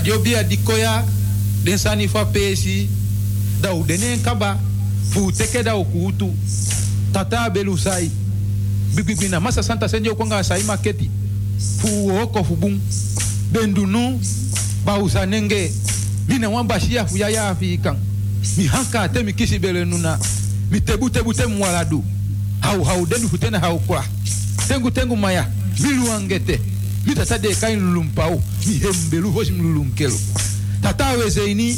radio 0.00 0.18
bia 0.18 0.42
dikoya 0.42 1.04
den 1.64 1.78
sani 1.78 2.08
fa 2.08 2.24
pesi 2.24 2.88
da 3.60 3.74
u 3.74 3.84
denen 3.84 4.22
kaba 4.22 4.56
fu 5.12 5.30
teke 5.32 5.62
da 5.62 5.76
ukutu 5.76 6.32
tata 7.12 7.50
belu 7.50 7.76
sai 7.78 8.10
bibibina 8.94 9.40
masa 9.40 9.62
santa 9.62 9.88
senjo 9.88 10.14
kwanga 10.14 10.42
sai 10.44 10.62
maketi 10.62 11.10
fu 11.78 12.08
oko 12.22 12.44
fu 12.44 12.56
bum 12.56 12.80
bendunu 13.52 14.20
ba 14.84 14.96
usanenge 14.98 15.70
mina 16.28 16.48
wamba 16.48 16.80
shia 16.80 17.04
fu 17.06 17.16
yaya 17.16 17.48
afikan 17.48 17.96
mi 18.56 18.66
hanka 18.66 19.08
te 19.08 19.22
mi 19.22 19.32
kisi 19.32 19.58
bele 19.58 19.84
nuna 19.84 20.18
mi 20.70 20.80
tebu 20.80 21.10
tebu 21.10 21.34
te 21.34 21.46
mwaladu 21.46 22.04
hau 22.60 22.84
hau 22.84 23.06
denu 23.06 23.28
futena 23.28 23.58
hau 23.58 23.78
kwa. 23.78 24.04
Tengu 24.68 24.90
tengu 24.90 25.16
maya 25.16 25.46
milu 25.80 26.12
Mita 27.06 27.24
sa 27.24 27.38
de 27.38 27.48
kain 27.54 27.76
lulum 27.80 28.08
pa 28.14 28.28
ou. 28.30 28.40
Mi 28.66 28.74
hembe 28.78 29.14
lu 29.20 29.28
hoje 29.32 29.50
mi 29.52 29.62
lulum 29.62 29.90
kelo. 29.94 30.16
Tata 30.82 31.16
weze 31.16 31.50
ini 31.50 31.76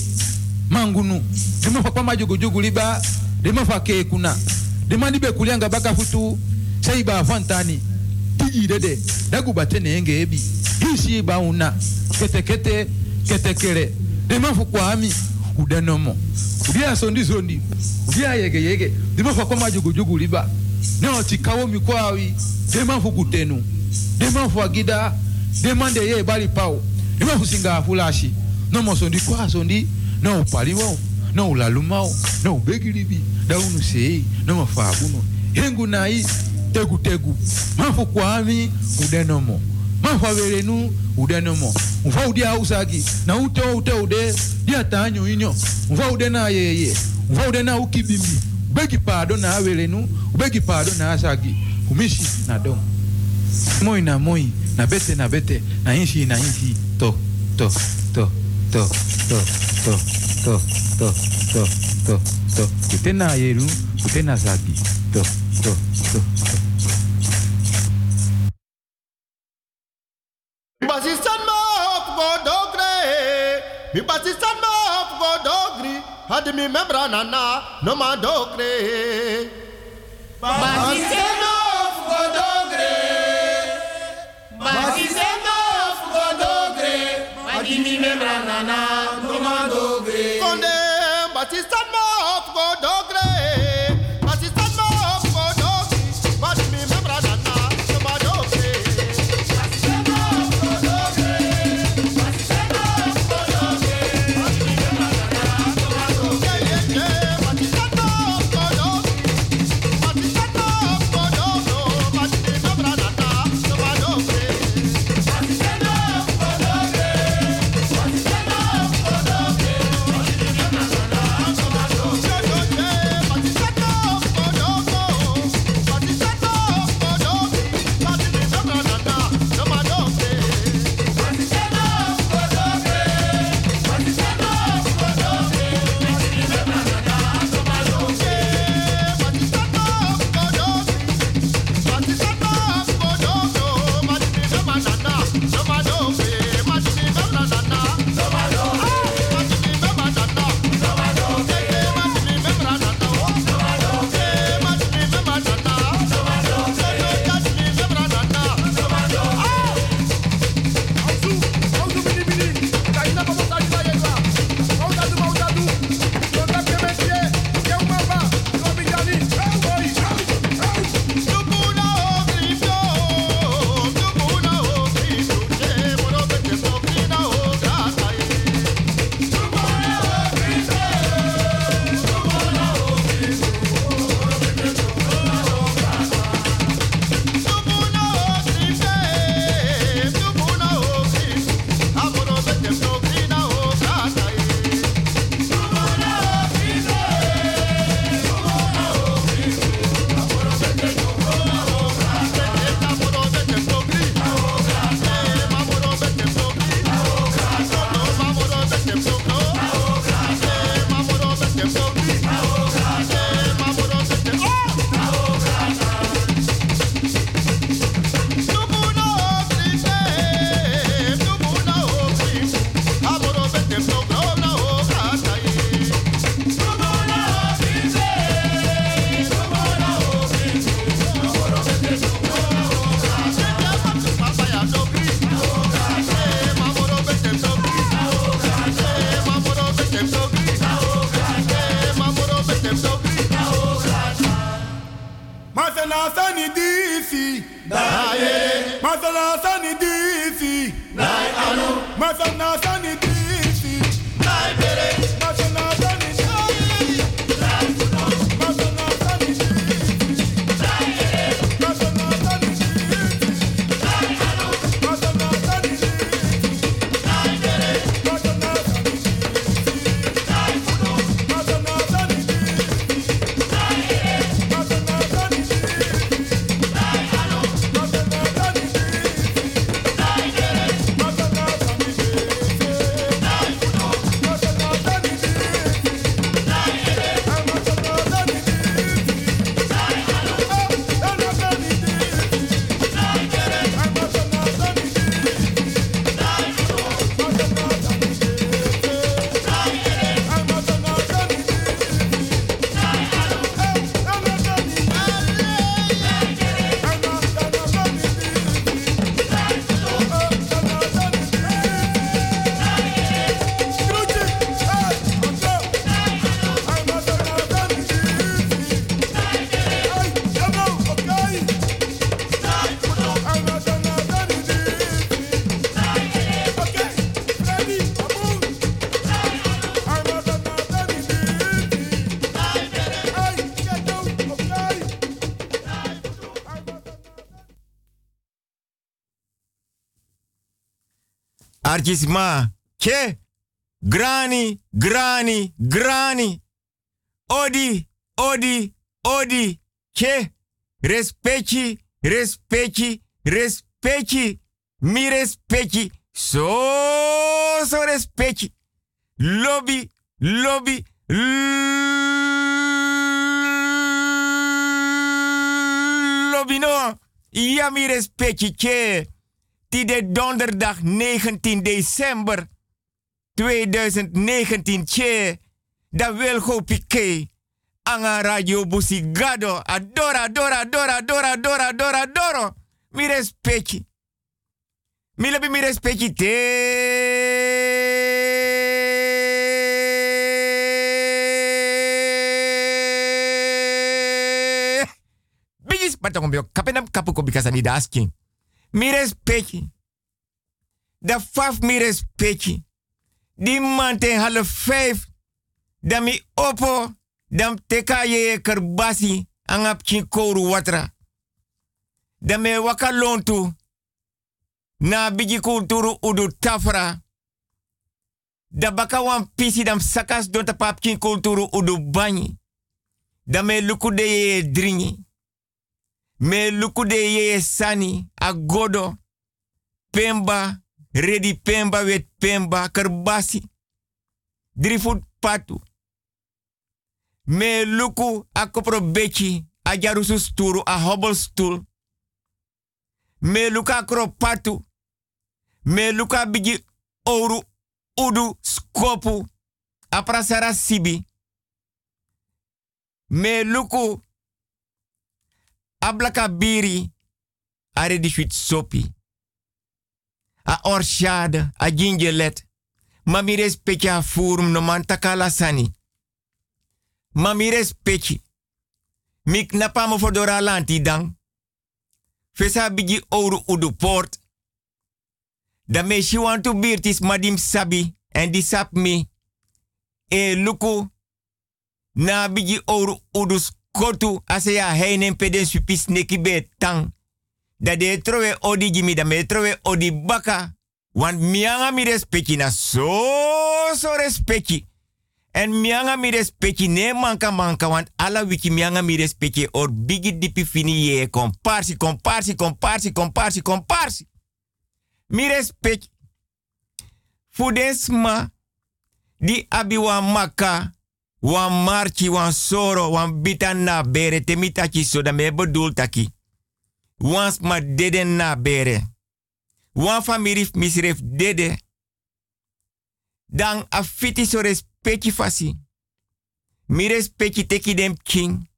mangunu. 0.71 1.21
Dema 1.63 1.83
fa 1.83 1.91
kwa 1.91 2.03
majogo 2.03 2.37
jogo 2.37 2.61
liba. 2.61 3.01
Dema 3.43 3.65
fa 3.65 3.81
ke 3.81 4.05
kuna. 4.05 4.37
Dema 4.89 5.11
libe 5.11 5.33
kulianga 5.33 5.69
baka 5.69 5.95
futu. 5.95 6.39
Sa 6.81 6.95
iba 6.95 7.25
fantani. 7.25 7.81
Tiji 8.39 8.67
dede. 8.67 8.99
Dagu 9.31 9.53
batene 9.53 9.97
enge 9.97 10.21
ebi. 10.21 10.41
Hisi 10.81 11.19
iba 11.19 11.39
una. 11.39 11.75
Kete 12.19 12.43
kete. 12.43 12.87
Kete 13.29 13.55
kere. 13.55 13.93
Dema 14.29 14.55
fukwa 14.55 14.93
ami. 14.93 15.13
Udanomo. 15.59 16.17
Udia 16.71 16.97
sondi 16.97 17.25
sondi. 17.25 17.61
Udia 18.09 18.35
yege 18.35 18.63
yege. 18.63 18.93
Dema 19.17 19.35
fa 19.35 19.47
kwa 19.47 19.57
majogo 19.57 19.93
jogo 19.93 20.19
liba. 20.19 20.49
Neo 21.01 21.23
tikawo 21.23 21.67
mikwawi. 21.67 22.35
Dema 22.73 23.01
fukutenu. 23.01 23.55
Dema 23.55 23.63
Deman 24.19 24.51
fwa 24.51 24.69
gida, 24.69 25.13
deman 25.63 25.93
deye 25.95 26.23
bali 26.23 26.49
pao. 26.49 26.81
Deman 27.19 27.39
fusinga 27.39 27.77
afulashi. 27.77 28.31
Non 28.73 28.85
monsondi 28.85 29.21
kwa 29.21 29.49
sondi, 29.51 29.87
non 30.23 30.41
upali 30.41 30.75
wao, 30.75 30.99
non 31.35 31.51
ulalumao, 31.51 32.15
non 32.45 32.55
ubegilibi, 32.57 33.21
daunu 33.47 33.83
sei, 33.83 34.25
non 34.47 34.57
mafabuno. 34.59 35.23
Hengu 35.55 35.87
nai, 35.87 36.25
tegu 36.73 36.99
tegu. 36.99 37.37
Mafu 37.79 38.07
kwa 38.07 38.37
ami, 38.37 38.71
udenomo. 39.05 39.61
Mafu 40.03 40.27
averenu, 40.27 40.91
udenomo. 41.17 41.75
Mfa 42.07 42.29
udia 42.29 42.59
usagi, 42.59 43.05
na 43.27 43.37
ute 43.37 43.61
ute 43.61 43.93
ude, 43.93 44.35
dia 44.65 44.85
tanyo 44.85 45.29
inyo. 45.29 45.55
Mfa 45.91 46.11
udena 46.11 46.49
yeye, 46.49 46.97
mfa 47.31 47.49
udena 47.49 47.79
ukibimi. 47.79 48.41
Ubegi 48.71 48.99
pardon 48.99 49.41
na 49.41 49.55
averenu, 49.57 50.09
ubegi 50.35 50.61
pardon 50.61 50.95
na 50.99 51.13
asagi. 51.13 51.55
Umishi 51.91 52.23
na 52.49 52.59
domo. 52.59 52.83
Moi 53.83 54.01
na 54.01 54.19
moi 54.19 54.47
na 54.77 54.87
bete 54.87 55.15
na 55.15 55.29
bete 55.29 55.63
na 55.85 55.95
inshi 55.95 56.27
na 56.27 56.37
inshi 56.37 56.77
to 56.99 57.15
to 57.59 57.69
to 58.15 58.25
to 58.73 58.83
to 58.83 59.43
to 59.85 59.93
to 60.45 60.55
to 60.99 61.13
to 61.53 61.63
to 62.07 62.15
to 62.57 62.65
kutena 62.91 63.35
yeru 63.35 63.67
kutena 64.03 64.37
zagi 64.37 64.75
to 65.13 65.23
to 65.63 65.73
to 66.13 66.19
to 66.19 66.53
Basistan 70.83 71.41
ma 71.49 71.59
hop 71.85 72.07
go 72.19 72.29
dogre. 72.45 72.93
Mi 73.95 74.01
basistan 74.01 74.57
ma 74.61 74.73
hop 74.93 75.11
go 75.21 75.31
dogri. 75.47 75.95
Had 76.29 76.47
mi 76.55 76.67
membra 76.69 77.09
nana 77.09 77.63
no 77.85 77.95
ma 77.95 78.17
dogre. 78.17 78.73
Basistan 80.41 81.42
justice. 91.53 91.82
Archisma. 341.83 342.49
Che. 342.79 343.19
Grani, 343.81 344.61
grani, 344.71 345.53
grani. 345.57 346.41
Odi, 347.27 347.89
odi, 348.15 348.73
odi. 349.01 349.61
Che. 349.93 350.33
Respecti, 350.81 351.77
respecti, 352.01 353.03
respecti. 353.23 354.41
Mi 354.83 355.09
respecti. 355.09 355.91
So, 356.13 357.65
so 357.67 357.85
respecti. 357.85 358.53
Lobby, 359.17 359.91
lobby, 360.19 360.85
lobby 366.31 366.59
no. 366.59 366.99
Ja, 367.31 367.71
mi 367.71 367.87
respecti. 367.87 368.55
Che. 368.55 369.12
Die 369.73 369.85
de 369.85 370.05
donderdag 370.13 370.83
19 370.83 371.63
december 371.63 372.45
2019 373.35 374.85
che 374.85 375.39
da 375.89 376.13
wil 376.13 376.41
go 376.41 376.61
pike 376.61 377.31
anga 377.83 378.21
radio 378.21 378.67
busigado 378.67 379.57
adora 379.65 380.23
adora 380.29 380.59
adora 380.61 380.97
adora 380.97 381.31
adora 381.31 381.67
adora 381.69 382.01
adoro 382.01 382.55
mi 382.89 383.07
respecti. 383.07 383.81
Mi 385.15 385.31
lebi 385.31 385.49
mi 385.49 385.61
respecti 385.61 386.13
te. 386.13 386.37
Bigis 395.57 395.97
patong 395.97 396.29
bio 396.29 396.49
kapenam 396.53 396.91
kapu 396.91 397.13
ko 397.13 397.23
bikasa 397.23 397.51
ni 397.51 397.63
dasking 397.65 398.13
mi 398.73 398.91
respecti 398.91 399.71
da 400.99 401.21
faf 401.21 401.61
mi 401.61 401.79
respecti 401.79 402.65
die 403.35 403.61
man 403.61 403.99
ten 403.99 404.21
half. 404.21 405.11
Dan 405.81 406.03
mi 406.03 406.21
opo. 406.35 406.95
Dan 407.29 407.59
teka 407.67 408.05
ye 408.05 408.41
kerbasi. 408.41 409.27
Angap 409.43 409.83
chin 409.83 410.09
kouru 410.09 410.49
watra. 410.49 410.95
Dan 412.19 412.41
me 412.41 412.59
waka 412.59 412.93
lontu. 412.93 413.55
Na 414.79 415.11
bigi 415.11 415.41
kulturu 415.41 415.97
udu 416.01 416.29
tafra. 416.39 417.03
Da 418.49 418.71
baka 418.71 419.03
wan 419.03 419.31
pisi 419.35 419.65
dam 419.65 419.81
sakas 419.81 420.31
don 420.31 420.45
ta 420.45 420.53
pap 420.53 420.81
chin 420.81 420.99
kulturu 420.99 421.49
udu 421.53 421.79
banyi. 421.79 422.39
Dan 423.25 423.47
me 423.47 423.61
luku 423.61 423.91
de 423.95 424.03
ye 424.03 424.43
dringi. 424.43 425.05
Me 426.23 426.51
luku 426.51 426.85
de 426.85 426.95
ye 426.97 427.41
sani. 427.41 428.09
Agodo. 428.21 428.97
Pemba 429.91 430.59
Ready 430.95 431.35
pemba 431.35 431.83
wet 431.85 432.07
pemba 432.21 432.69
kerbasi. 432.69 433.43
Drifut 434.55 435.03
patu. 435.21 435.61
Me 437.27 437.65
luku 437.65 438.27
akopro 438.35 438.81
bechi 438.81 439.45
a 439.65 439.77
jarusu 439.77 440.19
sturu 440.19 440.63
a 440.67 440.79
hobble 440.79 441.15
stool. 441.15 441.65
Me 443.21 443.51
luka 443.51 443.83
kro 443.83 444.09
patu. 444.09 444.65
Me 445.65 445.93
luka 445.93 446.27
bigi 446.27 446.65
oru 447.05 447.43
udu 447.97 448.37
skopu 448.43 449.27
a 449.91 450.03
prasara 450.03 450.55
sibi. 450.55 451.05
Me 453.11 453.45
luku 453.45 454.03
ablaka 455.83 456.29
biri 456.29 456.91
a 457.75 457.89
ready 457.89 458.29
sopi 458.31 458.95
a 460.45 460.59
orshade, 460.65 461.51
a 461.59 461.71
gingelet. 461.71 462.47
Ma 463.05 463.23
mi 463.23 463.37
respecti 463.37 463.89
a 463.89 464.03
furum 464.03 464.51
no 464.51 464.61
man 464.61 464.85
takala 464.85 465.31
sani. 465.31 465.73
Ma 467.15 467.35
mi 467.35 467.51
respecti. 467.51 468.21
Mi 469.25 469.47
knapa 469.47 469.87
mo 469.87 469.99
fodora 469.99 470.41
lanti 470.41 470.81
dang. 470.81 471.17
Fesa 472.33 472.71
bigi 472.71 473.01
ouro 473.09 473.43
udu 473.47 473.73
port. 473.73 474.19
Da 475.67 475.83
me 475.83 476.03
she 476.03 476.19
want 476.19 476.45
to 476.45 476.55
birtis 476.55 477.01
madim 477.01 477.37
sabi 477.39 477.97
en 478.09 478.31
di 478.31 478.43
sap 478.43 478.73
mi. 478.73 479.09
E 480.09 480.35
luku 480.35 480.91
na 481.95 482.29
bigi 482.29 482.61
ouro 482.67 483.01
udu 483.15 483.39
skotu 483.77 484.23
ase 484.27 484.55
ya 484.55 484.75
heinen 484.75 485.17
peden 485.17 485.47
supis 485.47 485.89
neki 485.89 486.19
be 486.19 486.49
tang 486.59 486.93
da 487.61 487.77
de 487.77 487.99
trowe 487.99 488.37
odi 488.41 488.71
gimi 488.71 488.95
da 488.95 489.05
me 489.05 489.27
odi 489.65 489.91
baka. 489.91 490.55
Want 490.95 491.21
mianga 491.21 491.71
mi 491.73 491.85
respecti 491.85 492.37
na 492.37 492.51
so 492.51 493.01
so 493.75 493.97
respecti. 493.97 494.67
En 495.33 495.61
mianga 495.61 495.97
mi 495.97 496.11
respecti 496.11 496.69
ne 496.69 496.93
manka 496.93 497.31
manka 497.31 497.69
want 497.69 497.91
ala 497.97 498.25
wiki 498.25 498.51
mianga 498.51 498.83
mi 498.83 498.97
respecti 498.97 499.49
or 499.53 499.71
bigi 499.71 500.19
dipi 500.19 500.45
fini 500.45 500.87
ye 500.87 501.07
komparsi 501.07 501.77
komparsi 501.77 502.35
komparsi 502.35 502.93
komparsi 502.93 503.43
komparsi. 503.43 504.09
Mi 505.09 505.29
respecti. 505.29 505.89
Fudesma 507.31 508.31
di 509.19 509.47
abi 509.49 509.77
wan 509.77 510.13
maka 510.13 510.73
wan 511.23 511.53
marchi 511.65 512.09
wan 512.09 512.33
soro 512.33 512.91
wan 512.91 513.23
bita 513.23 513.55
na 513.55 513.83
bere 513.83 514.21
temitachi 514.21 514.85
so 514.85 515.03
da 515.03 515.13
me 515.13 515.31
bedoel 515.33 515.73
taki 515.75 516.09
wans 517.03 517.39
ma 517.41 517.61
dede 517.61 518.05
na 518.05 518.37
bere. 518.37 518.81
Wan 519.73 520.03
famiri 520.03 520.49
misref 520.55 520.99
dede. 521.03 521.57
Dan 523.27 523.67
a 523.69 523.83
fiti 523.85 524.25
so 524.27 524.41
respecti 524.41 525.13
fasi. 525.13 525.55
Mi 526.67 526.89
respecti 526.89 527.47
teki 527.47 527.97
king. 528.03 528.49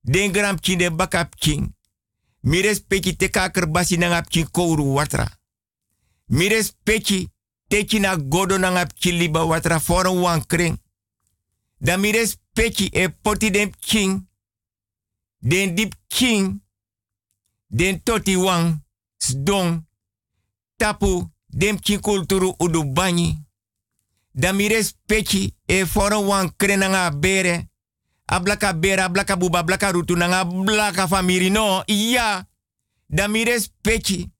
Den 0.00 0.32
gram 0.32 0.58
king 0.60 0.78
den 0.78 0.96
bakap 0.96 1.34
king. 1.36 1.74
Mi 2.40 2.60
respecti 2.60 3.16
nangap 3.96 4.28
king 4.28 4.50
kouru 4.50 4.92
watra. 4.94 5.28
Mi 6.26 6.48
respecti 6.48 7.28
teki 7.68 7.98
na 8.00 8.16
godo 8.16 8.58
king 8.94 9.18
liba 9.18 9.44
watra 9.44 9.80
for 9.80 10.08
wan 10.08 10.44
kring. 10.46 10.78
Dan 11.86 12.00
mi 12.00 12.10
e 12.92 13.08
poti 13.22 13.50
dem 13.50 13.70
king. 13.78 14.28
Den 15.38 15.74
dip 15.74 15.94
king 16.06 16.62
den 17.66 18.02
toti 18.02 18.36
wang, 18.36 18.84
sdong, 19.16 19.86
tapu, 20.76 21.30
dem 21.46 21.80
kin 21.80 22.00
kulturu 22.00 22.54
udu 22.58 22.84
banyi. 22.84 23.38
Damires 24.32 24.94
pechi 25.06 25.54
e 25.66 25.86
foron 25.86 26.26
wan 26.26 26.56
krenanga 26.56 27.10
bere. 27.10 27.68
Ablaka 28.24 28.72
bere, 28.72 29.02
ablaka 29.02 29.36
buba, 29.36 29.58
ablaka 29.58 29.92
rutu 29.92 30.16
nanga 30.16 30.44
blaka 30.44 31.08
famiri 31.08 31.50
no. 31.50 31.82
Iya. 31.86 32.46
Damires 33.08 33.70
pechi 33.82 34.30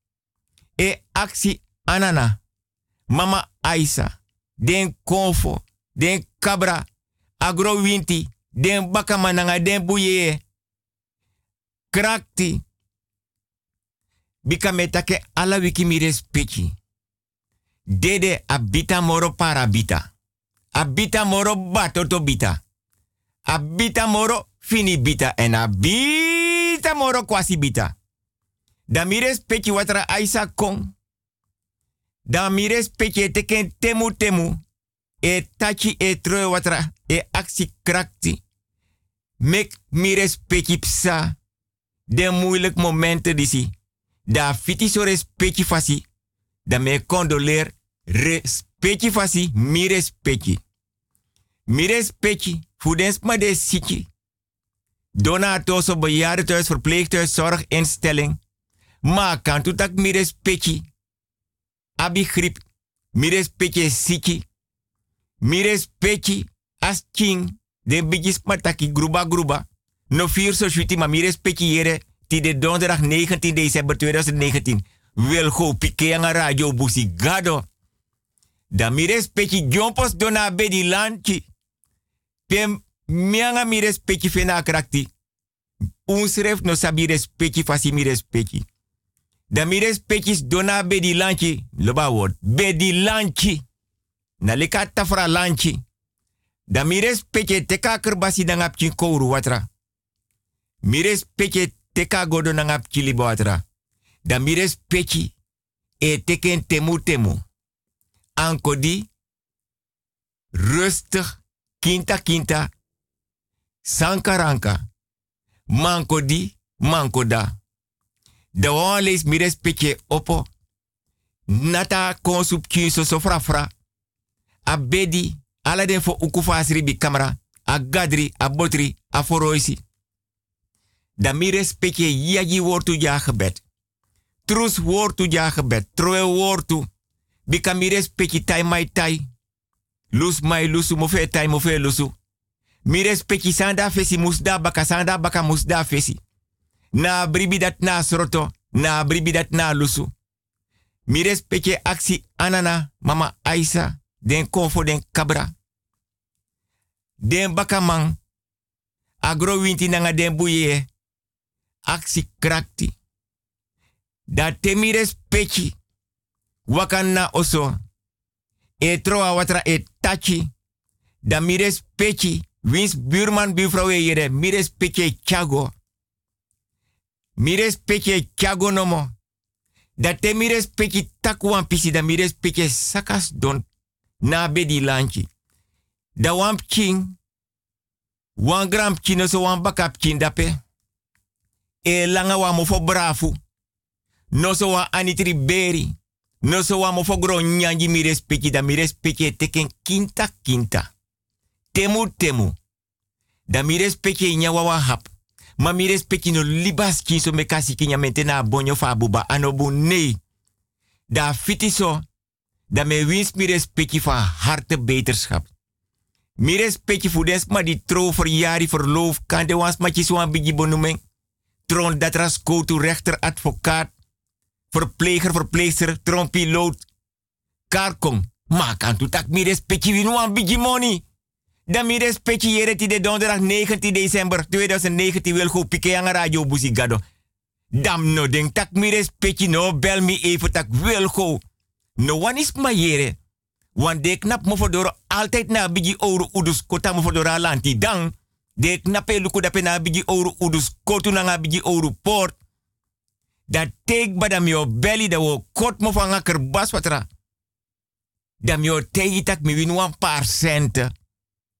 e 0.77 1.03
aksi 1.13 1.61
anana. 1.85 2.41
Mama 3.07 3.49
Aisa. 3.63 4.21
Den 4.55 4.97
konfo. 5.05 5.63
Den 5.93 6.25
kabra. 6.39 6.85
Agro 7.38 7.75
winti. 7.83 8.29
Den 8.51 8.90
bakamananga 8.92 9.59
den 9.59 9.87
buye. 9.87 10.40
Krakti 11.90 12.62
bika 14.42 14.72
metake 14.72 15.25
ala 15.35 15.57
wiki 15.59 15.85
mi 15.85 15.99
respecti. 15.99 16.72
Dede 17.85 18.42
abita 18.46 19.01
moro 19.01 19.33
parabita. 19.33 20.14
Abita 20.70 21.25
moro 21.25 21.57
batoto 21.57 22.20
bita. 22.20 22.62
Abita 23.42 24.07
moro 24.07 24.49
fini 24.59 24.99
bita. 24.99 25.35
En 25.37 25.55
abita 25.55 26.94
moro 26.94 27.25
kwasi 27.25 27.57
bita. 27.57 27.96
Da 28.85 29.05
mi 29.05 29.20
respecti 29.20 29.70
watra 29.70 30.09
aisa 30.09 30.46
kong. 30.46 30.94
Da 32.22 32.49
mi 32.51 32.68
respecti 32.68 33.31
teken 33.31 33.75
temu 33.79 34.16
temu. 34.16 34.64
E 35.20 35.49
tachi 35.57 35.94
e 35.99 36.20
troe 36.20 36.44
watra 36.44 36.92
e 37.07 37.29
aksi 37.31 37.75
krakti. 37.83 38.42
Mek 39.37 39.77
mi 39.88 40.14
respecti 40.14 40.79
psa. 40.79 41.38
De 42.05 42.31
moeilijk 42.31 42.75
momenten 42.75 43.37
disi 43.37 43.71
da 44.27 44.55
fiti 44.55 44.88
so 44.88 45.03
respecti 45.05 45.64
fasi, 45.64 46.05
da 46.62 46.79
me 46.79 47.07
condoleer 47.07 47.73
respecti 48.05 49.11
fasi, 49.11 49.51
mi 49.55 49.87
respecti. 49.87 50.59
Mi 51.64 51.87
respecti, 51.87 52.61
fudens 52.77 53.19
ma 53.19 53.37
de 53.37 53.55
siki. 53.55 54.07
Donato 55.11 55.81
so 55.81 55.97
bejaardentehuis, 55.99 56.69
verpleeghuis, 56.69 57.35
zorginstelling. 57.35 58.38
Ma 59.01 59.37
kan 59.40 59.62
tak 59.62 59.95
mi 59.95 60.11
respecti. 60.11 60.83
Abi 61.95 62.25
grip, 62.25 62.59
mi 63.11 63.29
respecti 63.29 63.90
siki. 63.90 64.45
Mi 65.38 65.62
as 66.87 67.05
king, 67.11 67.59
de 67.83 68.03
bigis 68.03 68.40
mataki 68.44 68.92
gruba 68.92 69.25
gruba. 69.25 69.66
No 70.09 70.27
vier 70.27 70.55
so 70.55 70.68
shuti 70.68 70.96
ma 70.96 71.07
mi 71.07 71.20
respecti 71.20 71.75
yere 71.75 72.01
ti 72.27 72.40
de 72.40 72.59
donderdag 72.59 73.01
19 73.01 73.53
december 73.53 73.96
2019 73.96 74.83
wil 75.14 75.51
go 75.51 75.75
pike 75.75 76.16
radio 76.16 76.72
busi 76.72 77.12
gado 77.16 77.64
Da 78.68 78.90
mi 78.90 79.07
respecti 79.07 79.66
jompos 79.68 80.16
dona 80.16 80.51
bedi 80.51 80.83
lanchi. 80.85 81.44
Pem 82.46 82.85
mianga 83.05 83.64
mi 83.64 83.81
respecti 83.81 84.29
fena 84.29 84.62
krakti. 84.62 85.09
Unsref 86.05 86.61
no 86.61 86.75
sabi 86.75 87.07
respecti 87.07 87.62
fasi 87.62 87.92
mi. 87.92 88.05
Da 89.46 89.64
mi 89.64 89.79
respecti 89.79 90.46
dona 90.46 90.83
bedi 90.83 91.14
lanchi. 91.14 91.64
Loba 91.79 92.11
word. 92.11 92.37
Bedi 92.40 93.03
lanchi. 93.03 93.62
Na 94.38 94.55
leka 94.55 94.87
tafra 94.87 95.27
lanchi. 95.27 95.86
Da 96.69 96.85
mi 96.85 97.01
respecti 97.01 97.65
teka 97.67 97.99
kerbasi 97.99 98.45
dangap 98.45 98.77
chin 98.77 98.95
kouru 98.95 99.29
watra. 99.29 99.69
Mi 100.81 101.03
respecti 101.03 101.75
teka 101.93 102.27
godo 102.27 102.53
chili 102.89 103.13
watra. 103.13 103.65
Da 104.23 104.39
mi 104.39 104.55
respecti 104.55 105.35
e 105.99 106.23
teken 106.25 106.67
temu 106.67 107.03
temu. 107.03 107.43
Ankodi, 108.35 109.11
rustig, 110.51 111.41
kinta 111.79 112.19
kinta, 112.19 112.69
sankaranka, 113.83 114.91
mankodi, 115.65 116.57
mankoda. 116.77 117.61
De 118.51 118.69
walees 118.69 119.23
mires 119.25 119.57
petje 119.57 119.99
opo, 120.07 120.47
nata 121.45 122.19
konsup 122.23 122.67
so 122.91 123.21
fra 123.21 123.69
a 124.63 124.77
bedi, 124.77 125.37
ala 125.67 125.87
den 125.87 126.03
fo 126.03 126.17
ukufasri 126.21 126.83
bi 126.83 126.97
kamera, 126.99 127.35
a 127.65 127.79
gadri, 127.79 128.33
a 128.37 128.49
botri, 128.49 128.97
a 129.11 129.23
foroisi. 129.25 129.79
Da 131.15 131.33
mires 131.33 131.75
petje 131.75 132.07
yagi 132.33 132.61
wortu 132.61 132.95
ja. 133.01 133.21
Trus 134.45 134.79
wortu 134.79 135.27
ja 135.31 135.53
troe 135.95 136.23
wortu 136.23 136.87
Bika 137.47 137.75
mires 137.75 138.09
peki 138.09 138.45
tai 138.45 138.63
mai 138.63 138.87
tai. 138.93 139.29
Lus 140.11 140.41
mai 140.41 140.69
lusu 140.69 140.97
mo 140.97 141.09
fe 141.09 141.29
tai 141.29 141.47
mo 141.47 141.59
fe 141.59 141.79
lusu. 141.79 142.15
Mires 142.83 143.25
peki 143.25 143.53
sanda 143.53 143.91
fesi 143.91 144.19
musda 144.19 144.59
baka 144.59 144.85
sanda 144.85 145.19
baka 145.19 145.43
musda 145.43 145.85
fesi. 145.85 146.17
Na 146.91 147.27
bribi 147.27 147.59
dat 147.59 147.79
na 147.79 148.03
sroto. 148.03 148.51
Na 148.71 149.05
bribi 149.05 149.33
dat 149.33 149.51
na 149.51 149.73
lusu. 149.73 150.07
Mires 151.05 151.43
peki 151.43 151.79
aksi 151.83 152.25
anana 152.37 152.93
mama 152.99 153.37
Aisa. 153.43 154.01
Den 154.27 154.51
kofo 154.51 154.83
den 154.85 155.05
kabra. 155.11 155.55
Den 157.15 157.55
baka 157.55 157.81
man. 157.81 158.19
Agro 159.19 159.61
winti 159.61 159.89
nanga 159.89 160.12
den 160.12 160.37
buye. 160.37 160.87
Aksi 161.81 162.31
krakti. 162.39 162.91
Dat 164.25 164.62
temires 164.62 165.15
peki 165.29 165.75
wakanna 166.65 167.29
oso. 167.33 167.79
E 168.79 169.01
troa 169.01 169.35
watra 169.35 169.61
e 169.65 169.85
tachi. 170.01 170.53
Da 171.21 171.41
mires 171.41 171.83
pechi. 171.95 172.43
Wins 172.61 172.95
buurman 172.97 173.55
buurvrouw 173.55 173.91
yere. 173.91 174.29
Mires 174.29 174.71
peche 174.71 175.19
chago. 175.23 175.71
Mires 177.35 177.77
peche 177.85 178.31
chago 178.35 178.71
nomo. 178.71 179.11
Da 179.95 180.15
te 180.15 180.35
mires 180.35 180.67
pechi 180.67 181.11
takwan 181.21 181.67
pisi. 181.67 181.91
Da 181.91 182.03
mires 182.03 182.35
peche 182.35 182.69
sakas 182.69 183.31
don. 183.35 183.65
Na 184.21 184.49
bedi 184.49 184.81
lanchi. 184.81 185.29
Da 186.15 186.35
wamp 186.35 186.63
king. 186.67 187.17
Wan 188.35 188.69
gram 188.69 188.97
kino 188.99 189.27
so 189.27 189.41
wan 189.41 189.63
king 189.99 190.19
dape. 190.19 190.59
E 191.83 192.07
langa 192.07 192.37
wa 192.37 192.53
mofo 192.53 192.81
brafu. 192.81 193.35
No 194.31 194.55
so 194.55 194.69
wa 194.71 194.89
anitri 194.93 195.35
beri. 195.35 195.95
No 196.43 196.63
so 196.63 196.79
wa 196.81 196.93
mo 196.93 197.05
fogro 197.05 197.41
nyanji 197.41 197.89
mi 197.89 198.03
respecti 198.03 198.51
da 198.51 198.63
mi 198.63 198.75
respecti 198.75 199.37
teken 199.37 199.69
kinta 199.83 200.29
kinta. 200.43 200.95
Temu 201.73 202.09
temu. 202.17 202.53
Da 203.49 203.63
mi 203.63 203.79
respecti 203.79 204.37
nya 204.37 204.53
wawa 204.53 204.81
hap. 204.81 205.09
Ma 205.59 205.73
mi 205.73 205.87
no 206.33 206.43
libas 206.43 207.03
kinso 207.03 207.33
me 207.33 207.45
kasi 207.45 207.75
kinya 207.75 207.97
mentena 207.97 208.43
bonyo 208.43 208.75
fa. 208.75 208.97
Da 211.09 211.33
fiti 211.33 211.71
so. 211.71 212.01
Da 212.67 212.85
me 212.85 213.05
wins 213.07 213.33
mi 213.33 213.47
respecti 213.47 214.01
van 214.01 214.17
harte 214.17 214.81
beterschap. 214.81 215.47
Mi 216.35 216.57
respecti 216.57 217.11
voor 217.11 217.25
des 217.25 217.45
ma 217.47 217.63
die 217.63 217.83
tro 217.87 218.13
voor 218.13 218.29
jari 218.29 218.69
verloof 218.69 219.21
kan 219.27 219.47
de 219.47 219.57
wans 219.57 219.77
ma 219.77 219.91
chiswan 219.91 220.31
bigi 220.31 220.55
bonumeng. 220.55 221.01
Tron 221.67 221.99
dat 221.99 222.15
ras 222.15 222.43
to 222.43 222.79
rechter 222.79 223.19
advocaat 223.19 223.91
verpleger, 224.77 225.33
verpleegster, 225.33 226.03
trompiloot, 226.03 226.87
karkong. 227.69 228.25
Maar 228.47 228.77
kan 228.77 228.97
tu 228.97 229.09
tak 229.09 229.29
mi 229.29 229.43
respecti 229.45 229.93
winu 229.93 230.17
an 230.17 230.33
bigi 230.33 230.57
money. 230.57 231.03
Dan 231.65 231.99
respecti 231.99 232.51
jere 232.51 232.77
ti 232.77 232.87
de 232.87 233.01
donderdag 233.01 233.41
19 233.41 233.93
december 233.93 234.47
2019 234.49 235.35
wil 235.35 235.49
go 235.49 235.65
pike 235.65 235.97
aan 235.97 236.07
radio 236.07 236.47
busi 236.47 236.71
gado. 236.75 236.99
Dam 237.69 238.13
no 238.13 238.29
denk 238.29 238.55
tak 238.55 238.71
mi 238.71 238.91
respecti 238.91 239.49
no 239.49 239.79
bel 239.79 240.01
mi 240.01 240.19
even 240.23 240.53
tak 240.53 240.67
wil 240.71 241.09
go. 241.09 241.39
No 241.97 242.17
one 242.17 242.39
is 242.39 242.53
ma 242.53 242.73
jere. 242.73 243.17
Want 243.73 244.03
de 244.03 244.17
knap 244.19 244.45
mo 244.45 244.57
fodoro 244.57 244.97
altijd 245.07 245.49
na 245.49 245.69
bigi 245.69 245.95
ouro 245.99 246.29
udus 246.33 246.67
kota 246.67 246.93
mo 246.93 247.03
fodoro 247.03 247.39
lanti 247.39 247.79
dan. 247.79 248.17
De 248.55 248.81
knape 248.81 249.21
luku 249.21 249.41
dape 249.41 249.61
na 249.61 249.81
bigi 249.81 250.03
ouro 250.07 250.35
udus 250.39 250.77
kotu 250.85 251.11
na 251.11 251.39
bigi 251.39 251.61
ouro 251.63 251.91
port 252.03 252.37
dat 253.45 253.71
teek 253.85 254.19
ba 254.19 254.29
da 254.29 254.41
mio 254.41 254.67
belly 254.67 255.09
da 255.09 255.19
wo 255.19 255.47
kot 255.53 255.81
mo 255.81 255.93
van 255.93 256.13
akker 256.13 256.51
bas 256.51 256.71
watra. 256.71 257.07
Da 258.37 258.57
mio 258.57 258.83
teek 258.91 259.25
tak 259.25 259.41
mi 259.41 259.55
win 259.55 259.75
wan 259.75 259.99
paar 259.99 260.25
centen. 260.25 260.95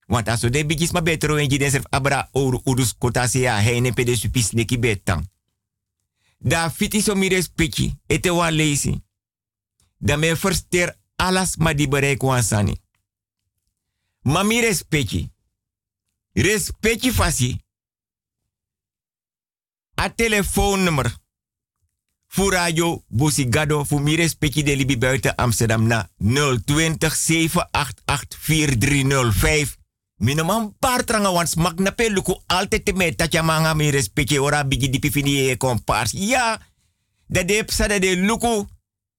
Want 0.07 0.29
als 0.29 0.41
de 0.41 0.67
bigis 0.67 0.93
ma 0.93 1.03
beter 1.03 1.37
en 1.37 1.49
je 1.49 1.59
den 1.59 1.83
abra 1.91 2.29
oru 2.33 2.61
urus 2.65 2.95
kota 2.99 3.27
se 3.27 3.39
ya 3.39 3.57
heine 3.57 3.93
pede 3.93 4.17
supis 4.17 4.51
neki 4.51 4.79
betang. 4.79 5.29
Da 6.39 6.71
fiti 6.71 7.01
so 7.01 7.15
mi 7.15 7.29
respecti 7.29 7.95
ete 8.07 8.31
wa. 8.31 8.51
Da 9.99 10.17
me 10.17 10.37
verster 10.37 10.99
alas 11.17 11.57
ma 11.57 11.73
di 11.73 11.89
bereik 11.89 12.23
wan 12.23 12.43
sani. 12.43 12.81
Ma 14.23 14.43
mi 14.43 14.61
respecti. 14.61 15.31
Respecti 16.33 17.11
fasi. 17.11 17.65
A 19.95 20.11
telefoonnummer 20.11 21.25
Fu 22.37 22.51
radio 22.51 23.03
Busigado 23.09 23.85
fu 23.85 23.99
mire 23.99 24.29
speki 24.29 24.63
de 24.63 24.77
libi 24.77 24.99
buiten 24.99 25.35
Amsterdam 25.35 25.87
na 25.87 26.11
020 26.19 27.11
788 27.11 28.37
4305. 28.39 29.77
Minoman 30.17 30.77
partranga 30.79 31.31
wans 31.33 31.55
mak 31.55 31.79
na 31.79 31.91
peluku 31.91 32.41
altijd 32.47 32.85
te 32.85 32.93
met 32.93 33.17
tatja 33.17 33.43
manga 33.43 33.75
mire 33.75 34.03
speki 34.03 34.39
ora 34.39 34.65
bigi 34.65 34.91
di 34.91 34.99
pifini 34.99 35.49
e 35.51 35.57
kompars. 35.57 36.13
Ja, 36.13 36.61
da 37.27 37.43
de 37.43 37.65
psa 37.65 37.89
da 37.89 37.99
de 37.99 38.17
luku 38.17 38.67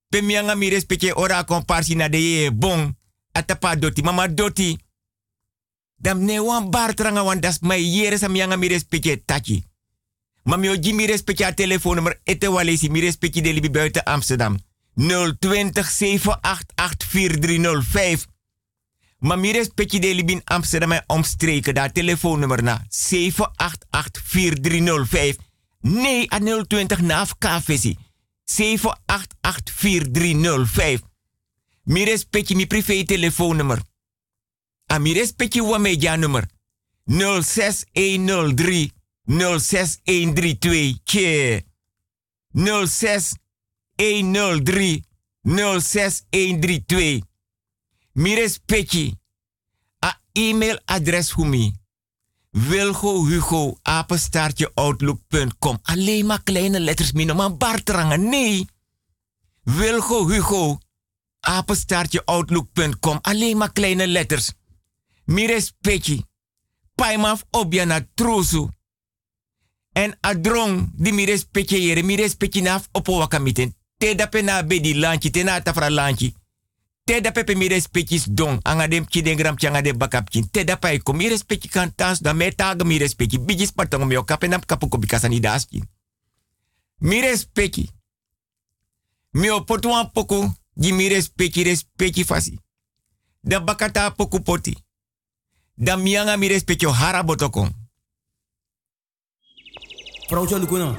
pe 0.09 0.79
speki 0.79 1.11
ora 1.13 1.43
komparsi 1.43 1.95
na 1.95 2.07
de 2.07 2.17
ye 2.17 2.51
bon. 2.51 2.95
Atapa 3.31 3.75
doti, 3.75 4.01
mama 4.01 4.27
doti. 4.27 4.77
Dam 5.95 6.23
ne 6.23 6.39
wan 6.39 6.69
bartranga 6.69 7.23
wan 7.23 7.39
das 7.39 7.59
mai 7.59 7.81
yere 7.81 8.17
sa 8.17 8.27
mianga 8.27 8.57
mire 8.57 8.79
speki 8.79 9.25
tachi. 9.25 9.65
Maar 10.47 10.59
mi 10.59 10.69
oji 10.69 10.93
mi 10.93 11.05
respecti 11.05 11.43
a 11.43 11.53
telefoonnummer 11.53 12.19
ete 12.23 12.49
walesi 12.49 12.89
mi 12.89 12.99
respecti 12.99 13.41
de 13.41 13.53
libi 13.53 13.69
buiten 13.69 14.03
Amsterdam. 14.03 14.59
020 14.95 15.83
788 15.83 17.03
4305. 17.03 18.25
Maar 19.19 19.39
mi 19.39 19.51
respecti 19.51 19.99
de 19.99 20.13
libi 20.15 20.31
in 20.31 20.41
Amsterdam 20.43 20.91
en 20.91 21.03
omstreken. 21.07 21.73
Daar 21.73 21.91
telefoonnummer 21.91 22.63
na 22.63 22.85
788 22.89 24.21
4305. 24.23 25.35
Nee, 25.81 26.31
a 26.33 26.39
020 26.67 27.01
naaf 27.01 27.37
KVC. 27.37 27.93
788 28.47 29.71
4305. 29.71 31.03
Mi 31.83 32.03
respecti 32.03 32.55
mi 32.55 32.65
privé 32.65 33.03
telefoonnummer. 33.03 33.81
A 34.85 34.97
mi 34.99 35.13
respecti 35.13 35.59
wa 35.59 35.77
media 35.77 36.15
nummer. 36.15 36.47
06103 37.05 38.91
06132 39.25 40.99
keer 41.03 41.63
06103 42.53 45.01
06132. 45.43 47.21
Mires 48.13 48.59
Petje. 48.65 49.11
A 49.99 50.21
e-mailadres 50.31 51.31
humi. 51.31 51.73
Wilgo 52.65 53.25
Hugo 53.25 53.77
apenstaartje 53.81 54.71
outlook.com. 54.73 55.79
Alleen 55.81 56.25
maar 56.25 56.43
kleine 56.43 56.79
letters, 56.79 57.11
minoman 57.11 57.57
bartrangen. 57.57 58.29
Nee. 58.29 58.65
Wilgo 59.63 60.27
Hugo 60.29 60.77
apenstaartje 61.39 62.25
outlook.com. 62.25 63.19
Alleen 63.21 63.57
maar 63.57 63.71
kleine 63.71 64.07
letters. 64.07 64.53
Mires 65.25 65.73
Petje. 65.81 66.25
Paimaf 66.95 67.43
objana 67.51 68.07
trosu. 68.13 68.69
En 69.91 70.17
adrong 70.21 70.89
di 70.93 71.11
mi 71.11 71.25
respecte 71.25 71.81
yere, 71.81 72.03
mi 72.03 72.15
respecte 72.15 72.61
naf 72.61 72.87
opo 72.91 73.17
wakamiten. 73.17 73.75
Te 73.97 74.15
dape 74.15 74.41
na 74.41 74.63
bedi 74.63 74.95
lanchi, 74.95 75.29
te 75.29 75.43
na 75.43 75.61
tafra. 75.61 75.89
Te 77.07 77.21
da 77.21 77.31
pepe 77.31 77.55
mi 77.55 77.67
respectis 77.71 78.25
don. 78.27 78.59
Anga 78.67 78.87
dem 78.87 79.05
ki 79.07 79.21
den 79.23 79.37
gram 79.37 79.55
changa 79.55 79.81
de 79.81 79.93
bakap 79.95 80.29
kin. 80.29 80.49
Te 80.51 80.65
pa 80.79 81.13
mi 81.13 81.29
respecti 81.29 81.69
kan 81.69 81.93
da 81.95 82.33
me 82.33 82.51
taga 82.51 82.83
mi 82.83 82.97
respecti. 82.97 83.39
Bigis 83.39 83.71
patong 83.71 84.05
mi 84.05 84.17
o 84.17 84.23
kapen 84.23 84.53
am 84.53 84.65
kapu 84.65 84.89
ko 84.89 84.97
bikasa 84.97 85.27
ni 85.27 85.39
daski. 85.39 85.83
Mi 86.97 87.21
respecti. 87.21 87.89
Mi 89.31 89.47
potu 89.65 89.89
an 89.89 90.11
poku. 90.11 90.51
Di 90.73 90.91
mi 90.91 91.07
respecti 91.07 91.63
respecti 91.63 92.23
fasi. 92.23 92.59
Da 93.41 93.59
bakata 93.59 94.11
poku 94.11 94.41
poti. 94.41 94.75
Da 95.75 95.95
mianga 95.95 96.35
mi 96.37 96.47
respecti 96.47 96.85
o 96.85 96.91
hara 96.91 97.23
botokon. 97.23 97.71
Vrouwtje 100.27 100.59
Lukuno. 100.59 100.97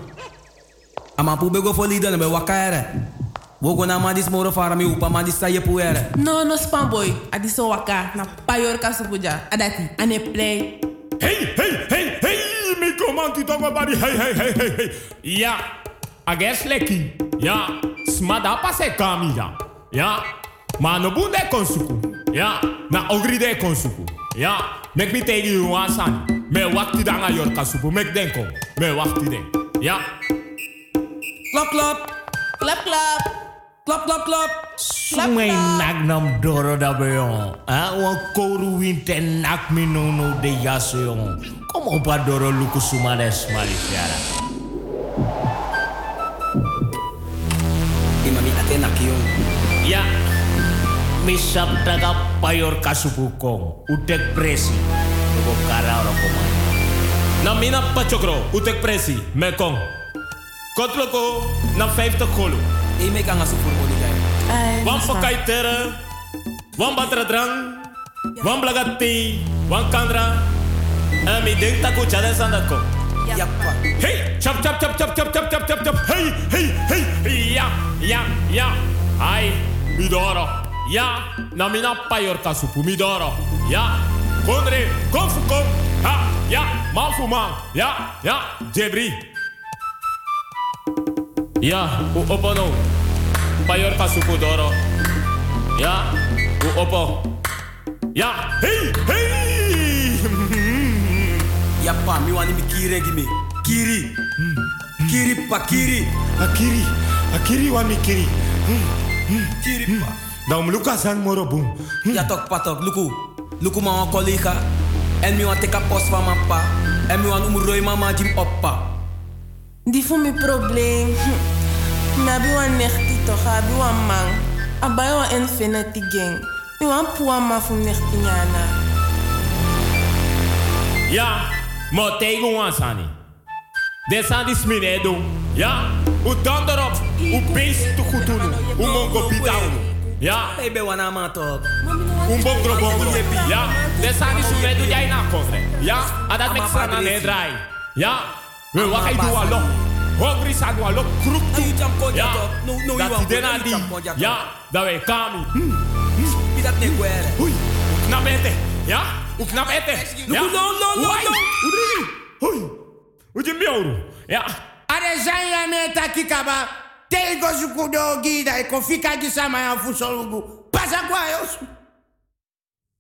Ama 1.17 1.37
pu 1.37 1.51
bego 1.51 1.75
fo 1.75 1.85
lida 1.85 2.11
na 2.11 2.17
be 2.17 2.25
wakare. 2.25 3.18
Wogo 3.61 3.87
na 3.87 3.99
mandis 3.99 4.31
moro 4.31 4.53
fara 4.53 4.77
mi 4.77 4.85
upa 4.85 5.09
mandis 5.11 5.35
sa 5.35 5.49
ye 5.49 5.61
puere. 5.61 6.17
No, 6.17 6.45
no 6.45 6.57
spam 6.57 6.89
boy. 6.91 7.13
Adi 7.33 7.49
so 7.49 7.69
waka. 7.69 8.13
Na 8.15 8.25
payor 8.25 8.79
ka 8.79 8.93
supuja. 8.93 9.51
Adati. 9.51 9.99
Ane 9.99 10.21
play. 10.33 10.81
Hey, 11.21 11.45
hey, 11.57 11.87
hey, 11.91 12.19
hey! 12.23 12.75
Mi 12.79 12.93
comanti 12.95 13.45
tongo 13.45 13.75
bari. 13.75 13.97
Hey, 13.97 14.17
hey, 14.17 14.33
hey, 14.33 14.53
hey, 14.53 14.71
hey. 14.77 14.91
Ja. 15.23 15.59
Ages 16.27 16.65
leki. 16.67 17.13
Ja. 17.41 17.67
Smada 18.07 18.63
pase 18.63 18.95
kami 18.97 19.35
ja. 19.35 20.23
Ma 20.79 20.99
no 20.99 21.11
bunde 21.11 21.43
konsuku. 21.51 21.99
Ja. 22.33 22.61
Na 22.91 23.09
ogri 23.11 23.39
de 23.39 23.57
konsuku. 23.57 24.07
Ja. 24.37 24.55
Mek 24.95 25.13
mi 25.13 25.21
tegi 25.21 25.55
you 25.55 25.75
ansani. 25.75 26.31
Me 26.53 26.61
wakti 26.61 27.03
danga 27.03 27.29
yor 27.35 27.51
kasupu. 27.51 27.91
Mek 27.91 28.15
denko. 28.15 28.47
Me 28.79 28.95
wakti 28.95 29.29
den. 29.29 29.45
Ja. 29.83 29.99
Klap, 31.53 31.71
klap. 31.71 31.99
Klap, 32.61 32.79
klap. 32.85 33.48
Klap, 33.89 34.05
klap, 34.05 34.29
klap. 34.29 34.51
Sumay 34.77 35.49
nagnam 35.81 36.45
doro 36.45 36.77
da 36.77 36.93
beyon. 36.93 37.57
Ah, 37.65 37.97
wan 37.97 38.21
koru 38.37 38.77
winte 38.77 39.17
nak 39.41 39.73
mi 39.73 39.89
no 39.89 40.13
no 40.13 40.37
de 40.45 40.53
yaso 40.61 41.09
yon. 41.09 41.41
Como 41.73 41.97
pa 42.05 42.21
doro 42.21 42.53
luku 42.53 42.77
sumades 42.85 43.49
malisiara. 43.49 44.45
Imami 48.29 48.53
ate 48.61 48.77
nakiyon. 48.77 49.23
Ya. 49.89 50.05
Mi 51.25 51.41
sabdaga 51.41 52.13
payor 52.45 52.85
kasupukong. 52.85 53.89
Utek 53.89 54.37
presi. 54.37 54.77
Luko 55.33 55.57
kara 55.65 56.05
ora 56.05 56.13
komay. 56.13 56.51
Na 57.41 57.57
mina 57.57 57.81
pachokro. 57.97 58.37
Utek 58.53 58.85
presi. 58.85 59.17
Mekong. 59.33 59.81
Kotloko. 60.77 61.49
Na 61.81 61.89
50 61.89 62.29
golo. 62.37 62.61
E 63.01 63.11
me 63.11 63.23
kanga 63.23 63.47
supur 63.47 63.73
mo 63.73 63.85
ligay. 63.87 64.15
Wan 64.85 64.99
pakai 65.01 65.45
tere. 65.47 65.95
Wan 66.77 66.97
batra 66.97 67.25
drang. 67.25 67.79
Wan 68.43 68.61
blagati. 68.61 69.39
Wan 69.71 69.91
kandra. 69.91 70.43
En 71.27 71.45
mi 71.45 71.55
denk 71.55 71.81
taku 71.83 72.03
chale 72.11 72.35
sandako. 72.35 72.83
Yappa. 73.37 73.71
Hey, 74.03 74.39
chap 74.41 74.63
chap 74.63 74.81
chap 74.81 74.97
chap 74.99 75.15
chap 75.15 75.33
chap 75.33 75.51
chap 75.51 75.67
chap 75.69 75.81
chap. 75.85 75.97
Hey, 76.11 76.33
hey, 76.51 76.67
hey. 76.89 77.05
Ja, 77.55 77.71
ja, 78.01 78.23
ja. 78.51 78.69
Ai, 79.21 79.53
midoro. 79.99 80.49
Ja, 80.91 81.23
na 81.55 81.69
mina 81.69 81.95
payor 82.09 82.39
kasupu 82.43 82.83
midoro. 82.83 83.31
Ja, 83.71 84.01
kondre, 84.47 84.89
konfu 85.13 85.41
kom. 85.47 85.67
Ha, 86.03 86.15
ja, 86.51 86.63
man 86.95 87.13
fu 87.13 87.27
man. 87.29 87.53
Ja, 87.75 88.19
ja, 88.25 88.59
jebri. 88.75 89.13
Ja, 91.61 91.89
u 92.15 92.21
opo 92.33 92.55
no. 92.55 92.71
Payor 93.67 93.97
kasupu 93.99 94.37
doro. 94.39 94.71
Ja, 95.81 96.13
u 96.63 96.81
opo. 96.81 97.23
Ja, 98.15 98.59
hey, 98.61 98.93
hey. 99.07 100.19
Yappa, 101.87 102.21
mi 102.27 102.33
wani 102.33 102.53
mi 102.53 102.63
kiri 102.63 103.01
gimi. 103.01 103.25
Kiri. 103.67 104.15
Kiri 105.11 105.35
pa 105.51 105.59
kiri. 105.67 106.07
Akiri, 106.41 106.83
akiri 107.35 107.71
wa 107.71 107.83
mikiri. 107.85 108.27
Kiri 109.65 109.99
pa. 110.01 110.13
Dan 110.49 110.71
luka 110.71 110.97
san 110.97 111.19
moro 111.19 111.45
boom. 111.45 111.67
Ja 112.15 112.25
tok 112.25 112.49
patok, 112.49 112.81
luku. 112.81 113.11
Luku 113.61 113.81
ma 113.81 113.91
wan 113.91 114.11
collega. 114.11 114.55
En 115.23 115.37
mi 115.37 115.45
wan 115.45 115.59
teka 115.61 115.81
post 115.89 116.11
van 116.11 116.23
pa. 116.49 116.63
En 117.11 117.21
mi 117.21 117.29
wan 117.29 117.43
umroi 117.43 117.81
mama 117.81 118.13
jim 118.13 118.31
oppa. 118.39 118.98
Die 119.91 120.05
voor 120.05 120.19
mijn 120.19 120.35
probleem. 120.35 121.15
Nabi 122.25 122.53
wan 122.57 122.77
nechti 122.77 123.19
toch, 123.25 123.47
abi 123.47 123.73
wan 123.77 124.07
man. 124.07 124.29
Abai 124.81 125.13
wan 125.13 125.31
infinity 125.31 126.01
gang. 126.01 126.49
Mi 126.79 126.87
wan 126.87 127.07
puwa 127.17 127.39
ma 127.41 127.61
fu 127.61 127.75
nechti 127.75 128.17
nyana. 128.17 128.65
Ja, 131.11 131.41
maar 131.91 132.19
tegen 132.19 132.55
ons 132.57 132.77
sani. 132.77 133.07
De 134.09 134.23
san 134.29 134.47
dis 134.47 134.65
minedo. 134.65 135.17
Ja, 135.53 135.83
u 136.27 136.35
dan 136.43 136.69
erop. 136.69 137.01
U 137.21 137.43
beest 137.53 137.97
te 137.97 138.03
goed 138.03 138.27
doen. 138.27 138.53
U 138.79 138.87
mongo 138.87 139.27
pitao. 139.27 139.61
Ja, 140.19 140.45
be 140.73 140.85
wana 140.85 141.11
ma 141.11 141.31
tok. 141.31 141.61
un 142.31 142.43
bongro 142.43 142.79
bongro. 142.79 143.11
Ja, 143.49 143.67
de 144.01 144.13
san 144.19 144.37
dis 144.37 144.47
minedo 144.61 144.85
jij 144.85 145.07
na 145.07 145.23
kofre. 145.31 145.59
Ja, 145.81 145.99
adat 146.29 146.53
mek 146.53 146.63
san 146.73 146.89
na 146.89 147.01
nedrai. 147.01 147.51
Ja, 147.95 148.19
we 148.73 148.85
wakai 148.85 149.15
dua 149.15 149.45
lo. 149.49 149.61
Hungry 150.19 150.53
sa 150.53 150.73
dua 150.73 150.91
lo. 150.91 151.05
Kruk 151.23 151.43
tu. 151.55 151.63
Ya. 152.15 152.33
Dat 152.97 153.19
die 153.19 153.27
dena 153.27 153.59
di. 153.59 153.75
Ja. 154.17 154.45
Dat 154.71 154.83
wij 154.85 154.99
kami. 155.01 155.45
Hmm. 155.53 155.77
Pidat 156.55 156.79
ne 156.79 156.89
guere. 156.97 157.29
Hui. 157.37 157.53
Uknap 158.03 158.27
ete. 158.27 158.53
Ja. 158.87 159.03
Uknap 159.39 159.69
ete. 159.69 159.97
Ja. 160.27 160.41
No, 160.41 160.51
no, 160.51 160.73
no, 160.79 161.01
no. 161.01 161.09
Uri. 161.67 162.07
Hui. 162.39 162.71
Uji 163.33 163.53
mioru. 163.53 163.97
Ja. 164.27 164.45
Are 164.87 165.17
zanya 165.25 165.67
me 165.69 165.91
takikaba. 165.95 166.69
Tego 167.09 167.53
zukudo 167.59 168.21
gida. 168.23 168.59
Ikofika 168.59 169.17
gisama 169.17 169.59
ya 169.61 169.77
fusolugu. 169.79 170.43
Pasa 170.71 171.03
kwa 171.09 171.29
yosu. 171.29 171.67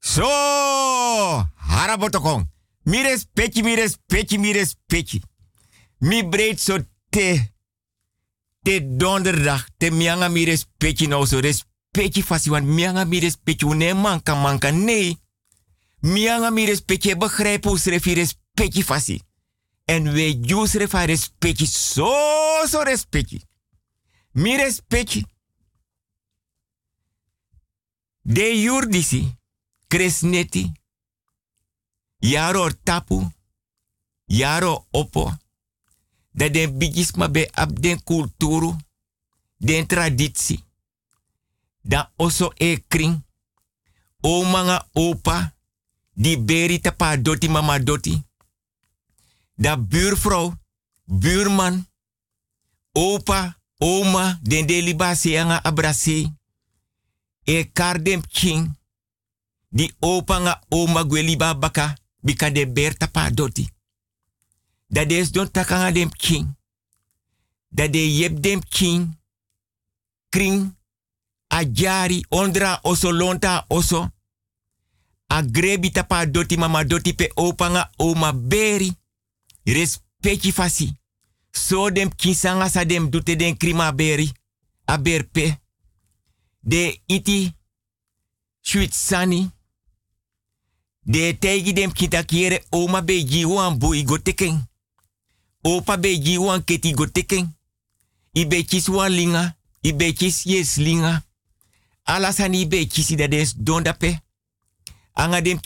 Zo, 0.00 0.22
so, 0.22 1.46
harabotokong. 1.56 2.46
Mires 2.86 3.26
pechi, 3.34 3.62
mires 3.62 3.98
pechi, 4.08 4.38
mires 4.38 4.76
pechi. 4.86 5.22
Mi 5.98 6.28
breed 6.28 6.60
so 6.60 6.78
te. 7.08 7.52
Te 8.62 8.96
donderdag, 8.96 9.68
te 9.76 9.90
mianga 9.90 10.28
mi 10.28 10.44
respecti 10.44 11.06
nou 11.06 11.26
so 11.26 11.40
respecti 11.40 12.22
fasi, 12.22 12.50
want 12.50 12.66
mianga 12.66 13.04
mi 13.04 13.20
respecti 13.20 13.64
une 13.64 13.94
manka 13.94 14.34
manka, 14.34 14.70
nee. 14.70 15.16
Mianga 16.00 16.50
mi 16.50 16.66
respecti, 16.66 17.16
begrijp 17.16 17.64
hoe 17.64 17.78
schreef 17.78 18.04
respecti 18.04 18.84
fasi. 18.84 19.22
En 19.84 20.12
we 20.12 20.38
juist 20.40 20.74
refa 20.74 21.04
respecti, 21.04 21.66
so 21.66 22.12
so 22.66 22.82
respecti. 22.82 23.40
Mi 24.32 24.56
respecti. 24.56 25.24
De 28.22 28.60
jurdisi, 28.60 29.38
kresneti, 29.86 30.72
yaro 32.18 32.70
tapu, 32.82 33.32
yaro 34.24 34.86
opo, 34.90 35.36
dat 36.38 36.54
den 36.54 36.78
bigisma 36.78 37.28
be 37.28 37.48
ab 37.52 37.80
den 37.82 38.02
kulturu, 38.04 38.76
den 39.56 39.86
traditie, 39.86 40.64
dan 41.82 42.10
oso 42.16 42.52
e 42.56 42.78
kring, 42.88 43.24
o 44.20 44.44
manga 44.44 44.86
opa, 44.92 45.54
di 46.12 46.38
beri 46.38 46.80
tapa 46.80 47.16
doti 47.16 47.48
mama 47.48 47.78
doti, 47.78 48.14
da 49.54 49.76
buurvrouw, 49.76 50.54
buurman, 51.04 51.86
opa, 52.92 53.58
oma, 53.78 54.38
den 54.42 54.66
de 54.66 54.82
libase 54.82 55.38
anga 55.40 55.62
abrase, 55.62 56.32
e 57.44 57.64
kardem 57.72 58.22
king, 58.28 58.70
di 59.68 59.90
opa 59.98 60.38
nga 60.38 60.60
oma 60.68 61.04
gweliba 61.04 61.54
baka, 61.54 61.94
bika 62.20 62.50
de 62.50 62.66
ber 62.66 62.96
tapa 62.96 63.30
doti. 63.30 63.77
Da 64.88 65.04
des 65.04 65.30
don 65.32 65.50
takanga 65.50 65.92
dem 65.92 66.10
king. 66.10 66.56
Da 67.68 67.88
de 67.88 67.98
yep 67.98 68.40
dem 68.40 68.60
king. 68.68 69.18
Kring. 70.28 70.76
Jari 71.72 72.24
ondra 72.28 72.78
oso 72.82 73.10
lonta 73.10 73.64
oso. 73.68 74.10
A 75.26 75.42
grebi 75.42 75.90
tapa 75.90 76.26
doti 76.26 76.56
mama 76.56 76.84
doti 76.84 77.14
pe 77.14 77.30
opa 77.34 77.68
nga 77.68 77.90
oma 77.96 78.32
beri. 78.32 78.92
Respecti 79.64 80.52
fasi. 80.52 80.96
So 81.50 81.90
dem 81.90 82.14
kinsanga 82.14 82.68
sa 82.68 82.84
dem 82.84 83.10
dute 83.10 83.36
den 83.36 83.56
krima 83.56 83.92
beri. 83.92 84.32
A 84.84 84.98
berpe. 84.98 85.60
De 86.60 87.00
iti. 87.06 87.56
Sweet 88.60 88.94
sani. 88.94 89.50
De 91.02 91.38
tegi 91.38 91.72
dem 91.72 91.92
kita 91.92 92.22
kiere 92.22 92.64
oma 92.70 93.02
beji 93.02 93.44
wan 93.44 93.78
bui 93.78 94.04
go. 94.04 94.18
Opa 95.64 95.96
beji 95.96 96.38
wan 96.38 96.64
keti 96.64 96.92
go 96.94 97.06
teken. 97.06 97.48
I 98.34 98.44
bechis 98.46 98.88
wan 98.88 99.12
linga. 99.12 99.56
I 99.82 99.92
bechis 99.92 100.46
yes 100.46 100.76
linga. 100.76 101.22
Alasani 102.04 102.66
be 102.66 102.86
kisi 102.86 103.16
da 103.16 103.26
des 103.28 103.54
donda 103.56 103.92
pe. 103.92 104.18
Anga 105.14 105.40
dem 105.40 105.58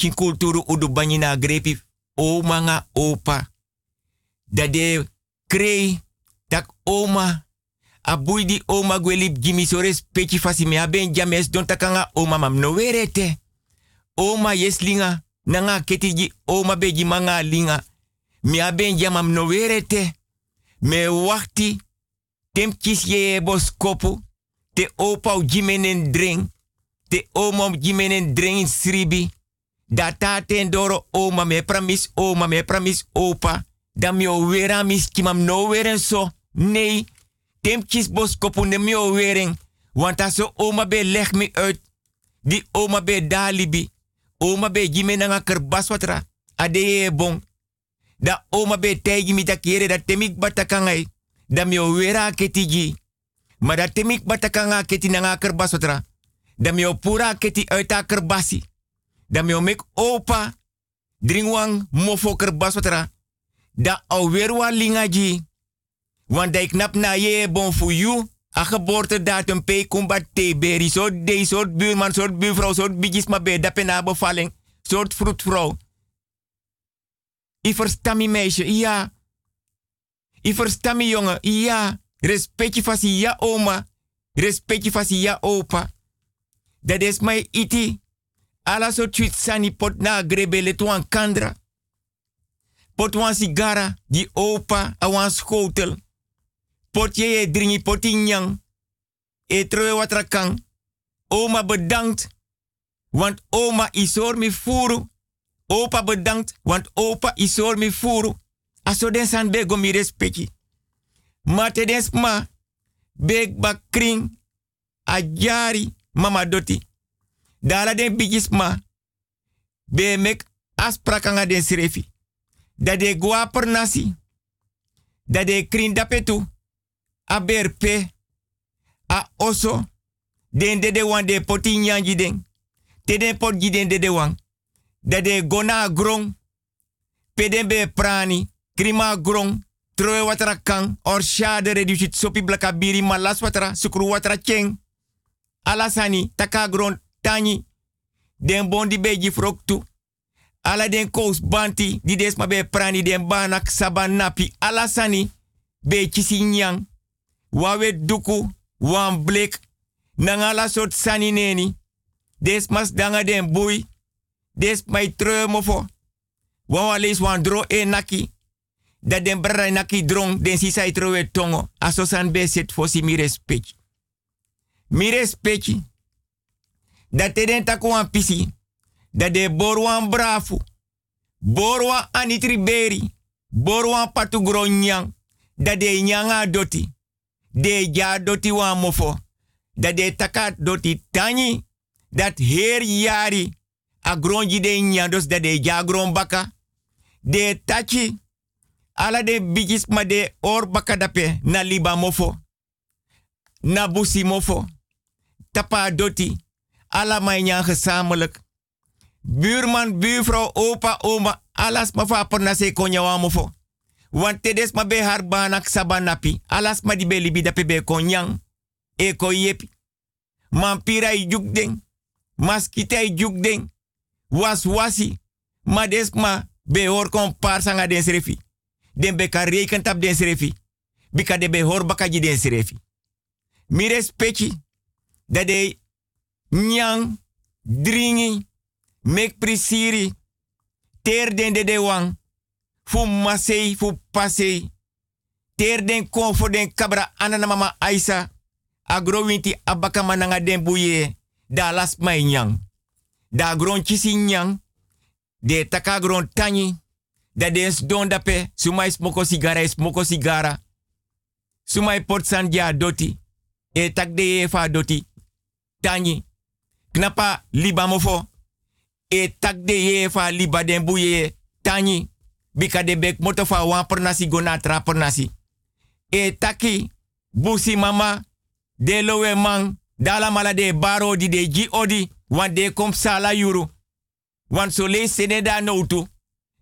udu 0.68 0.88
banyina 0.88 1.36
grepi 1.36 1.78
oma 2.16 2.60
nga 2.60 2.86
opa. 2.94 3.48
Da 4.46 4.66
de 4.68 5.04
krei 5.48 6.00
tak 6.48 6.68
oma. 6.84 7.44
Abui 8.02 8.44
di 8.44 8.62
oma 8.66 8.98
gweli 8.98 9.30
jimi 9.40 9.66
sores 9.66 10.02
peki 10.12 10.38
fasi 10.38 10.66
me 10.66 10.78
aben 10.78 11.14
james 11.14 11.50
don 11.50 11.66
takanga 11.66 12.10
oma 12.14 12.38
mam 12.38 12.58
no 12.58 12.72
werete. 12.72 13.36
Oma 14.16 14.54
yeslinga 14.54 15.22
nanga 15.44 15.80
ketiji 15.80 16.32
oma 16.46 16.76
beji 16.76 17.04
manga 17.04 17.42
linga. 17.42 17.84
Mi 18.42 18.60
aben 18.60 18.98
jamam 18.98 19.32
no 19.32 19.46
werete. 19.46 20.12
Me 20.78 21.08
wakti 21.08 21.76
tem 22.52 22.76
kis 22.76 23.04
ye 23.04 23.40
bos 23.40 23.70
kopu. 23.76 24.20
Te 24.72 24.90
opa 24.96 25.36
jimenen 25.46 26.12
drink. 26.12 26.50
Te 27.08 27.28
oma 27.32 27.70
jimenen 27.80 28.34
drink 28.34 28.68
sribi. 28.68 29.30
Da 29.86 30.12
taten 30.12 30.70
doro 30.70 31.06
oma 31.10 31.44
me 31.44 31.62
pramis 31.62 32.10
oma 32.14 32.46
me 32.46 32.62
pramis 32.64 33.04
opa. 33.12 33.62
Da 33.92 34.12
mi 34.12 34.26
o 34.26 34.46
wera 34.46 34.82
mis 34.82 35.08
kimam 35.08 35.44
no 35.44 35.68
weren 35.68 35.98
so. 35.98 36.30
Nee. 36.52 37.04
Tem 37.60 37.86
kis 37.86 38.10
bos 38.10 38.38
kopu 38.38 38.64
ne 38.64 38.78
mi 38.78 38.94
o 38.94 39.12
weren. 39.12 39.56
Want 39.92 40.20
aso 40.20 40.52
oma 40.56 40.86
be 40.86 41.04
leg 41.04 41.32
me 41.32 41.50
uit. 41.52 41.80
Di 42.40 42.62
oma 42.72 43.02
be 43.02 43.26
dalibi. 43.26 43.90
Oma 44.38 44.70
be 44.70 44.88
jimena 44.88 45.26
nga 45.26 45.40
kerbas 45.40 45.88
watra. 45.88 46.22
Ade 46.56 46.78
ye 46.78 47.10
bon. 47.10 47.42
Da 48.22 48.44
oma 48.50 48.78
be 48.78 49.00
tegi 49.02 49.34
mi 49.34 49.42
takere 49.44 49.88
da 49.88 49.98
temik 49.98 50.38
batakangai. 50.38 51.06
Da 51.46 51.64
mi 51.64 51.78
wera 51.80 52.30
ketiji. 52.30 52.94
Maar 53.58 53.76
dat 53.76 53.94
temik 53.94 54.24
batakanga 54.24 54.82
keti 54.82 55.08
nanga 55.08 55.36
kerbas 55.36 55.70
watra. 55.70 56.04
Da 56.56 56.72
mi 56.72 56.98
pura 56.98 57.34
keti 57.34 57.66
uit 57.66 57.92
a 57.92 58.02
kerbasi. 58.02 58.62
Da 59.26 59.42
mi 59.42 59.60
mek 59.60 59.82
opa. 59.94 60.54
Dringwang 61.18 61.86
mofo 61.90 62.36
kerbas 62.36 62.74
watra. 62.74 63.10
Da 63.72 64.04
alweer 64.06 64.70
lingaji. 64.70 65.40
Want 66.26 66.56
ik 66.56 66.68
knap 66.68 66.94
na 66.94 67.12
je 67.12 67.48
bon 67.50 67.72
voor 67.72 67.92
you. 67.92 68.28
A 68.56 68.64
geboortedatum 68.64 69.64
kumbat 69.88 70.24
T-berry. 70.32 70.88
Soort 70.88 71.26
de 71.26 71.44
soort 71.44 71.76
buurman, 71.76 72.12
soort 72.12 72.38
buurvrouw, 72.38 72.72
soort 72.72 73.00
bijis 73.00 73.26
maar 73.26 73.42
bij. 73.42 73.60
Dat 73.60 74.04
bevalling. 74.04 74.54
Soort 74.82 75.14
vroedvrouw. 75.14 75.76
I 77.62 77.74
versta 77.74 78.14
mi 78.14 78.28
meisje, 78.28 78.64
ja. 78.64 79.12
I 80.42 80.54
versta 80.54 80.94
mi 80.94 81.08
jongen, 81.08 81.38
ja. 81.42 82.02
Respectje 82.22 82.82
vasi 82.82 83.20
ja 83.20 83.36
oma. 83.38 83.86
Respectje 84.34 84.90
vasi 84.90 85.22
ja 85.22 85.38
opa. 85.40 85.90
Dat 86.80 87.02
is 87.02 87.20
mijn 87.20 87.46
iti. 87.50 88.00
Ala 88.62 88.90
so 88.90 89.08
tweet 89.08 89.34
sani 89.34 89.74
pot 89.74 89.98
na 89.98 90.22
grebele 90.22 90.74
tuan 90.74 91.08
kandra. 91.08 91.54
Pot 92.94 93.14
wan 93.14 93.34
sigara, 93.34 93.96
di 94.06 94.28
opa, 94.32 94.94
a 94.98 95.10
wan 95.10 95.30
schotel. 95.30 95.96
Pot 96.90 97.16
je 97.16 97.50
dringi 97.50 97.82
poti 97.82 98.14
nyang. 98.14 98.62
E 99.46 99.66
troe 99.66 99.92
watrakang. 99.92 100.64
Oma 101.28 101.64
bedankt. 101.64 102.28
Want 103.10 103.42
oma 103.48 103.88
isor 103.90 104.36
mi 104.36 104.52
furu. 104.52 105.08
Opa 105.72 106.02
bedankt, 106.02 106.58
want 106.62 106.90
opa 106.94 107.32
isor 107.34 107.76
mi 107.78 107.90
furu. 107.90 108.34
Aso 108.82 109.10
den 109.10 109.26
san 109.26 109.50
bego 109.50 109.76
mi 109.76 109.90
respecti. 109.90 110.48
Mate 111.42 111.84
den 111.84 112.02
sma. 112.02 112.48
Beg 113.12 113.58
bak 113.60 113.82
kring. 113.90 114.38
A 115.04 115.20
jari 115.34 115.94
mama 116.10 116.44
doti. 116.46 116.80
Dala 117.58 117.94
den 117.94 118.16
bigis 118.16 118.48
ma. 118.48 118.76
Be 119.84 120.16
mek 120.16 120.44
den 121.48 121.62
srefi. 121.62 122.04
Da 122.74 122.96
de 122.96 123.18
gua 123.18 123.46
per 123.46 123.66
nasi. 123.66 124.14
Da 125.24 125.44
de 125.44 125.68
kring 125.68 125.94
dapetu. 125.94 126.46
A 127.24 127.40
berpe. 127.40 128.10
A 129.06 129.30
oso. 129.36 129.84
Den 130.50 130.80
de 130.80 130.92
de 130.92 131.02
wan 131.02 131.26
de 131.26 131.40
poti 131.40 131.76
nyanji. 131.76 132.16
Te 133.04 133.16
den 133.18 133.36
pot 133.36 133.60
den 133.60 133.88
de 133.88 133.98
de. 133.98 134.41
Da 135.02 135.20
de 135.20 135.46
gona 135.46 135.88
grong. 135.88 136.36
Peden 137.34 137.68
be 137.68 137.86
prani. 137.94 138.48
Krima 138.74 139.16
grong. 139.16 139.64
Troe 139.94 140.20
watara 140.24 140.56
kang. 140.62 140.98
Or 141.02 141.22
shade 141.22 141.72
reducit 141.72 142.14
sopi 142.14 142.42
blaka 142.42 142.72
biri 142.72 143.02
malas 143.02 143.40
watara. 143.40 143.74
Sukru 143.74 144.08
watara 144.08 144.36
cheng. 144.36 144.78
Alasani. 145.62 146.32
Taka 146.34 146.68
grong. 146.68 146.98
Tani. 147.20 147.64
Den 148.36 148.68
bondi 148.68 148.98
beji 148.98 149.30
froktu. 149.32 149.82
Ala 150.62 150.88
den 150.88 151.10
kous 151.10 151.40
banti. 151.40 152.00
Di 152.04 152.16
des 152.16 152.36
ma 152.36 152.46
be 152.46 152.64
prani 152.64 153.02
den 153.02 153.26
banak 153.28 153.70
saban 153.70 154.16
napi. 154.16 154.52
Alasani. 154.58 155.30
Be 155.80 156.08
chisi 156.08 156.40
nyang. 156.40 156.86
Wawe 157.50 157.92
duku. 157.92 158.50
Wan 158.78 159.24
blik. 159.24 159.58
Nangala 160.16 160.68
sot 160.68 160.92
sani 160.92 161.32
neni. 161.32 161.76
Des 162.38 162.68
mas 162.68 162.92
danga 162.92 163.24
den 163.24 163.52
bui. 163.52 163.86
Des 164.52 164.82
mai 164.86 165.14
treu 165.14 165.48
mofo. 165.48 165.86
Wan 166.66 166.86
wa 166.86 166.98
lees 166.98 167.18
wan 167.18 167.42
dro 167.42 167.64
e 167.66 167.84
naki. 167.84 168.30
Dat 169.00 169.24
den 169.24 169.40
brada 169.40 169.70
naki 169.70 170.04
drong 170.04 170.42
den 170.42 170.58
sisa 170.58 170.92
trowe 170.92 171.30
tongo. 171.30 171.68
Aso 171.78 172.04
san 172.04 172.30
be 172.32 172.46
set 172.46 172.72
fosi 172.72 173.02
mi 173.02 173.16
respect. 173.16 173.74
Mi 174.88 175.10
respect. 175.10 175.72
Dat 177.08 177.34
te 177.34 177.46
den 177.46 177.64
taku 177.64 177.88
wan 177.88 178.10
pisi. 178.10 178.54
Dat 179.10 179.34
de 179.34 179.50
borwan 179.50 180.08
brafu. 180.08 180.58
Borwan 181.38 182.08
anitriberi. 182.10 183.14
Borwan 183.48 184.12
patu 184.12 184.44
gronyang. 184.44 185.14
Dat 185.54 185.80
de 185.80 186.00
nyanga 186.02 186.46
doti. 186.46 186.92
De 187.50 187.88
ja 187.92 188.18
doti 188.18 188.52
wan 188.52 188.78
mofo. 188.78 189.16
Dat 189.74 189.96
de 189.96 190.14
takat 190.16 190.54
doti 190.58 191.02
tani. 191.10 191.64
Dat 192.08 192.38
her 192.38 192.82
yari. 192.82 193.60
A 194.02 194.16
gronji 194.16 194.60
de 194.60 194.68
nyandos 194.68 195.26
dat 195.26 195.42
de 195.42 195.62
ja 195.62 195.82
gron 195.82 196.12
baka. 196.12 196.52
De 197.20 197.62
tachi. 197.64 198.20
Ala 198.92 199.22
de 199.22 199.42
bigis 199.42 199.86
ma 199.86 200.04
de 200.04 200.34
or 200.40 200.68
baka 200.70 200.96
dape 200.96 201.38
na 201.42 201.62
liba 201.62 201.96
mofo. 201.96 202.34
Na 203.60 203.88
busi 203.88 204.24
mofo. 204.24 204.64
Tapa 205.50 205.90
doti. 205.90 206.36
Ala 206.88 207.20
mijn 207.20 207.44
nyan 207.44 207.64
gezamenlijk. 207.64 208.40
Buurman, 209.20 209.98
buurvrouw, 209.98 210.50
opa, 210.52 210.98
oma. 211.00 211.42
Alas 211.52 211.92
ma 211.92 212.06
fa 212.06 212.26
na 212.38 212.54
se 212.54 212.72
konya 212.72 213.02
wa 213.02 213.18
mofo. 213.18 213.50
Want 214.10 214.42
tedes 214.42 214.72
ma 214.72 214.84
be 214.84 215.02
har 215.02 215.28
banak 215.28 215.68
sabanapi. 215.68 216.40
Alas 216.46 216.80
ma 216.80 216.94
di 216.94 217.06
be 217.06 217.20
libi 217.20 217.42
dape 217.42 217.64
be 217.64 217.84
konyang. 217.84 218.40
E 218.96 219.16
ko 219.16 219.30
yepi. 219.30 219.70
Man 220.50 220.82
pira 220.82 221.12
i 221.12 221.26
juk 221.26 221.52
ding. 221.52 221.84
Maskita 222.34 223.02
i 223.02 223.14
juk 223.14 223.40
ding. 223.40 223.70
Was 224.32 224.64
wasi. 224.64 225.18
Ma 225.62 225.86
des 225.86 226.10
ma 226.14 226.42
be 226.64 226.88
hor 226.88 227.08
kon 227.12 227.36
par 227.38 227.62
sanga 227.62 227.86
den 227.86 228.02
srefi. 228.02 228.38
Den 228.94 229.16
be 229.16 229.28
ka 229.28 229.44
reken 229.44 229.82
tap 229.82 230.00
den 230.00 230.14
srefi. 230.14 230.52
Bika 231.12 231.38
de 231.38 231.48
be 231.48 231.60
hor 231.62 231.84
baka 231.84 232.08
ji 232.08 232.20
den 232.20 232.38
srefi. 232.38 232.76
Mi 233.66 233.88
respecti. 233.88 234.50
Dat 235.26 235.46
de 235.46 235.78
nyang, 236.52 237.20
dringi, 237.62 238.46
mek 239.00 239.38
prisiri, 239.38 240.12
ter 241.02 241.34
den 241.34 241.52
de 241.52 241.64
de 241.64 241.80
wang, 241.80 242.18
fu 242.84 243.06
masei, 243.06 243.76
ter 245.54 245.84
den 245.84 246.08
kon 246.08 246.34
for 246.34 246.50
den 246.50 246.74
kabra 246.74 247.12
anana 247.16 247.46
mama 247.46 247.76
Aisa, 247.78 248.30
agro 248.82 249.24
winti 249.24 249.60
abaka 249.64 250.02
mananga 250.02 250.40
den 250.40 250.62
buye, 250.62 251.16
da 251.46 251.72
las 251.72 251.96
mai. 251.96 252.20
Da 253.32 253.56
gron 253.56 253.82
chisi 253.82 254.14
nyang, 254.14 254.58
de 255.40 255.64
taka 255.64 256.00
gron 256.00 256.28
tani, 256.34 256.76
da 257.34 257.50
den 257.50 257.72
don 257.82 258.08
dape, 258.08 258.50
sumai 258.54 258.90
smoko 258.90 259.24
sigara, 259.24 259.68
smoko 259.68 260.04
sigara, 260.04 260.58
sumai 261.64 262.00
pot 262.04 262.24
sandja 262.24 262.72
doti, 262.72 263.18
e 263.74 263.90
tak 263.92 264.14
de 264.14 264.42
efa 264.42 264.68
doti, 264.68 265.06
tani, 265.80 266.24
knapa 266.92 267.44
liba 267.52 267.86
mofo, 267.86 268.26
e 269.08 269.28
tak 269.40 269.64
de 269.64 269.72
ye 269.72 270.10
fa 270.10 270.30
liba 270.30 270.64
den 270.64 270.84
buye, 270.84 271.34
tani, 271.62 272.10
bika 272.54 272.82
de 272.82 272.96
bek 272.96 273.18
moto 273.20 273.44
fa 273.44 273.64
wan 273.64 273.86
per 273.86 274.00
nasi 274.00 274.28
gona 274.28 274.58
tra 274.58 274.80
per 274.80 274.94
nasi. 274.94 275.30
E 276.10 276.32
taki, 276.32 276.90
busi 277.32 277.76
mama, 277.76 278.20
de 278.76 279.02
lowe 279.02 279.34
man, 279.34 279.78
dala 279.98 280.30
mala 280.30 280.54
de 280.54 280.72
baro 280.72 281.16
di 281.16 281.28
de 281.28 281.68
odi, 281.70 282.10
wan 282.32 282.54
de 282.54 282.72
kom 282.72 282.92
sala 282.92 283.32
yuru. 283.34 283.66
Wan 284.48 284.70
so 284.70 284.86
le 284.86 285.06
sene 285.08 285.42
da 285.42 285.60
noutu, 285.60 286.06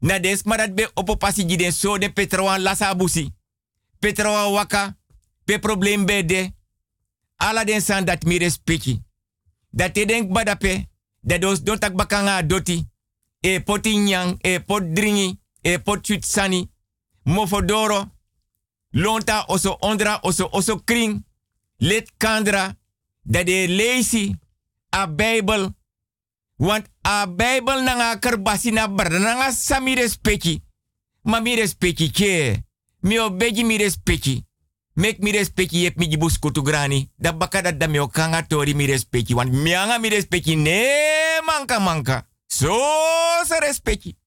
na 0.00 0.18
des 0.18 0.42
be 0.74 0.90
opo 0.94 1.16
pasi 1.16 1.44
de 1.44 2.10
petrawan 2.14 2.62
lasa 2.62 2.94
busi. 2.94 3.32
Waka, 4.54 4.96
pe 5.44 5.58
problem 5.58 6.06
be 6.06 6.24
de, 6.24 6.52
ala 7.36 7.64
den 7.64 7.80
san 7.80 8.04
dat 8.04 8.24
mi 8.24 8.38
respecti. 8.38 9.02
Dat 9.70 9.94
te 9.94 10.04
denk 10.04 10.32
badape. 10.32 10.88
Dat 11.20 11.40
dos 11.40 11.62
don 11.62 11.78
tak 11.78 11.94
bakanga 11.94 12.42
doti. 12.42 12.88
E 13.40 13.60
poti 13.60 13.96
nyang, 13.96 14.38
e 14.40 14.60
pot 14.60 14.94
dringi, 14.94 15.40
e 15.60 15.78
pot 15.78 16.06
chutsani. 16.06 16.70
Mofodoro. 17.22 18.10
Lonta 18.90 19.44
oso 19.46 19.76
ondra 19.80 20.18
oso 20.22 20.48
oso 20.50 20.80
kring. 20.84 21.26
Let 21.76 22.12
kandra. 22.16 22.78
Dat 23.22 23.46
de 23.46 23.68
leesi. 23.68 24.38
A 24.90 25.06
Bijbel. 25.06 25.74
Want 26.56 26.86
a 27.02 27.26
Bijbel 27.26 27.82
nanga 27.82 28.18
kerbasi 28.18 28.70
na 28.70 28.88
bar 28.88 29.10
nanga 29.10 29.52
sami 29.52 29.94
respecti. 29.94 30.62
Ma 31.22 31.40
mi 31.40 31.54
respecti 31.54 32.10
che. 32.10 32.64
Mi 33.00 33.18
obeji 33.18 33.64
mi 33.64 33.76
respecti. 33.76 34.44
Mek 34.94 35.18
mi 35.18 35.30
respecti 35.30 35.78
yep 35.78 35.96
mi 35.96 36.08
jibus 36.08 36.38
kutu 36.38 36.62
grani. 36.62 37.10
Da 37.16 37.32
baka 37.32 37.60
dat 37.60 37.78
da 37.78 37.86
mi 37.86 37.98
okanga 37.98 38.42
tori 38.42 38.74
mi 38.74 38.86
respecti. 38.86 39.34
Want 39.34 39.52
mi 39.52 39.74
anga 39.74 39.98
mi 39.98 40.08
respecti 40.08 40.56
ne 40.56 40.82
manka 41.46 41.78
manka. 41.78 42.28
So 42.46 42.74
se 43.44 43.58
respecti. 43.60 44.19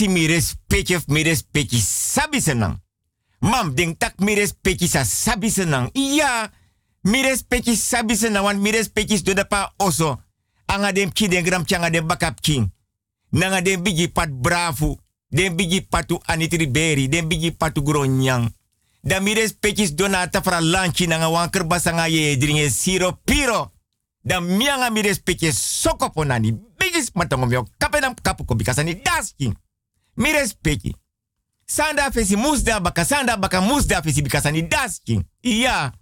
Aksi 0.00 0.08
mi 0.08 0.96
of 0.96 1.06
mi 1.08 1.22
respecti 1.22 1.78
sabi 1.80 2.40
senang. 2.40 2.80
Mam, 3.40 3.74
denk 3.74 3.98
tak 3.98 4.20
mi 4.20 4.34
respecti 4.34 4.88
sa 4.88 5.04
sabi 5.04 5.50
senang. 5.50 5.90
Ja, 5.92 6.50
mi 7.02 7.22
respecti 7.22 7.76
sabi 7.76 8.16
senang, 8.16 8.44
want 8.44 8.60
mi 8.60 8.70
respecti 8.70 9.20
do 9.22 9.34
pa 9.48 9.72
oso. 9.76 10.20
Anga 10.66 10.92
dem 10.92 11.12
ki 11.12 11.28
den 11.28 11.44
gram 11.44 11.64
changa 11.64 11.90
dem 11.90 12.06
bakap 12.06 12.40
king. 12.40 12.70
Nanga 13.30 13.60
den 13.60 13.82
bigi 13.82 14.08
pat 14.08 14.30
bravo. 14.30 14.98
Den 15.28 15.54
bigi 15.56 15.80
patu 15.80 16.18
anitri 16.26 16.66
beri, 16.66 17.08
den 17.08 17.28
bigi 17.28 17.52
patu 17.52 17.82
gronyang. 17.82 18.48
Da 19.02 19.20
mi 19.20 19.34
respecti 19.34 19.94
donata 19.94 20.42
fra 20.42 20.60
lanchi 20.60 21.06
nanga 21.06 21.28
wanker 21.28 21.66
basanga 21.66 22.08
ye 22.08 22.36
dringe 22.36 22.70
siro 22.70 23.20
piro. 23.24 23.72
Da 24.22 24.40
mianga 24.40 24.90
mi 24.90 25.02
respecti 25.02 25.52
soko 25.52 26.10
ponani. 26.10 26.52
Bigis 26.76 27.10
matongo 27.14 27.46
mio 27.46 27.66
kapenam 27.78 28.14
kapu 28.22 28.44
ko 28.44 28.54
bikasani 28.54 29.00
dasking. 29.02 29.56
Mi 30.14 30.32
respecti. 30.32 30.94
Sanda 31.64 32.10
fesi 32.10 32.36
musda 32.36 32.80
baka 32.80 33.04
sanda 33.04 33.36
baka 33.36 33.60
musda 33.60 34.02
fesi 34.02 34.22
bikasani 34.22 34.68
dasking. 34.68 35.28
Iya. 35.40 35.92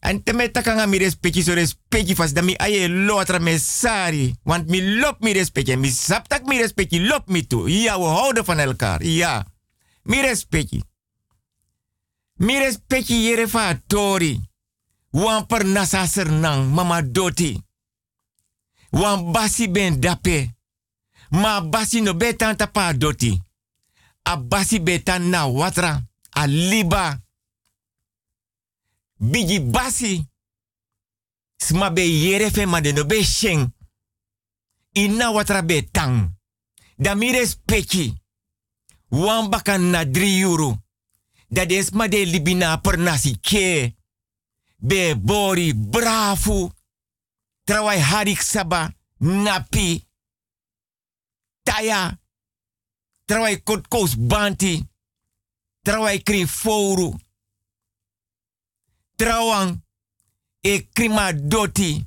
En 0.00 0.22
te 0.22 0.32
me 0.32 0.50
takanga 0.50 0.86
mi 0.86 0.98
respecti 0.98 1.42
so 1.42 1.52
fas 2.14 2.32
da 2.32 2.42
mi 2.42 2.54
aye 2.58 2.88
lotra 2.88 3.38
me 3.38 3.58
sari. 3.58 4.34
Want 4.44 4.68
mi 4.68 4.80
lop 4.98 5.20
mi 5.20 5.32
respecti. 5.32 5.76
Mi 5.76 5.90
saptak 5.90 6.44
mi 6.44 6.58
respecti 6.58 7.00
lop 7.00 7.28
mi 7.28 7.46
toe. 7.46 7.82
Ja, 7.82 7.98
we 7.98 8.04
houden 8.04 8.44
van 8.44 8.58
elkaar. 8.58 9.02
Ja. 9.02 9.46
Mi 10.02 10.20
respecti. 10.20 10.82
Mi 12.36 12.58
respecti 12.58 13.14
yere 13.14 13.48
fa 13.48 13.80
tori. 13.86 14.40
Wan 15.10 15.46
per 15.46 15.66
mama 16.72 17.02
doti. 17.02 17.62
Wan 18.90 19.32
basi 19.32 19.70
ben 19.70 20.00
dape. 20.00 20.54
Ma 21.30 21.60
basi 21.60 22.00
no 22.00 22.14
betan 22.14 22.56
tapa 22.56 22.92
doti. 22.92 23.42
A 24.22 24.36
basi 24.36 24.80
betan 24.80 25.28
na 25.28 25.46
watra. 25.46 26.02
A 26.30 26.46
liba. 26.46 27.20
Bigi 29.16 29.60
basi. 29.60 30.26
Sma 31.56 31.90
be 31.90 32.02
yere 32.02 32.50
fe 32.50 32.66
ma 32.66 32.80
no 32.80 33.04
be 33.04 33.22
sheng. 33.22 33.72
Ina 34.92 35.30
watra 35.30 35.62
be 35.62 35.90
tang. 35.90 36.38
Da 36.96 37.14
mi 37.14 37.32
respecti. 37.32 38.14
Wan 39.08 39.48
bakan 39.48 39.90
na 39.90 40.04
dri 40.04 40.40
euro. 40.40 40.82
Da 41.48 41.64
des 41.64 41.90
ma 41.90 42.08
de 42.08 42.24
libina 42.24 42.78
per 42.78 42.98
nasi 42.98 43.38
ke. 43.40 43.94
Be 44.76 45.16
bori 45.16 45.74
bravo. 45.74 46.72
Trawai 47.64 48.00
harik 48.00 48.42
saba. 48.42 48.92
Napi. 49.18 50.09
Taya. 51.70 52.18
Trawai 53.26 53.62
kotkos 53.62 54.16
banti. 54.16 54.88
Trawai 55.82 56.22
kri 56.22 56.46
fouru. 56.46 57.14
Trawang. 59.16 59.80
E 60.62 60.88
krima 60.92 61.32
doti. 61.32 62.06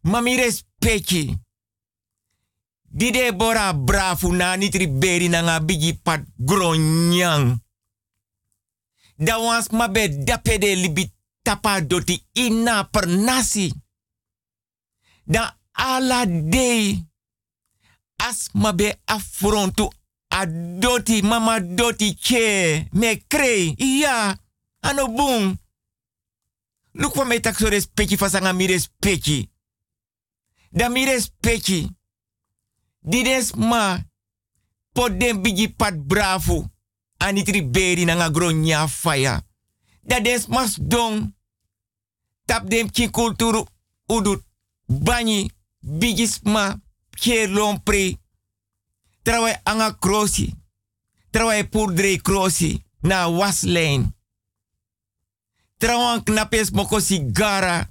Mami 0.00 0.36
respecti. 0.36 1.38
Dide 2.82 3.32
bora 3.32 3.72
bravo 3.72 4.32
na 4.32 4.56
nitri 4.56 4.86
beri 4.86 5.28
na 5.28 5.40
nga 5.42 5.60
bigi 5.60 5.94
pat 5.94 6.20
gronyang. 6.36 7.58
Da 9.16 9.38
wans 9.38 9.70
mabe 9.70 10.08
dapede 10.08 10.74
libi 10.74 11.12
tapa 11.42 11.80
doti 11.80 12.26
ina 12.32 12.84
per 12.84 13.06
nasi. 13.06 13.72
Da 15.24 15.58
ala 15.72 16.26
dei. 16.26 17.12
As 18.16 18.48
mabe 18.52 19.00
affrontu 19.04 19.90
a 20.28 20.46
doti 20.78 21.22
mama 21.22 21.60
doti 21.60 22.14
che 22.14 22.88
me 22.92 23.24
krei. 23.26 23.74
Ja, 23.76 24.36
ano. 24.80 25.56
Look 26.92 27.12
kwa 27.12 27.24
me 27.24 27.40
tak 27.40 27.56
so 27.56 27.68
fasanga 28.16 28.52
mi 28.52 28.66
respecti. 28.66 29.48
Da 30.70 30.88
mi 30.88 31.04
respecti. 31.04 31.88
Dides 33.00 33.52
ma 33.54 33.98
pot 34.92 35.18
den 35.18 35.42
bigi 35.42 35.68
pat 35.68 35.94
bravo 36.06 36.70
anitri 37.16 37.62
beri 37.62 38.04
na 38.04 38.14
nga 38.14 38.30
gronya 38.30 38.88
faya. 38.88 39.42
Da 40.02 40.20
des 40.20 40.46
mas 40.46 40.76
dong 40.80 41.34
tap 42.44 42.68
dem 42.68 42.90
ki 42.90 43.10
kulturu 43.10 43.66
udut 44.06 44.42
banyi 44.86 45.50
bigis 45.80 46.40
kier 47.14 47.48
lompre. 47.48 48.18
Trawai 49.22 49.60
anga 49.64 49.92
krosi. 49.98 50.54
Trawai 51.30 51.68
purdre 51.68 52.16
krosi 52.22 52.82
na 53.00 53.28
waslijn. 53.28 54.14
Trawai 55.78 56.22
knapes 56.22 56.70
moko 56.70 57.00
sigara. 57.00 57.90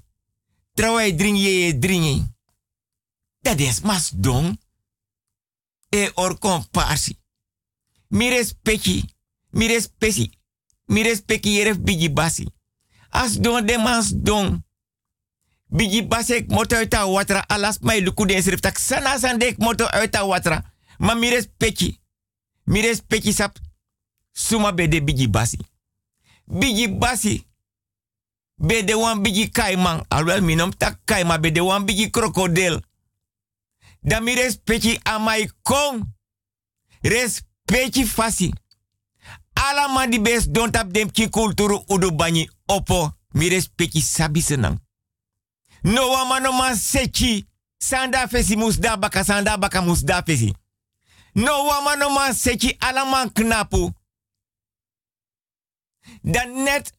Trawai 0.73 1.15
dring 1.15 1.37
ye 1.37 1.77
dringi. 1.77 2.23
Da 3.41 3.55
des 3.55 3.81
mas 3.81 4.11
dong 4.15 4.57
e 5.89 6.11
or 6.15 6.37
komparsi. 6.39 7.17
Mi 8.07 8.29
respecti, 8.29 9.03
mi 9.49 9.67
respecti, 9.67 10.29
mi 10.85 11.03
respecti 11.03 11.49
yeref 11.49 11.77
bigi 11.77 12.09
basi. 12.09 12.47
As 13.09 13.39
don 13.39 13.65
de 13.65 13.77
mas 13.77 14.11
don. 14.13 14.63
Bigi 15.73 16.01
basi 16.05 16.33
ek 16.33 16.51
moto 16.53 16.75
uit 16.75 16.93
watra 16.93 17.43
alas 17.49 17.79
mai 17.81 18.01
luku 18.01 18.25
de 18.25 18.41
srif 18.41 18.61
tak 18.61 18.77
sana 18.79 19.17
sande 19.19 19.43
ek 19.45 19.57
moto 19.57 19.85
uit 19.85 20.15
watra. 20.21 20.61
Ma 20.99 21.15
mi 21.15 21.29
respecti, 21.29 21.99
mi 22.63 22.81
respecti 22.81 23.33
sap 23.33 23.57
suma 24.31 24.71
be 24.71 24.87
de 24.87 25.01
bigi 25.01 25.27
basi. 25.27 25.57
Bigi 26.45 26.87
basi 26.87 27.47
be 28.57 28.83
de 28.83 28.93
wan 28.93 29.21
bigi 29.21 29.49
kaiman. 29.49 30.05
Alwel 30.09 30.41
minom 30.41 30.77
tak 30.77 30.99
kaima 31.05 31.39
be 31.39 31.51
de 31.51 31.63
wan 31.63 31.85
bigi 31.85 32.09
krokodil. 32.09 32.79
Da 34.01 34.19
mi 34.19 34.35
respecti 34.35 34.99
amai 35.03 35.49
kong. 35.63 36.03
Respecti 37.01 38.05
fasi. 38.05 38.53
Ala 39.53 39.87
man 39.87 40.21
bes 40.21 40.47
don 40.51 40.71
tap 40.71 40.93
dem 40.93 41.11
ki 41.11 41.29
kulturu 41.29 41.83
udu 41.87 42.11
opo. 42.65 43.11
Mi 43.33 43.49
respecti 43.49 44.01
sabi. 44.01 44.41
No 45.83 46.09
wa 46.11 46.25
mano 46.25 46.51
man 46.51 46.75
sechi. 46.75 47.47
Sanda 47.77 48.27
fesi 48.27 48.55
musda 48.55 48.97
baka 48.97 49.23
sanda 49.23 49.57
baka 49.57 49.81
musda 49.81 50.23
fesi. 50.23 50.53
No 51.35 51.65
wa 51.65 51.81
mano 51.81 52.09
man 52.09 52.33
sechi 52.33 52.77
ala 52.79 53.05
man 53.05 53.29
knapu. 53.33 53.91
Dan 56.23 56.63
net. 56.63 56.93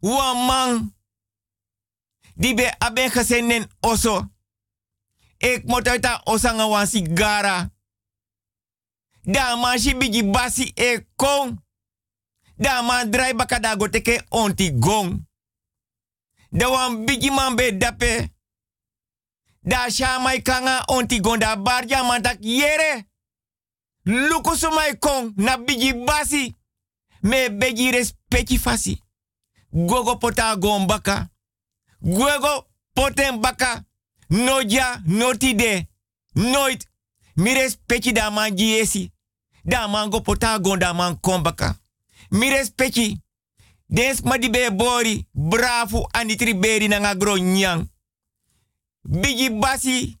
Wa 0.00 0.34
man. 0.34 0.94
Die 2.34 2.54
be 2.54 2.78
aben 2.78 3.10
gesenen 3.10 3.70
oso. 3.80 4.28
Ik 5.38 5.64
moet 5.64 6.20
osanga 6.24 6.68
wan 6.68 6.86
sigara. 6.86 7.70
Da 9.22 9.56
man 9.56 9.78
shi 9.78 9.94
bigi 9.96 10.24
basi 10.24 10.72
e 10.74 11.06
kong. 11.16 11.60
Da 12.56 12.82
man 12.82 13.10
drai 13.10 13.34
baka 13.34 13.58
da 13.58 13.76
go 13.76 13.88
teke 13.88 14.22
onti 14.28 14.78
gong. 14.78 15.28
Da 16.52 16.68
wan 16.70 17.06
bigi 17.06 17.30
man 17.30 17.56
be 17.56 17.72
dape. 17.72 18.30
Da 19.62 19.90
shamai 19.90 20.42
kanga 20.42 20.84
onti 20.88 21.20
gong 21.20 21.38
da 21.40 21.56
barja 21.56 22.02
man 22.04 22.22
tak 22.22 22.38
yere. 22.40 23.04
Luku 24.04 24.56
sumai 24.56 24.98
kong 24.98 25.32
na 25.36 25.56
bigi 25.56 25.92
basi. 25.92 26.54
Me 27.22 27.48
begi 27.48 27.90
respecti 27.90 28.58
fasi. 28.58 29.02
Gogo 29.72 30.16
pota 30.16 30.56
gon 30.56 30.86
baka. 30.86 31.28
Gogo 32.02 32.66
poten 32.94 33.40
baka. 33.40 33.84
No 34.28 34.60
ja, 34.62 35.00
no 35.06 35.34
tide. 35.34 35.88
Nooit. 36.34 36.86
Mi 37.36 37.54
respecti 37.54 38.12
da 38.12 38.30
man 38.30 38.56
giesi. 38.56 39.12
Da 39.64 39.86
man 39.88 40.10
go 40.10 40.20
pota 40.20 40.58
gon 40.58 40.78
da 40.78 40.92
man 40.92 41.20
kombaka. 41.20 41.78
Mi 42.30 42.50
respecti. 42.50 43.20
Des 43.90 44.22
ma 44.22 44.38
di 44.38 44.50
be 44.50 44.70
bori. 44.72 45.26
Bravo 45.32 46.08
anitri 46.10 46.54
beri 46.54 46.88
na 46.88 46.98
nga 46.98 47.14
gro 47.14 47.36
nyang. 47.36 47.88
Bigi 49.02 49.50
basi. 49.50 50.18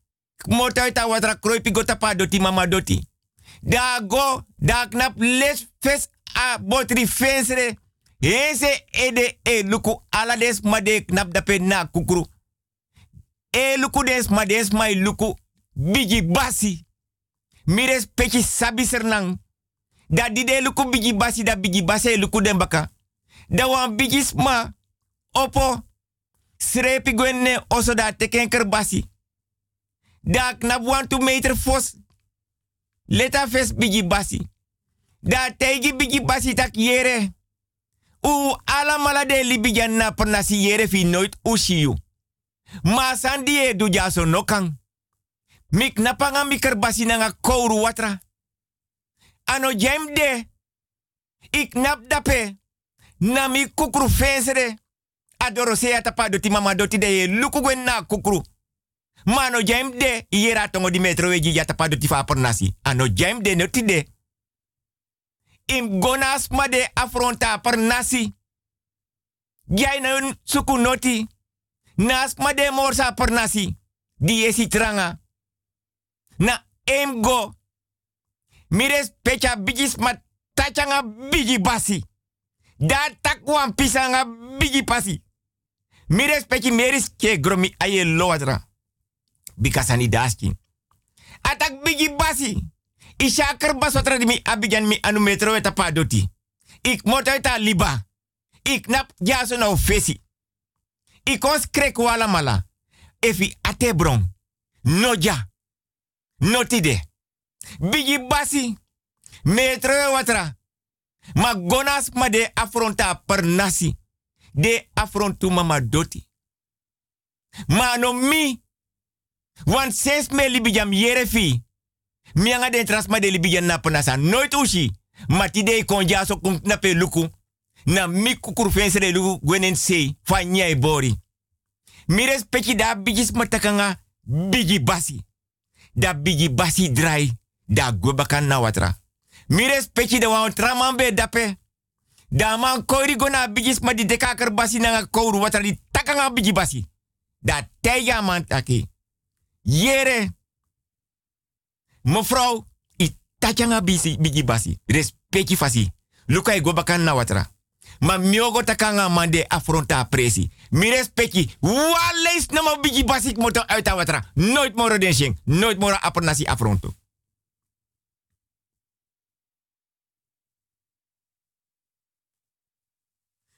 Mota 0.48 0.88
ita 0.88 1.06
watra 1.06 1.34
kroipi 1.34 1.70
go 1.70 1.84
tapa 1.84 2.14
doti 2.14 2.40
mama 2.40 2.66
doti. 2.66 3.08
Da 3.62 4.00
go, 4.00 4.42
da 4.56 4.86
knap 4.88 5.12
les 5.16 5.66
fes 5.80 6.08
a 6.34 6.58
botri 6.58 7.06
fensre. 7.06 7.76
Ese 8.20 8.84
ede 8.90 9.38
e 9.44 9.62
luku 9.62 10.02
ala 10.10 10.36
des 10.36 10.60
ma 10.62 10.80
de 10.80 11.04
knap 11.04 11.32
dape 11.32 11.58
na 11.60 11.84
kukuru. 11.84 12.24
E 13.50 13.76
luku 13.76 14.04
des 14.04 14.28
ma 14.30 14.46
des 14.46 14.72
mai 14.72 14.94
luku 14.94 15.34
bigi 15.74 16.22
basi. 16.22 16.86
Mi 17.66 17.86
respecti 17.86 18.42
sabi 18.42 18.84
sernang. 18.84 19.38
Da 20.08 20.28
di 20.28 20.44
de 20.44 20.60
luku 20.60 20.90
bigi 20.90 21.12
basi 21.12 21.42
da 21.42 21.56
bigi 21.56 21.82
basi 21.82 22.16
luku 22.16 22.40
den 22.40 22.58
baka. 22.58 22.88
Da 23.50 23.66
wan 23.66 23.96
bigi 23.96 24.22
sma. 24.22 24.72
Opo. 25.30 25.84
Srepi 26.56 27.14
gwenne 27.14 27.64
oso 27.68 27.94
da 27.94 28.12
teken 28.12 28.48
kerbasi. 28.48 29.04
Da 30.20 30.54
knap 30.58 30.82
want 30.82 31.10
to 31.10 31.18
meter 31.18 31.56
fos. 31.56 31.96
Leta 33.04 33.48
fes 33.48 33.74
bigi 33.74 34.02
basi. 34.06 34.40
Da 35.20 35.50
teigi 35.56 35.96
bigi 35.96 36.20
basi 36.20 36.54
tak 36.54 36.76
yere. 36.76 37.34
U 38.22 38.54
ala 38.64 38.98
mala 38.98 39.24
de 39.24 39.44
libijan 39.44 39.96
na 39.96 40.14
yere 40.48 40.88
fi 40.88 41.04
nooit 41.04 41.36
ushiyu. 41.42 41.94
Ma 42.82 43.16
sandi 43.16 43.56
e 43.56 43.74
du 43.74 43.88
jaso. 43.88 44.24
Mik 45.70 45.98
napanga 45.98 46.44
mikar 46.44 46.76
nanga 47.06 47.32
kouru 47.40 47.80
watra. 47.80 48.20
Ano 49.44 49.72
jem 49.72 50.14
de. 50.14 50.44
Ik 51.50 51.74
nap 51.74 52.08
dape. 52.08 52.59
Na 53.20 53.48
mi 53.48 53.66
kukru 53.74 54.08
fensere. 54.08 54.78
Adoro 55.38 55.76
se 55.76 55.94
atapa 55.94 56.28
doti 56.28 56.50
mama 56.50 56.74
doti 56.74 56.98
de 56.98 57.06
ye 57.06 57.26
luku 57.26 57.60
gwen 57.60 57.84
na 57.84 58.02
kukru. 58.02 58.42
Mano 59.24 59.62
jem 59.62 59.98
de. 59.98 60.26
Yera 60.30 60.68
tongo 60.68 60.90
di 60.90 61.00
metro 61.00 61.28
weji 61.28 61.52
yatapa 61.52 61.88
doti 61.88 62.06
fa 62.06 62.24
pernasi. 62.24 62.76
Ano 62.82 63.06
jem 63.08 63.42
de 63.42 63.54
noti 63.54 63.82
de. 63.84 64.06
Im 65.66 66.00
gonas 66.00 66.48
ma 66.48 66.68
de 66.68 66.90
afronta 66.94 67.58
pernasi. 67.58 68.36
Jij 69.64 70.00
na 70.00 70.34
suku 70.44 70.76
noti. 70.76 71.26
Nas 71.94 72.34
ma 72.34 72.52
de 72.52 72.70
morsa 72.72 73.12
pernasi. 73.12 73.78
Die 74.16 74.46
esi 74.46 74.68
tranga. 74.68 75.20
Na 76.36 76.66
em 76.84 77.22
go. 77.22 77.54
Mires 78.68 79.12
pecha 79.22 79.56
bigis 79.56 79.96
ma 79.96 80.22
tachanga 80.54 81.02
bigi 81.30 81.58
basi. 81.60 82.04
Da 82.80 83.10
takwan 83.20 83.74
pisanga 83.74 84.24
bigi 84.58 84.84
pasi. 84.84 85.22
Mires 86.06 86.46
pechi 86.46 86.70
meris 86.72 87.10
ke 87.16 87.40
gromi 87.40 87.74
aye 87.78 88.04
loadra. 88.04 88.68
Bikasani 89.54 90.08
daski. 90.08 90.56
Atak 91.40 91.82
bigi 91.84 92.08
basi. 92.16 92.64
Isha 93.16 93.56
kerba 93.56 93.90
sotra 93.90 94.16
di 94.18 94.24
mi 94.24 94.40
abijan 94.42 94.86
mi 94.86 94.98
anu 95.00 95.20
metro 95.20 95.54
eta 95.54 95.72
padoti. 95.72 96.28
Ik 96.80 97.04
moto 97.04 97.30
eta 97.30 97.58
liba. 97.58 98.06
Ik 98.62 98.86
nap 98.86 99.12
jaso 99.16 99.56
na 99.56 99.76
fesi. 99.76 100.22
Ik 101.22 101.44
ons 101.44 101.70
krek 101.70 101.96
wala 101.96 102.26
mala. 102.26 102.66
Efi 103.18 103.56
atebron. 103.60 104.34
No 104.82 105.14
ja. 105.18 105.48
No 106.36 106.64
tide. 106.64 107.04
Bigi 107.78 108.26
basi. 108.26 108.76
Metro 109.42 110.12
watra. 110.12 110.59
Ma 111.34 111.54
gonas 111.54 112.10
ma 112.14 112.28
de 112.28 112.50
afronta 112.54 113.22
per 113.26 113.44
nasi. 113.44 113.96
De 114.52 114.88
afrontu 114.94 115.50
mama 115.50 115.80
doti. 115.80 116.28
Ma 117.66 117.96
no 117.96 118.12
mi. 118.12 118.62
Want 119.64 119.92
ses 119.92 120.28
me 120.28 120.48
libijam 120.48 120.92
yere 120.92 121.26
fi. 121.26 121.62
Mi 122.34 122.52
anga 122.52 122.70
den 122.70 123.04
ma 123.08 123.18
de 123.18 123.60
na 123.60 123.78
penasa. 123.78 124.16
Nooit 124.16 124.54
ushi. 124.54 124.92
Ma 125.28 125.48
ti 125.48 125.62
de 125.62 125.84
kon 125.84 126.08
ja 126.08 126.24
so 126.24 126.38
kun 126.40 126.60
na 126.62 126.76
pe 126.76 126.94
luku. 126.94 127.28
Na 127.84 128.06
mi 128.06 128.40
kukur 128.40 128.70
fensere 128.70 129.12
luku 129.12 129.38
gwenen 129.46 129.76
sei. 129.76 130.16
Fa 130.22 130.42
nyai 130.44 130.76
bori. 130.78 131.14
Mi 132.06 132.26
respecti 132.26 132.74
da 132.74 132.94
bigis 132.94 133.30
matakanga 133.30 134.00
bigi 134.22 134.80
basi. 134.80 135.24
Da 135.92 136.14
bigi 136.14 136.50
basi 136.50 136.92
drai. 136.92 137.38
Da 137.66 137.92
gwebakan 137.92 138.46
na 138.46 138.60
watra. 138.60 138.99
Mi 139.50 139.66
respecti 139.66 140.18
da 140.18 140.28
wan 140.28 140.54
traman 140.54 140.96
be 140.96 141.14
dape. 141.14 141.58
Da 142.28 142.56
man 142.56 142.84
koiri 142.84 143.16
gona 143.16 143.48
bigis 143.48 143.80
ma 143.80 143.92
di 143.94 144.04
dekaker 144.06 144.54
basi 144.54 144.78
na 144.78 145.06
kouru 145.10 145.38
watra 145.38 145.60
di 145.60 145.78
takanga 145.90 146.30
bigi 146.30 146.52
basi. 146.52 146.86
Da 147.38 147.68
teiga 147.80 148.20
man 148.22 148.46
taki. 148.46 148.86
Yere. 149.62 150.30
Mevrouw, 152.02 152.66
i 152.96 153.16
tachanga 153.38 153.80
bisi 153.80 154.16
bigi 154.20 154.44
basi. 154.44 154.78
Respecti 154.86 155.56
fasi. 155.56 155.90
Luka 156.26 156.54
i 156.54 156.60
gobakan 156.60 157.02
na 157.02 157.14
watra. 157.14 157.50
Ma 157.98 158.18
miogo 158.18 158.62
takanga 158.62 159.08
mande 159.08 159.44
afronta 159.48 160.04
presi. 160.04 160.50
Mi 160.70 160.90
respecti. 160.90 161.50
Na 162.50 162.62
ma 162.62 162.76
bigi 162.80 163.04
basi 163.04 163.34
moto 163.36 163.64
uit 163.66 163.88
watra. 163.88 164.30
Nooit 164.34 164.76
moro 164.76 164.98
den 164.98 165.14
sheng. 165.14 165.40
Nooit 165.44 165.78
moro 165.78 165.96
apernasi 166.00 166.46
afronto. 166.46 166.94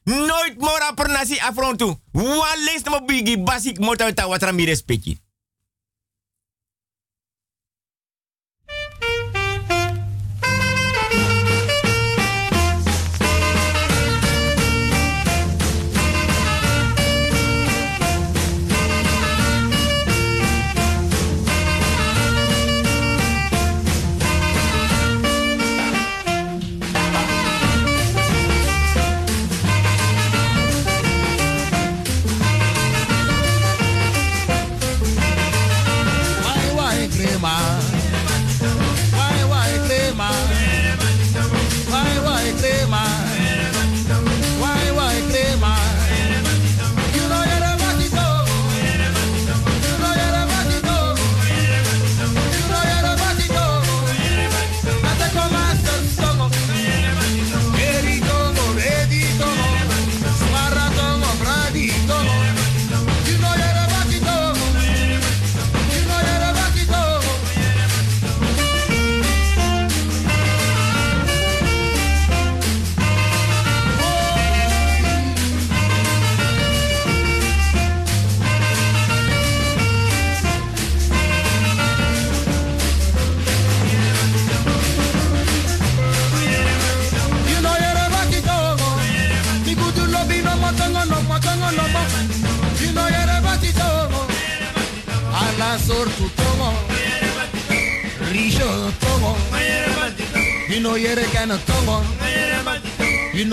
Nooit 0.05 0.59
mora 0.59 0.93
per 0.95 1.09
nasi 1.09 1.39
afrontu. 1.39 1.95
Waleis 2.13 2.83
na 2.85 2.91
ma 2.91 3.01
bigi 3.01 3.39
basi 3.39 3.77
moto 3.79 4.05
uit 4.05 4.21
a 4.21 4.27
watra 4.27 4.53
mi 4.53 4.65
respecti. 4.65 5.19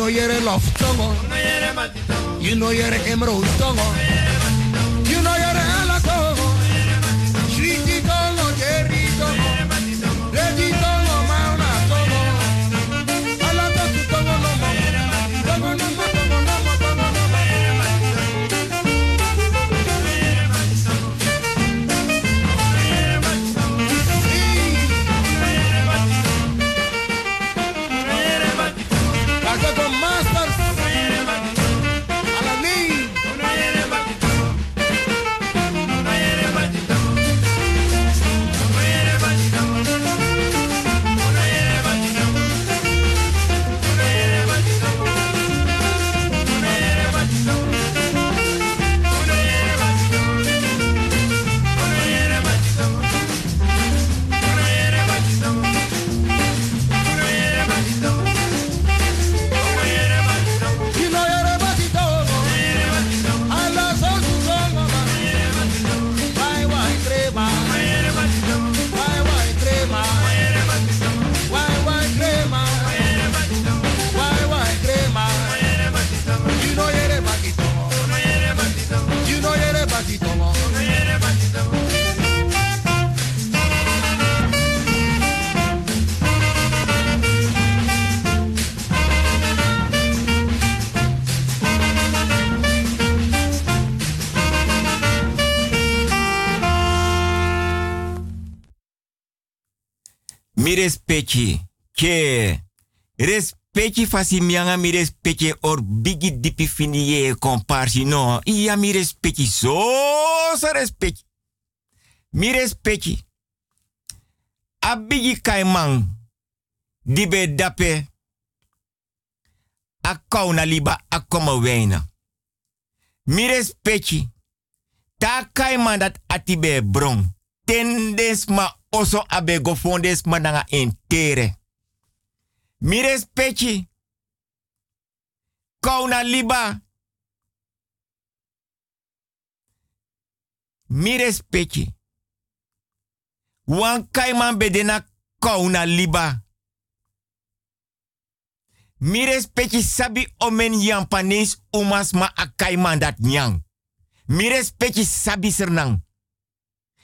Know 0.09 0.15
you're 0.15 0.31
a 0.31 0.39
love 0.41 0.63
tongo. 0.75 1.13
You 2.39 2.55
know 2.55 2.69
you're 2.71 2.87
a 2.87 2.99
emerald 3.09 3.45
tongo. 3.57 4.28
Respecti. 101.19 101.61
Ke. 101.91 102.63
Respecti 103.17 104.05
fasi 104.05 104.41
mi 104.41 104.91
respecti 104.91 105.53
or 105.61 105.81
bigi 105.81 106.39
dipi 106.39 106.67
fini 106.67 107.09
ye 107.09 107.35
no. 108.05 108.39
Iya 108.45 108.75
mi 108.75 108.91
respecti 108.91 109.45
so 109.45 110.55
so 110.55 110.71
respecti. 110.71 111.23
Mi 112.31 112.51
respecti. 112.51 113.19
A 114.79 114.95
bigi 114.95 115.41
kaimang. 115.41 116.07
Dibe 117.03 117.55
dape. 117.55 118.07
A 120.01 120.15
kauna 120.27 120.65
liba 120.65 121.05
a 121.09 121.19
koma 121.27 121.53
weina. 121.59 122.05
Mi 123.25 123.47
respecti. 123.47 124.29
Ta 125.17 125.49
kaiman 125.53 125.99
dat 125.99 126.19
atibe 126.27 126.81
bron. 126.81 127.35
Tendes 127.65 128.45
ma 128.47 128.78
oso 128.91 129.23
abe 129.29 129.59
go 129.59 129.75
fondes 129.75 130.25
mananga 130.25 130.65
entere. 130.69 131.55
Mires 132.81 133.25
pechi. 133.33 133.87
Kauna 135.81 136.23
liba. 136.23 136.81
Mires 140.89 141.41
pechi. 141.43 141.93
Wan 143.67 144.07
kaiman 144.11 144.57
bedena 144.57 145.05
kauna 145.39 145.85
liba. 145.85 146.41
Mires 148.99 149.47
pechi 149.47 149.83
sabi 149.83 150.27
omen 150.39 150.73
yan 150.81 151.07
umas 151.71 152.13
ma 152.13 152.31
akaiman 152.35 152.99
dat 152.99 153.19
nyang. 153.19 153.63
Mires 154.27 154.71
pechi 154.71 155.05
sabi 155.05 155.51
sernang. 155.51 156.01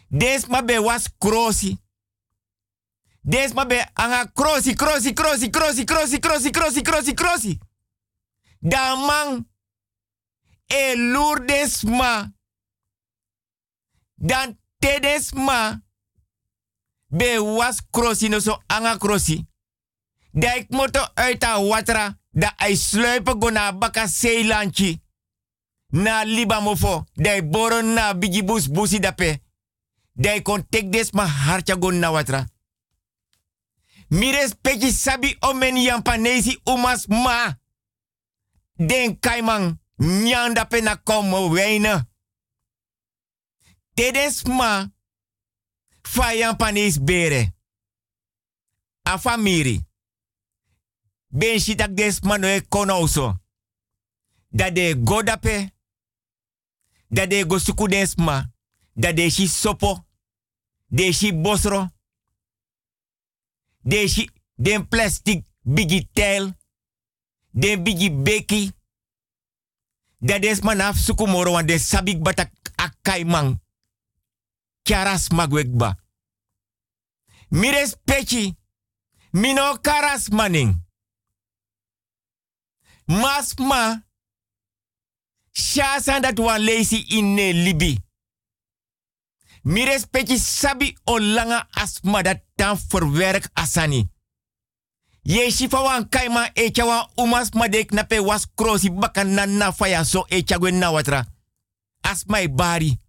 Des 0.10 0.48
ma 0.48 0.62
be 0.62 0.78
was 0.80 1.10
krosi. 1.18 1.78
Des 3.22 3.54
ma 3.54 3.66
be 3.66 3.86
anga 3.94 4.26
krosi, 4.34 4.74
krosi, 4.76 5.14
krosi, 5.14 5.50
krosi, 5.50 5.86
krosi, 5.86 6.20
krosi, 6.20 6.52
krosi, 6.52 6.82
krosi, 6.82 7.14
krosi. 7.14 7.60
Da 8.60 8.96
man 8.96 9.48
e 10.68 10.96
lourdes 10.96 11.84
ma. 11.84 12.32
Dan 14.16 14.58
tedes 14.80 15.32
ma. 15.34 15.80
Be 17.08 17.38
was 17.40 17.82
krosi 17.92 18.30
no 18.30 18.40
so 18.40 18.62
anga 18.68 18.98
krosi. 18.98 19.46
Da 20.32 20.54
moto 20.70 21.00
uit 21.16 21.44
watra. 21.44 22.18
Da 22.32 22.54
ai 22.58 22.76
sluipen 22.76 23.40
go 23.40 23.50
na 23.50 23.72
baka 23.72 24.08
seilanchi. 24.08 25.02
Na 25.88 26.24
liba 26.24 26.60
mofo. 26.60 27.06
Da 27.14 27.36
i 27.36 27.42
boro 27.42 27.82
na 27.82 28.14
bigi 28.14 28.44
bus 28.44 28.68
busi 28.68 29.00
dape. 29.00 29.45
I 30.18 30.42
kon 30.42 30.64
tek 30.70 30.92
des 30.92 31.12
ma 31.12 31.28
na 31.92 32.12
watra. 32.12 32.46
Mi 34.10 34.32
respecti 34.32 34.92
sabi 34.92 35.36
omen 35.40 35.78
yampanesi 35.78 36.60
umas 36.64 37.08
ma. 37.08 37.58
Den 38.78 39.20
kaiman 39.20 39.80
nyanda 39.98 40.66
pe 40.66 40.82
na 40.82 40.96
komo 40.96 41.50
weina. 41.50 42.08
Tedes 43.94 44.44
ma. 44.44 44.90
Fa 46.04 46.32
bere. 47.02 47.54
A 49.04 49.18
famiri. 49.18 49.82
Ben 51.30 51.60
shitak 51.60 51.94
des 51.94 52.22
mano 52.22 52.48
e 52.48 52.62
konoso. 52.62 53.36
Da 54.50 54.70
de 54.70 54.96
godape. 54.96 55.74
Da 57.10 57.26
de 57.26 57.46
go 57.46 57.58
suku 57.58 57.88
ma. 58.18 58.46
De 58.96 59.30
shi 59.30 59.48
sopo. 59.48 60.05
De 60.86 61.12
shi 61.14 61.34
bosro. 61.34 61.88
De 63.82 64.08
shi 64.08 64.30
den 64.54 64.88
plastic 64.88 65.44
bigi 65.62 66.10
tel. 66.14 66.54
Den 67.52 67.84
bigi 67.84 68.10
beki. 68.12 68.72
Da 70.18 70.40
des 70.40 70.62
man 70.62 70.82
af 70.82 70.96
suku 70.98 71.28
moro 71.28 71.52
wan 71.52 71.66
de 71.66 71.80
sabik 71.80 72.22
batak 72.22 72.52
akai 72.76 73.24
man. 73.26 73.60
Kyaras 74.84 75.30
magwekba. 75.30 75.96
Mires 77.50 77.96
pechi. 78.06 78.56
Mino 79.32 79.78
karas 79.82 80.30
maning. 80.30 80.84
Masma. 83.06 84.04
Shasan 85.52 86.22
dat 86.22 86.40
wan 86.40 86.62
leisi 86.62 87.06
in 87.08 87.34
ne 87.34 87.54
libi. 87.54 88.05
Mi 89.66 89.86
respecti 89.86 90.38
sabi 90.38 90.98
o 91.04 91.18
langa 91.18 91.68
asma 91.74 92.22
dat 92.22 92.44
tan 92.56 92.78
verwerk 92.78 93.50
asani. 93.54 94.10
Ye 95.24 95.52
shifa 95.52 95.82
wan 95.82 96.10
kaima 96.10 96.50
echa 96.54 96.86
wan 96.86 97.08
umas 97.18 97.50
madek 97.54 97.92
na 97.92 98.04
pe 98.04 98.20
was 98.20 98.46
krosi 98.56 98.90
bakan 98.90 99.34
na 99.58 99.72
faya 99.72 100.06
so 100.06 100.26
echa 100.30 100.58
gwen 100.58 100.78
na 100.80 100.92
watra. 100.92 101.26
Asma 102.02 102.42
e 102.42 102.48
bari. 102.48 103.00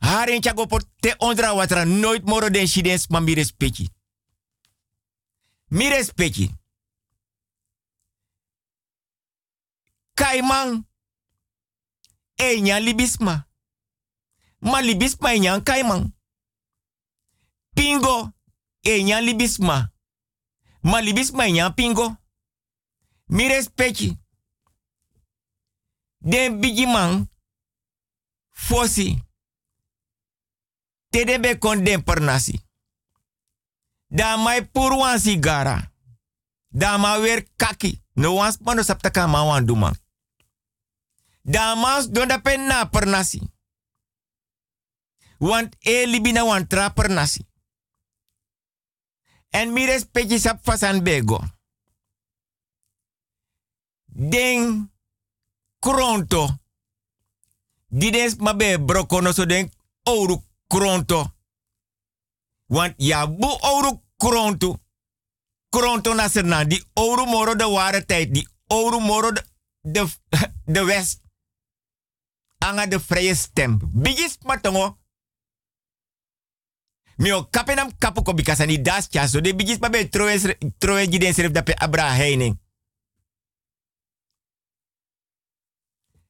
Haren 0.00 0.42
chago 0.42 0.66
por 0.66 0.82
te 1.00 1.14
ondra 1.18 1.54
watra 1.54 1.84
nooit 1.84 2.24
moro 2.26 2.50
den 2.50 2.66
shidens 2.66 3.08
ma 3.08 3.20
mi 3.20 3.34
respecti. 3.34 3.88
Mi 5.68 5.88
respecti. 5.88 6.50
Kaiman. 10.14 10.86
E 12.36 12.60
nya 12.60 12.78
libisma. 12.80 13.46
Ma 14.64 14.80
libisma 14.80 15.34
e 15.34 15.38
nyan 15.38 15.62
kaiman. 15.62 16.14
Pingo. 17.74 18.32
E 18.80 19.02
nyan 19.02 19.24
libisma. 19.24 19.92
Ma 20.80 21.00
libisma 21.00 21.46
e 21.46 21.52
nyan 21.52 21.74
pingo. 21.74 22.16
Mi 23.26 23.48
respecti. 23.48 24.18
Den 26.18 26.60
bigi 26.60 26.86
man. 26.86 27.28
Fosi. 28.50 29.22
Tede 31.10 31.58
kon 31.58 31.84
den 31.84 32.02
pernasi. 32.02 32.60
Da 34.08 34.36
mai 34.36 34.64
purwan 34.64 35.18
sigara. 35.18 35.92
Da 36.68 36.98
ma 36.98 37.18
kaki. 37.56 38.02
No 38.14 38.34
wans 38.34 38.58
mano 38.60 38.82
saptaka 38.82 39.26
ma 39.26 39.44
wan 39.44 39.66
duman. 39.66 39.94
Da 41.42 41.74
mas 41.74 42.10
don 42.10 42.28
da 42.28 42.38
pen 42.38 42.66
na. 42.66 42.90
Want 45.44 45.76
e 45.78 46.06
libina 46.06 46.44
wan 46.44 46.66
tra 46.66 46.88
pernasi. 46.90 47.46
En 49.50 49.72
mi 49.72 49.84
respecti 49.84 50.38
sap 50.38 50.64
fasan 50.64 51.02
bego. 51.02 51.40
Den 54.04 54.92
kronto. 55.78 56.58
Didens 57.86 58.36
mabe 58.36 58.80
brokono 58.80 59.32
so 59.32 59.44
den 59.46 59.70
ouro 60.02 60.42
kronto. 60.66 61.34
Want 62.66 62.94
ja 62.96 63.28
bu 63.28 63.58
ouro 63.60 64.02
kronto. 64.16 64.78
Kronto 65.68 66.14
na 66.14 66.28
serna. 66.28 66.64
Die 66.64 66.84
ouro 66.94 67.24
moro 67.24 67.54
de 67.54 67.68
ware 67.68 68.04
tijd. 68.04 68.34
Die 68.34 68.48
ouro 68.66 68.98
moro 69.00 69.32
de, 69.32 69.44
de, 69.80 70.06
de 70.74 70.84
west. 70.84 71.20
Anga 72.58 72.86
de 72.86 73.00
vrije 73.00 73.34
stem. 73.34 73.78
Bigis 73.92 74.38
matongo. 74.42 75.03
Mio 77.16 77.44
kapenam 77.50 77.92
kapu 77.98 78.22
ko 78.22 78.32
bikasani 78.34 78.82
das 78.82 79.08
chaso. 79.08 79.40
De 79.40 79.54
bigis 79.54 79.78
mabe 79.78 80.08
troe 80.08 80.56
troe 80.78 81.06
jiden 81.06 81.34
serif 81.34 81.52
dape 81.52 81.74
abra 81.76 82.10
heining. 82.14 82.58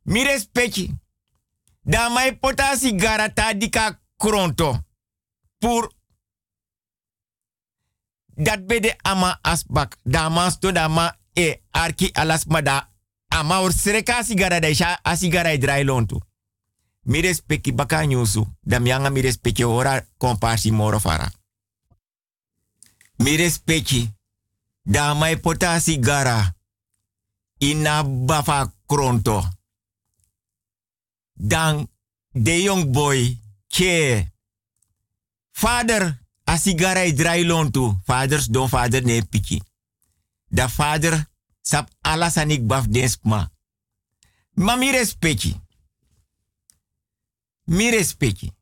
Mi 0.03 0.25
respecti. 0.25 0.91
Da 1.83 2.09
mai 2.09 2.37
pota 2.39 2.77
sigara 2.77 3.33
ta 3.33 3.53
dika 3.55 4.01
kronto. 4.17 4.85
Pur 5.59 5.93
dat 8.35 8.67
bede 8.67 8.97
ama 9.03 9.39
asbak. 9.43 9.97
Da 10.03 10.29
mas 10.29 10.59
to 10.59 10.73
da 10.73 10.89
ma 10.89 11.17
e 11.33 11.63
arki 11.71 12.11
alas 12.13 12.45
da 12.45 12.93
ama 13.29 13.61
or 13.61 13.73
sereka 13.73 14.23
sigara 14.23 14.61
da 14.61 14.69
isha 14.69 14.99
a 15.03 15.17
sigara 15.17 15.51
e 15.53 15.85
lontu. 15.85 16.21
Mi 17.05 17.21
respecti 17.21 17.73
baka 17.73 18.05
nyusu. 18.05 18.57
Da 18.61 18.79
mianga 18.79 19.11
mi 19.11 19.21
respecti 19.21 19.63
ora 19.63 20.07
komparsi 20.17 20.71
moro 20.71 20.99
fara. 20.99 21.33
Mi 23.17 23.37
respecti. 23.37 24.15
Da 24.83 25.15
mai 25.15 25.39
pota 25.41 25.79
sigara. 25.79 26.57
Ina 27.59 28.05
bafa 28.05 28.73
kronto. 28.87 29.49
Dan 31.33 31.91
de 32.33 32.63
young 32.63 32.91
boy 32.91 33.41
ke 33.69 34.33
vader 35.53 36.21
a 36.45 36.57
sigara 36.57 37.05
i 37.05 37.13
drai 37.13 37.45
lontu. 37.45 38.01
Vaders 38.05 38.47
don 38.47 38.69
vader 38.69 39.05
ne 39.05 39.23
piki. 39.23 39.63
Da 40.49 40.69
vader 40.69 41.29
sap 41.61 41.91
alas 42.01 42.37
anik 42.37 42.67
baf 42.67 42.87
densma. 42.87 43.51
Ma 44.55 44.75
respecti. 44.77 45.64
Mi 47.65 47.91
respecti. 47.91 48.53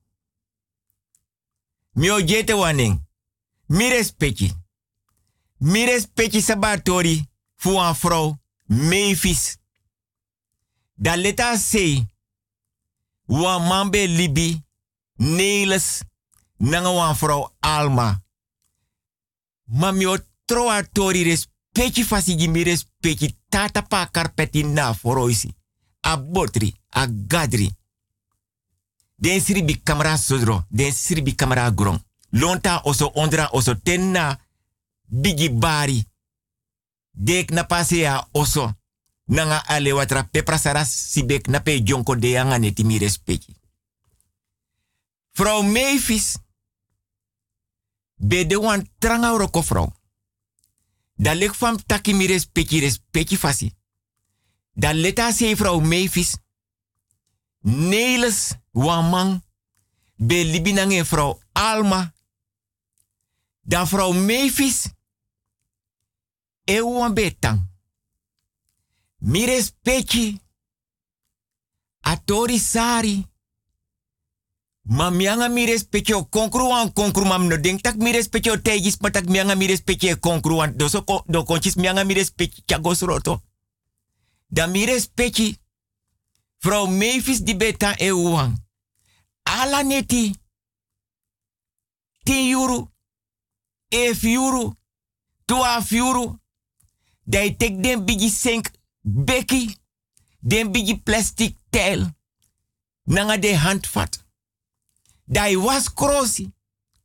Mi 1.92 2.10
o 2.10 2.20
jete 2.20 2.52
waning. 2.52 3.00
Mi 3.66 3.88
respecti. 3.88 4.54
Mi 5.58 5.84
respecti 5.84 6.40
sabatori 6.40 7.30
fu 7.56 7.78
een 7.78 7.94
vrouw 7.94 8.40
Mavis. 8.66 9.56
Da 10.94 11.16
leta 11.16 11.56
sei. 11.56 12.06
Wan 13.26 13.66
mambe 13.66 14.06
libi. 14.06 14.64
Neles. 15.14 16.02
Nanga 16.56 16.90
wan 16.90 17.16
vrouw 17.16 17.56
Alma. 17.60 18.22
Ma 19.64 19.90
mi 19.90 20.06
o 20.06 20.16
troa 20.44 20.82
tori 20.82 21.38
fasigi 22.04 22.48
mi 22.48 22.62
respecti 22.62 23.38
tata 23.48 23.82
pa 23.82 24.06
karpeti 24.06 24.62
na 24.62 24.94
foroisi. 24.94 25.54
A 26.00 26.16
botri, 26.16 26.74
a 26.88 27.06
gadri. 27.06 27.70
Den 29.22 29.40
sribi 29.40 29.82
kamera 29.82 30.16
sodro, 30.16 30.64
den 30.68 30.92
sribi 30.92 31.34
kamera 31.34 31.70
grong. 31.70 32.00
Lonta 32.30 32.80
oso 32.84 33.10
ondra 33.14 33.48
oso 33.52 33.80
tenna 33.82 34.40
bigi 35.06 35.50
bari. 35.50 36.04
Dek 37.10 37.50
na 37.50 37.62
pasea 37.62 38.28
oso. 38.32 38.72
Nanga 39.24 39.62
ale 39.66 39.92
watra 39.92 40.24
peprasara 40.24 40.84
sibek 40.84 41.46
na 41.46 41.60
pe 41.60 41.82
jonko 41.82 42.16
de 42.16 42.38
anga 42.38 42.58
neti 42.58 42.84
mi. 42.84 42.98
Vrouw 45.32 45.62
Mavis. 45.62 46.36
Be 48.16 48.46
de 48.46 48.58
wan 48.58 48.88
tranga 48.98 49.36
roko 49.36 49.62
vrouw. 49.62 49.92
Da 51.14 51.34
lek 51.34 51.54
fam 51.54 51.76
taki 51.86 52.14
mi 52.14 52.26
respecti 52.26 52.80
respecti 52.80 53.36
fasi. 53.36 53.72
Da 54.72 54.92
leta 54.92 55.32
se 55.32 55.56
vrouw 55.56 55.80
Mavis. 55.80 56.36
Wamang. 58.72 59.42
Be 60.16 60.44
libinange 60.44 61.04
vrouw 61.04 61.40
Alma. 61.52 62.12
Dan 63.62 63.86
vrouw 63.86 64.12
Mavis. 64.12 64.88
Ewan 66.64 67.14
betang. 67.14 67.70
Mi 69.18 69.44
respecti. 69.44 70.40
Atori 72.00 72.58
sari. 72.58 73.30
Ma 74.82 75.10
mi 75.10 75.64
respecti 75.64 76.12
o 76.12 76.24
konkru 76.28 76.70
an 76.72 76.92
konkru 76.92 77.24
mam 77.24 77.46
no 77.46 77.60
tak 77.80 77.96
mi 77.96 78.12
tegis 78.62 78.96
patak 78.96 79.28
mianga 79.28 79.54
mi 79.54 79.66
respecti 79.66 80.08
e 80.08 80.18
konkru 80.18 80.72
do 80.76 80.88
so 80.88 81.24
do 81.26 81.44
konchis 81.44 81.74
mianga 81.74 82.04
mi. 82.04 82.14
Da 84.46 84.66
mi 84.66 84.84
respecti. 84.84 85.60
Vrouw 86.58 86.86
Mavis 86.86 87.42
di 87.42 87.56
beta 87.56 87.94
e. 87.96 88.10
Ala 89.42 89.82
neti. 89.82 90.34
10 92.22 92.50
euro. 92.50 92.92
11 93.88 94.32
euro. 94.32 94.76
12 95.44 95.96
euro. 95.96 96.40
Dai 97.24 97.56
tek 97.56 97.82
den 97.82 98.04
bigi 98.04 98.28
sink 98.28 98.70
beki. 99.00 99.76
Den 100.38 100.72
bigi 100.72 101.00
plastic 101.02 101.56
tel. 101.70 102.10
Nanga 103.04 103.38
de 103.38 103.56
handvat. 103.56 104.24
Dai 105.24 105.56
was 105.56 105.92
crossi. 105.92 106.52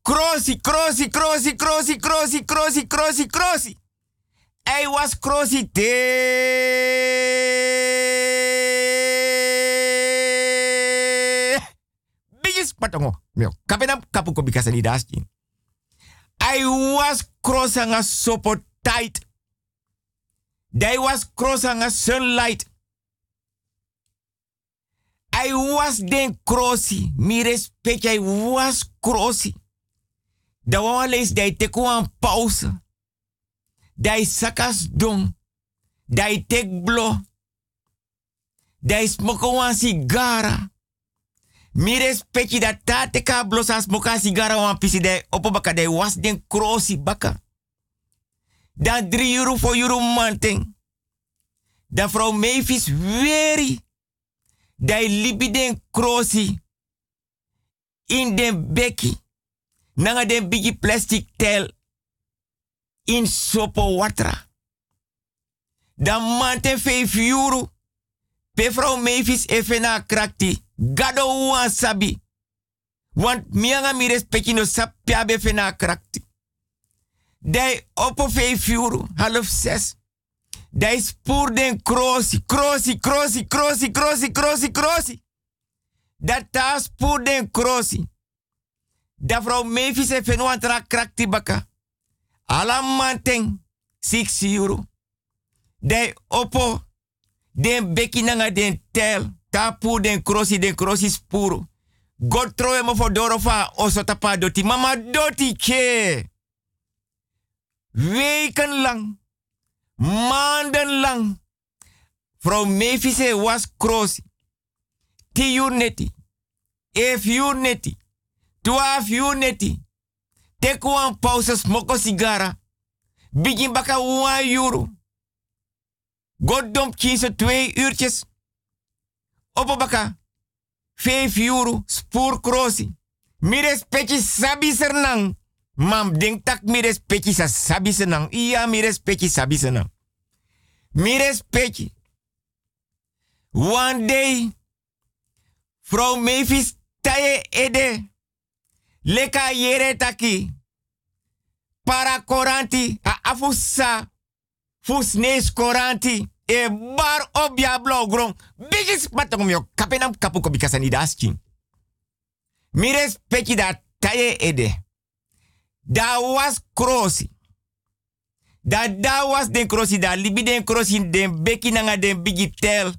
Crossi, 0.02 0.62
crossi, 0.62 1.10
crossi, 1.10 1.56
crossi, 1.56 1.96
crossi, 1.98 2.46
crossi, 2.46 2.88
crossi, 2.88 3.28
crossi. 3.28 3.78
Hij 4.64 4.88
was 4.88 5.20
crossi 5.20 5.72
te. 5.72 5.88
Bigis 12.42 12.67
patongo. 12.80 13.14
Mio, 13.36 13.54
kapena 13.68 14.02
kapu 14.12 14.34
ko 14.34 14.42
bikasa 14.42 14.72
ni 14.72 14.82
daskin. 14.82 15.26
I 16.40 16.66
was 16.66 17.24
crossing 17.42 17.94
a 17.94 18.04
sopo 18.04 18.56
tight. 18.84 19.20
They 20.74 20.98
was 20.98 21.24
crossing 21.24 21.82
a 21.82 21.90
sunlight. 21.90 22.66
I 25.34 25.54
was 25.54 25.98
den 26.00 26.38
crossi. 26.46 27.12
Mi 27.18 27.44
respect, 27.44 28.06
I 28.06 28.20
was 28.20 28.86
crossi. 29.02 29.54
Da 30.66 30.82
wan 30.82 31.10
lees 31.10 31.34
dai 31.34 31.52
teku 31.52 31.86
an 31.86 32.08
pauze. 32.20 32.70
Dai 33.96 34.26
sakas 34.26 34.88
don. 34.92 35.36
Dai 36.06 36.46
tek 36.48 36.68
blo. 36.84 37.18
Dai 38.80 39.08
smoko 39.08 39.56
wan 39.56 39.74
sigara. 39.74 40.70
Mi 41.78 41.98
respecti 41.98 42.60
dat 42.60 42.80
ta 42.84 43.10
teka 43.10 43.46
blosa 43.48 43.82
smoka 43.82 44.18
sigara 44.20 44.56
wan 44.56 44.78
pisi 44.78 45.00
dai 45.00 45.26
opo 45.30 45.52
baka 45.52 45.74
dai 45.74 45.88
was 45.88 46.14
den 46.14 46.44
crossi 46.48 46.98
baka. 46.98 47.42
Dan 48.74 49.10
3 49.10 49.36
euro 49.36 49.56
voor 49.56 49.76
euro 49.76 50.00
manting. 50.00 50.76
Dan 51.88 52.10
vrouw 52.10 52.32
Mavis 52.32 52.88
weri. 52.88 53.80
Dai 54.76 55.10
libi 55.10 55.52
den 55.52 55.84
crossi. 55.92 56.62
In 58.06 58.36
den 58.36 58.74
beki. 58.74 59.18
Nanga 59.94 60.26
den 60.26 60.50
bigi 60.50 60.78
plastic 60.78 61.30
tel. 61.36 61.72
In 63.04 63.28
sopo 63.28 63.96
watra. 63.96 64.48
Dan 65.96 66.22
manten 66.22 66.80
5 66.80 67.16
euro. 67.16 67.72
Pe 68.58 68.72
vrouw 68.72 68.96
Mavis 68.96 69.46
even 69.46 69.82
na 69.82 70.00
krakti. 70.06 70.64
Gado 70.76 71.50
wan 71.50 71.70
sabi. 71.70 72.22
Want 73.14 73.54
mianga 73.54 73.94
mi 73.94 74.08
respecti 74.08 74.54
no 74.54 74.66
sapia 74.66 75.26
be 75.26 75.40
fena 75.40 75.76
krakti. 75.76 76.26
Dai 77.38 77.88
oppo 77.94 78.30
5 78.30 78.72
euro, 78.72 79.08
half 79.16 79.48
6. 79.48 79.96
Dai 80.70 81.02
spoor 81.02 81.54
den 81.54 81.82
crossi, 81.82 82.44
crossi, 82.46 83.00
crossi, 83.00 83.48
crossi, 83.48 83.92
crossi, 83.92 84.32
crossi, 84.32 84.72
crossi. 84.72 85.24
Dat 86.18 86.52
ta 86.52 86.80
spoor 86.80 87.24
den 87.24 87.52
crossi. 87.52 88.10
Da 89.16 89.42
vrouw 89.42 89.64
Mavis 89.64 90.10
e 90.10 90.24
fenu 90.24 90.46
antra 90.46 90.82
krakti 90.82 91.28
baka. 91.28 91.68
Ala 92.46 92.82
manteng, 92.82 93.62
6 94.00 94.42
euro. 94.42 94.86
Dai 95.80 96.14
oppo, 96.28 96.87
den 97.58 97.94
beki 97.94 98.22
nanga 98.22 98.52
den 98.52 98.82
tel. 98.92 99.36
Tapu 99.50 100.00
den 100.00 100.24
crossi, 100.24 100.60
den 100.60 100.76
crossi 100.76 101.10
spuru. 101.10 101.66
God 102.18 102.56
trowe 102.56 102.82
mo 102.84 102.96
for 102.96 103.12
dorofa 103.12 103.72
oso 103.76 104.04
tapa 104.04 104.38
doti. 104.38 104.64
Mama 104.64 104.96
doti 104.96 105.56
che. 105.56 106.30
Weken 107.92 108.82
lang, 108.82 109.20
maanden 109.96 111.00
lang. 111.00 111.40
Vrouw 112.38 112.66
Mefise 112.66 113.34
was 113.34 113.68
crossi. 113.78 114.24
Ti. 115.32 115.60
Ef 116.92 117.26
uur 117.26 117.56
neti. 117.56 117.98
Twaalf 118.62 119.36
neti. 119.36 119.80
Teku 120.60 120.90
een 120.90 121.20
pauze 121.20 121.58
smoko 121.58 121.98
sigara. 121.98 122.60
Begin 123.32 123.72
baka 123.72 124.00
one 124.00 124.52
euro. 124.52 124.97
God 126.38 126.74
dom 126.74 126.92
zo 126.98 127.36
twee 127.36 127.76
uurtjes. 127.76 128.24
Opo 129.54 129.76
baka. 129.76 130.20
Vijf 130.94 131.38
euro. 131.38 131.84
Spoor 131.86 132.40
crossi. 132.42 132.96
Mi 133.38 133.62
respecti 133.62 134.22
sabi 134.22 134.72
sernang. 134.72 135.38
Mam 135.74 136.18
denk 136.18 136.46
tak 136.46 136.62
mi 136.64 136.82
respecti 136.82 137.34
sa 137.34 137.48
sabi 137.48 137.92
senang. 137.94 138.32
Iya 138.32 138.66
mi 138.66 138.82
respecti 138.82 139.30
sabi 139.30 139.58
senang. 139.58 139.92
Mi 140.92 141.18
respecti. 141.18 141.94
One 143.52 144.06
day. 144.06 144.56
Vrouw 145.82 146.16
Mavis 146.16 146.76
taye 147.02 147.42
ede. 147.50 148.10
Leka 149.02 149.52
yere 149.52 149.96
taki. 149.96 150.54
Para 151.84 152.24
koranti. 152.24 153.00
A 153.02 153.20
afusa. 153.22 154.12
Fusnes 154.88 155.54
koranti. 155.54 156.28
E 156.46 156.70
bar 156.70 157.30
obia 157.32 157.80
blogron. 157.80 158.36
Bigis 158.56 159.08
patong 159.12 159.50
yo. 159.50 159.68
Kapenam 159.76 160.16
kapu 160.18 160.40
ko 160.42 160.50
bikasani 160.50 160.90
daskin. 160.90 161.40
Mi 162.72 162.92
respecti 162.92 163.56
da 163.56 163.82
taye 164.00 164.38
ede. 164.40 164.86
Da 165.82 166.20
was 166.20 166.62
crossi. 166.74 167.30
Da 168.62 168.88
da 168.88 169.26
was 169.28 169.50
den 169.50 169.68
crossi 169.68 170.00
da 170.00 170.16
libi 170.16 170.44
den 170.44 170.64
crossi 170.64 171.10
den 171.10 171.44
beki 171.44 171.72
nanga 171.72 171.98
den 171.98 172.24
bigi 172.24 172.50
tel. 172.50 172.94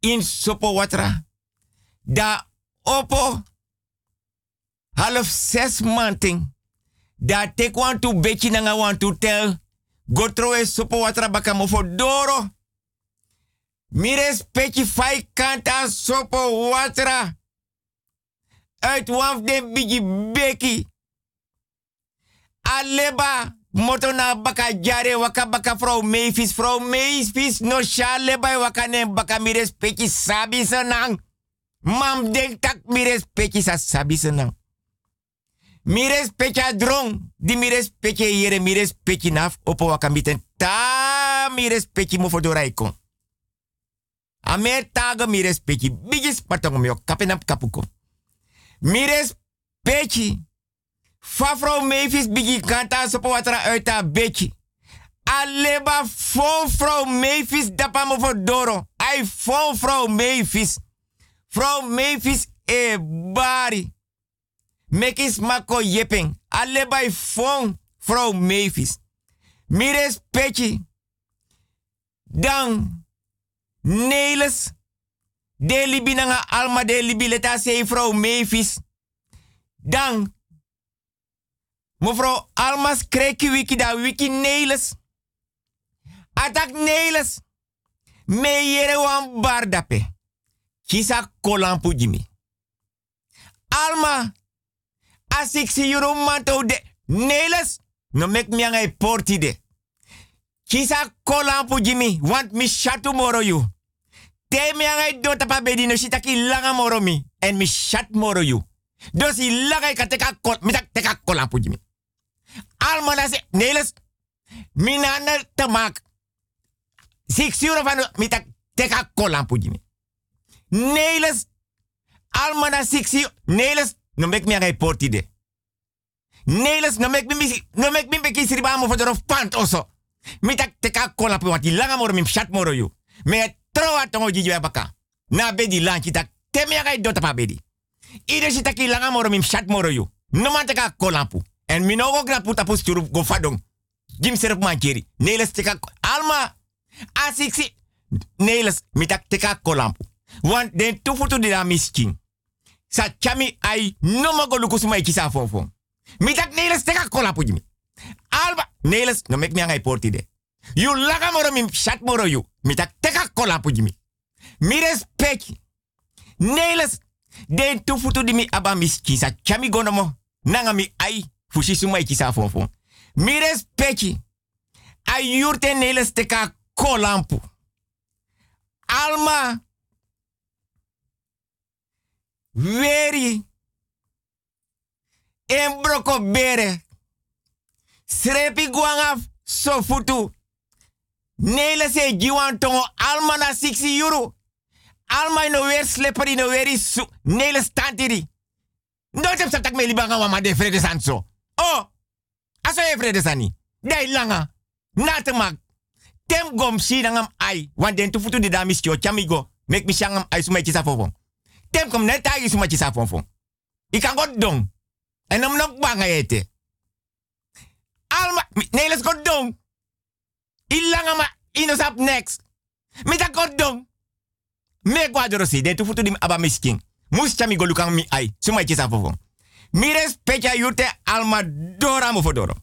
In 0.00 0.22
sopo 0.22 0.74
watra. 0.74 1.24
Da 2.02 2.46
opo. 2.82 3.42
Half 4.92 5.26
zes 5.26 5.80
manting. 5.80 6.54
Da 7.16 7.46
tek 7.54 7.76
want 7.76 8.02
to 8.02 8.14
beki 8.14 8.50
nanga 8.50 8.76
want 8.76 9.00
to 9.00 9.16
tel. 9.18 9.58
Go 10.12 10.28
trowe 10.28 10.66
sopo 10.66 11.00
watra 11.00 11.28
baka 11.28 11.54
mo 11.54 11.66
for 11.66 11.84
doro. 11.84 12.50
Mires 13.90 14.42
peki 14.52 14.84
fai 14.84 15.28
kanta 15.34 15.88
sopo 15.88 16.70
watra. 16.70 17.34
Uit 18.80 19.08
waf 19.08 19.42
den 19.42 19.72
bigi 19.74 20.00
beki. 20.32 20.86
Aleba 22.62 23.54
moto 23.70 24.12
na 24.12 24.34
baka 24.34 24.72
jare 24.80 25.14
waka 25.14 25.46
baka 25.46 25.76
vrouw 25.76 26.02
Mavis. 26.02 26.52
Vrouw 26.52 26.78
Mavis 26.78 27.60
no 27.60 27.82
shale 27.82 28.38
bij 28.38 28.58
waka 28.58 28.86
ne 28.86 29.06
baka 29.06 29.38
mi 29.38 29.52
respecti 29.52 30.08
sabi 30.08 30.64
senang. 30.66 31.20
Mam 31.80 32.32
denk 32.32 32.60
tak 32.60 32.80
mi 32.84 33.04
respecti 33.04 33.62
sa 33.62 33.76
sabi 33.76 34.16
senang. 34.16 34.59
Mi 35.90 36.06
respecti 36.06 36.60
a 36.60 36.72
drong. 36.72 37.32
Di 37.36 37.56
mi 37.56 37.68
respecti 37.68 38.22
yere 38.22 38.58
mi 38.58 38.72
respecti 38.72 39.30
naf 39.30 39.58
opo. 39.64 39.98
Ta 40.56 41.48
mi 41.54 41.68
respecti 41.68 42.18
mo 42.18 42.28
fodora 42.28 42.62
ikon. 42.62 42.96
A 44.40 44.56
mer 44.56 44.90
taga 44.92 45.26
mi 45.26 45.40
respecti. 45.40 45.90
Bigis 45.90 46.40
patong 46.40 46.78
mi 46.78 46.88
ok 46.88 47.00
kapenap 47.04 47.44
kapuko. 47.44 47.82
Mi 48.78 49.04
respecti. 49.04 50.48
Fa 51.18 51.56
vrouw 51.56 51.80
Mavis 51.80 52.28
bigi 52.28 52.60
kanta 52.60 53.08
sopo 53.08 53.28
watra 53.28 53.62
uit 53.62 53.88
haar 53.88 54.10
bedje. 54.10 54.52
Aleba 55.22 56.06
fon 56.06 56.70
vrouw 56.70 57.04
Mavis 57.04 57.74
dapa 57.74 58.04
mo 58.04 58.18
voor 58.18 58.44
doro. 58.44 58.86
Ai 58.96 59.26
fon 59.26 59.76
vrouw 59.76 60.06
Mavis. 60.06 60.78
Vrouw 61.48 61.80
Mavis 61.88 62.46
e 62.64 62.98
bari. 63.32 63.92
Mekis 64.90 65.38
mako 65.38 65.80
yepeng. 65.80 66.34
Aleba 66.48 67.02
i 67.02 67.10
fon 67.12 67.78
vrouw 67.98 68.32
Mavis. 68.32 68.98
Mires 69.66 70.18
petje. 70.30 70.80
Dan. 72.24 73.04
Neles. 73.80 74.72
De 75.56 75.86
libi 75.86 76.14
alma 76.48 76.84
de 76.84 77.02
libi 77.02 77.28
leta 77.28 77.58
se 77.58 77.86
vrouw 77.86 78.12
Mavis. 78.12 78.78
Dan. 79.76 80.34
Mevrouw 82.00 82.48
Almas 82.54 83.08
kreki 83.08 83.50
wiki 83.50 83.76
da 83.76 83.96
wiki 83.96 84.28
neles. 84.28 84.94
Atak 86.32 86.72
neles. 86.72 87.40
Me 88.24 88.48
yere 88.48 88.96
wan 88.96 89.40
bardape. 89.40 90.14
Kisa 90.86 91.32
kolampu 91.40 91.94
jimi. 91.94 92.26
Alma. 93.68 94.32
As 95.38 95.54
ik 95.54 95.70
zie 95.70 95.86
de 96.66 96.82
neles. 97.06 97.78
No 98.10 98.26
mek 98.26 98.48
mi 98.48 98.64
angai 98.64 98.92
porti 98.92 99.38
de. 99.38 99.60
Kisa 100.64 101.12
kolampu 101.22 101.80
jimi. 101.80 102.18
Want 102.22 102.52
mi 102.52 102.68
shatu 102.68 103.12
moro 103.12 103.40
you. 103.40 103.64
Te 104.48 104.72
mi 104.76 104.84
angai 104.84 105.20
do 105.20 105.36
tapa 105.36 105.62
bedi 105.62 105.86
no 105.86 105.94
langa 106.48 106.72
moro 106.72 107.00
mi. 107.00 107.24
En 107.38 107.56
mi 107.56 107.66
shat 107.66 108.10
moro 108.10 108.40
you. 108.40 108.62
Dosi 109.12 109.68
langa 109.68 109.92
ka 109.92 110.06
teka 110.06 110.38
kol. 110.40 110.56
Mi 110.60 110.72
tak 110.72 110.88
teka 110.92 111.20
kolampu 111.24 111.58
jimi. 111.58 111.76
Alma 112.78 113.14
na 113.14 113.28
se, 113.28 113.42
neles, 113.50 113.92
minana 114.72 115.38
te 115.54 115.66
mak. 115.68 116.02
Six 117.26 117.62
euro 117.62 117.82
van, 117.82 118.10
mita 118.16 118.44
teka 118.74 119.10
kolan 119.14 119.46
pujimi. 119.46 119.82
Neles, 120.68 121.46
alma 122.28 122.68
na 122.70 122.84
six 122.84 123.12
euro, 123.12 123.30
no 124.20 124.26
mek 124.26 124.46
mi 124.46 124.54
agai 124.54 124.76
porti 124.76 125.08
de. 125.08 125.22
Neles, 126.44 126.98
no 126.98 127.08
mek 127.08 127.26
mi, 127.26 127.64
no 127.74 127.90
mek 127.90 128.10
mi 128.10 128.20
beki 128.20 128.46
siriba 128.46 128.76
mo 128.76 128.86
pant 129.26 129.54
oso. 129.54 129.88
Mita 130.40 130.66
teka 130.80 131.12
kolan 131.16 131.38
pu, 131.38 131.48
want 131.48 131.62
die 131.62 131.72
langa 131.72 131.96
moro 131.96 132.12
mi 132.12 132.24
chat 132.24 132.50
moro 132.50 132.72
you. 132.72 132.90
Me 133.24 133.56
troa 133.72 134.06
tongo 134.10 134.30
baka. 134.60 134.94
Na 135.28 135.52
bedi 135.52 135.80
lanchi 135.80 136.10
tak, 136.10 136.28
te 136.50 136.66
mi 136.68 136.76
agai 136.76 137.00
dota 137.00 137.20
pa 137.20 137.34
bedi. 137.34 137.58
Ide 138.26 138.50
si 138.50 138.62
taki 138.62 138.86
langa 138.88 139.10
moro 139.10 139.30
mi 139.30 139.40
chat 139.40 139.66
moro 139.66 139.88
you. 139.88 140.10
No 140.30 140.50
man 140.50 140.66
teka 140.66 140.94
kolan 140.96 141.28
pu. 141.28 141.42
En 141.66 141.84
mi 141.86 141.96
no 141.96 142.10
go. 142.12 143.56
Jim 144.20 144.36
serf 144.36 144.58
mancheri. 144.58 145.06
Neles 145.18 145.52
teka 145.52 145.78
alma. 146.00 146.56
Asiksi. 147.12 147.74
Neles 148.36 148.82
mitak 148.92 149.28
teka 149.28 149.54
kolampu. 149.62 150.04
Want 150.42 150.78
den 150.78 151.02
tufutu 151.02 151.38
la 151.38 151.64
misking. 151.64 152.19
Sa 152.90 153.08
chami 153.18 153.56
ai 153.60 153.96
no 154.00 154.32
mago 154.32 154.58
lukusu 154.58 154.88
mai 154.88 155.02
kisa 155.02 155.30
fofon. 155.30 155.70
Mitak 156.18 156.54
neles 156.54 156.84
teka 156.84 157.08
jimi. 157.44 157.62
Alba. 158.30 158.68
Neles 158.82 159.22
no 159.28 159.36
mek 159.36 159.52
mi 159.52 159.60
angai 159.60 159.80
porti 159.80 160.10
de. 160.10 160.26
You 160.74 160.94
laga 160.96 161.30
moro 161.32 161.52
mi 161.52 161.70
chat 161.70 162.00
moro 162.00 162.24
you. 162.24 162.44
Mitak 162.64 162.92
teka 163.00 163.28
kolampu 163.34 163.70
jimi. 163.72 163.96
Mi 164.58 164.80
respect. 164.80 165.52
Neles. 166.38 166.98
Den 167.48 167.84
tufutu 167.84 168.24
di 168.24 168.32
mi 168.32 168.46
aba. 168.50 168.74
Sa 169.16 169.30
chami 169.42 169.68
gonomo. 169.68 170.16
Nanga 170.44 170.72
mi 170.72 170.92
ai 170.96 171.24
fushi 171.48 171.76
suma 171.76 171.98
iki 171.98 172.14
sa 172.14 172.32
fon 172.32 172.48
fon. 172.48 172.68
Mi 173.14 173.38
respecti. 173.38 174.18
A 175.04 175.20
yurte 175.20 175.74
neles 175.74 176.12
teka 176.12 176.54
kolampu. 176.74 177.40
Alma. 178.86 179.60
Weri. 182.52 183.44
En 185.46 185.82
broko 185.82 186.20
bere. 186.20 186.84
Srepi 188.06 188.70
so 189.44 189.82
futu. 189.82 190.32
Nele 191.36 191.88
se 191.88 192.16
jiwan 192.16 192.58
tongo 192.58 192.86
alma 192.96 193.36
na 193.36 193.54
60 193.54 193.98
euro. 193.98 194.34
Alma 195.06 195.48
no 195.48 195.66
weer 195.66 195.84
sleperi 195.84 196.36
no 196.36 196.48
weri 196.48 196.76
su. 196.76 197.06
Nele 197.24 197.62
stantiri. 197.62 198.28
Satak 199.50 199.74
me 199.74 199.86
libanga 199.86 200.18
wama 200.18 200.40
de 200.40 200.54
vrede 200.54 200.80
sanso. 200.80 201.24
Oh, 201.56 201.90
aso 202.62 202.80
e 202.80 203.20
sani. 203.20 203.54
Dai 203.82 204.06
langa. 204.06 204.48
Na 204.96 205.32
mak. 205.32 205.56
Tem 206.26 206.56
gom 206.56 206.78
si 206.78 207.02
nangam 207.02 207.28
ai. 207.38 207.70
Want 207.74 207.96
den 207.96 208.10
tu 208.10 208.20
futu 208.20 208.38
de 208.40 208.48
damis 208.48 208.80
kyo 208.80 208.96
chamigo. 208.96 209.50
Mek 209.66 209.86
mi 209.86 209.92
shangam 209.92 210.26
ai 210.30 210.42
sumai 210.42 210.62
chisa 210.62 210.82
fofon. 210.82 211.12
Tem 211.70 211.88
kom 211.88 212.04
net 212.04 212.26
ai 212.26 212.48
sumai 212.48 212.68
chisa 212.68 212.92
fofon. 212.92 213.28
Ik 213.90 214.00
kan 214.00 214.18
god 214.18 214.40
dong. 214.40 214.72
En 215.26 215.46
om 215.46 215.56
nog 215.56 215.78
banga 215.78 216.04
ete. 216.04 216.48
Alma, 218.06 218.48
nee, 218.70 218.88
let's 218.88 219.02
go 219.02 219.22
dong. 219.22 219.58
Ilanga 220.66 221.14
ma 221.14 221.36
inosap 221.52 221.96
next. 221.96 222.42
Mita 223.02 223.28
god 223.32 223.58
dong. 223.58 223.88
Me 224.80 225.08
guadrosi, 225.12 225.62
den 225.62 225.76
tu 225.76 225.84
futu 225.84 226.02
di 226.02 226.14
aba 226.18 226.38
misking. 226.38 226.82
Mus 227.08 227.34
chami 227.34 227.56
go 227.56 227.66
lukang 227.66 227.94
mi 227.94 228.06
ai. 228.08 228.34
Sumai 228.38 228.64
chisa 228.64 228.88
fofon. 228.88 229.18
Mi 229.70 229.94
yute 230.56 230.98
alma 231.04 231.42
dora 231.78 232.12
mo 232.12 232.22
fodoro. 232.22 232.54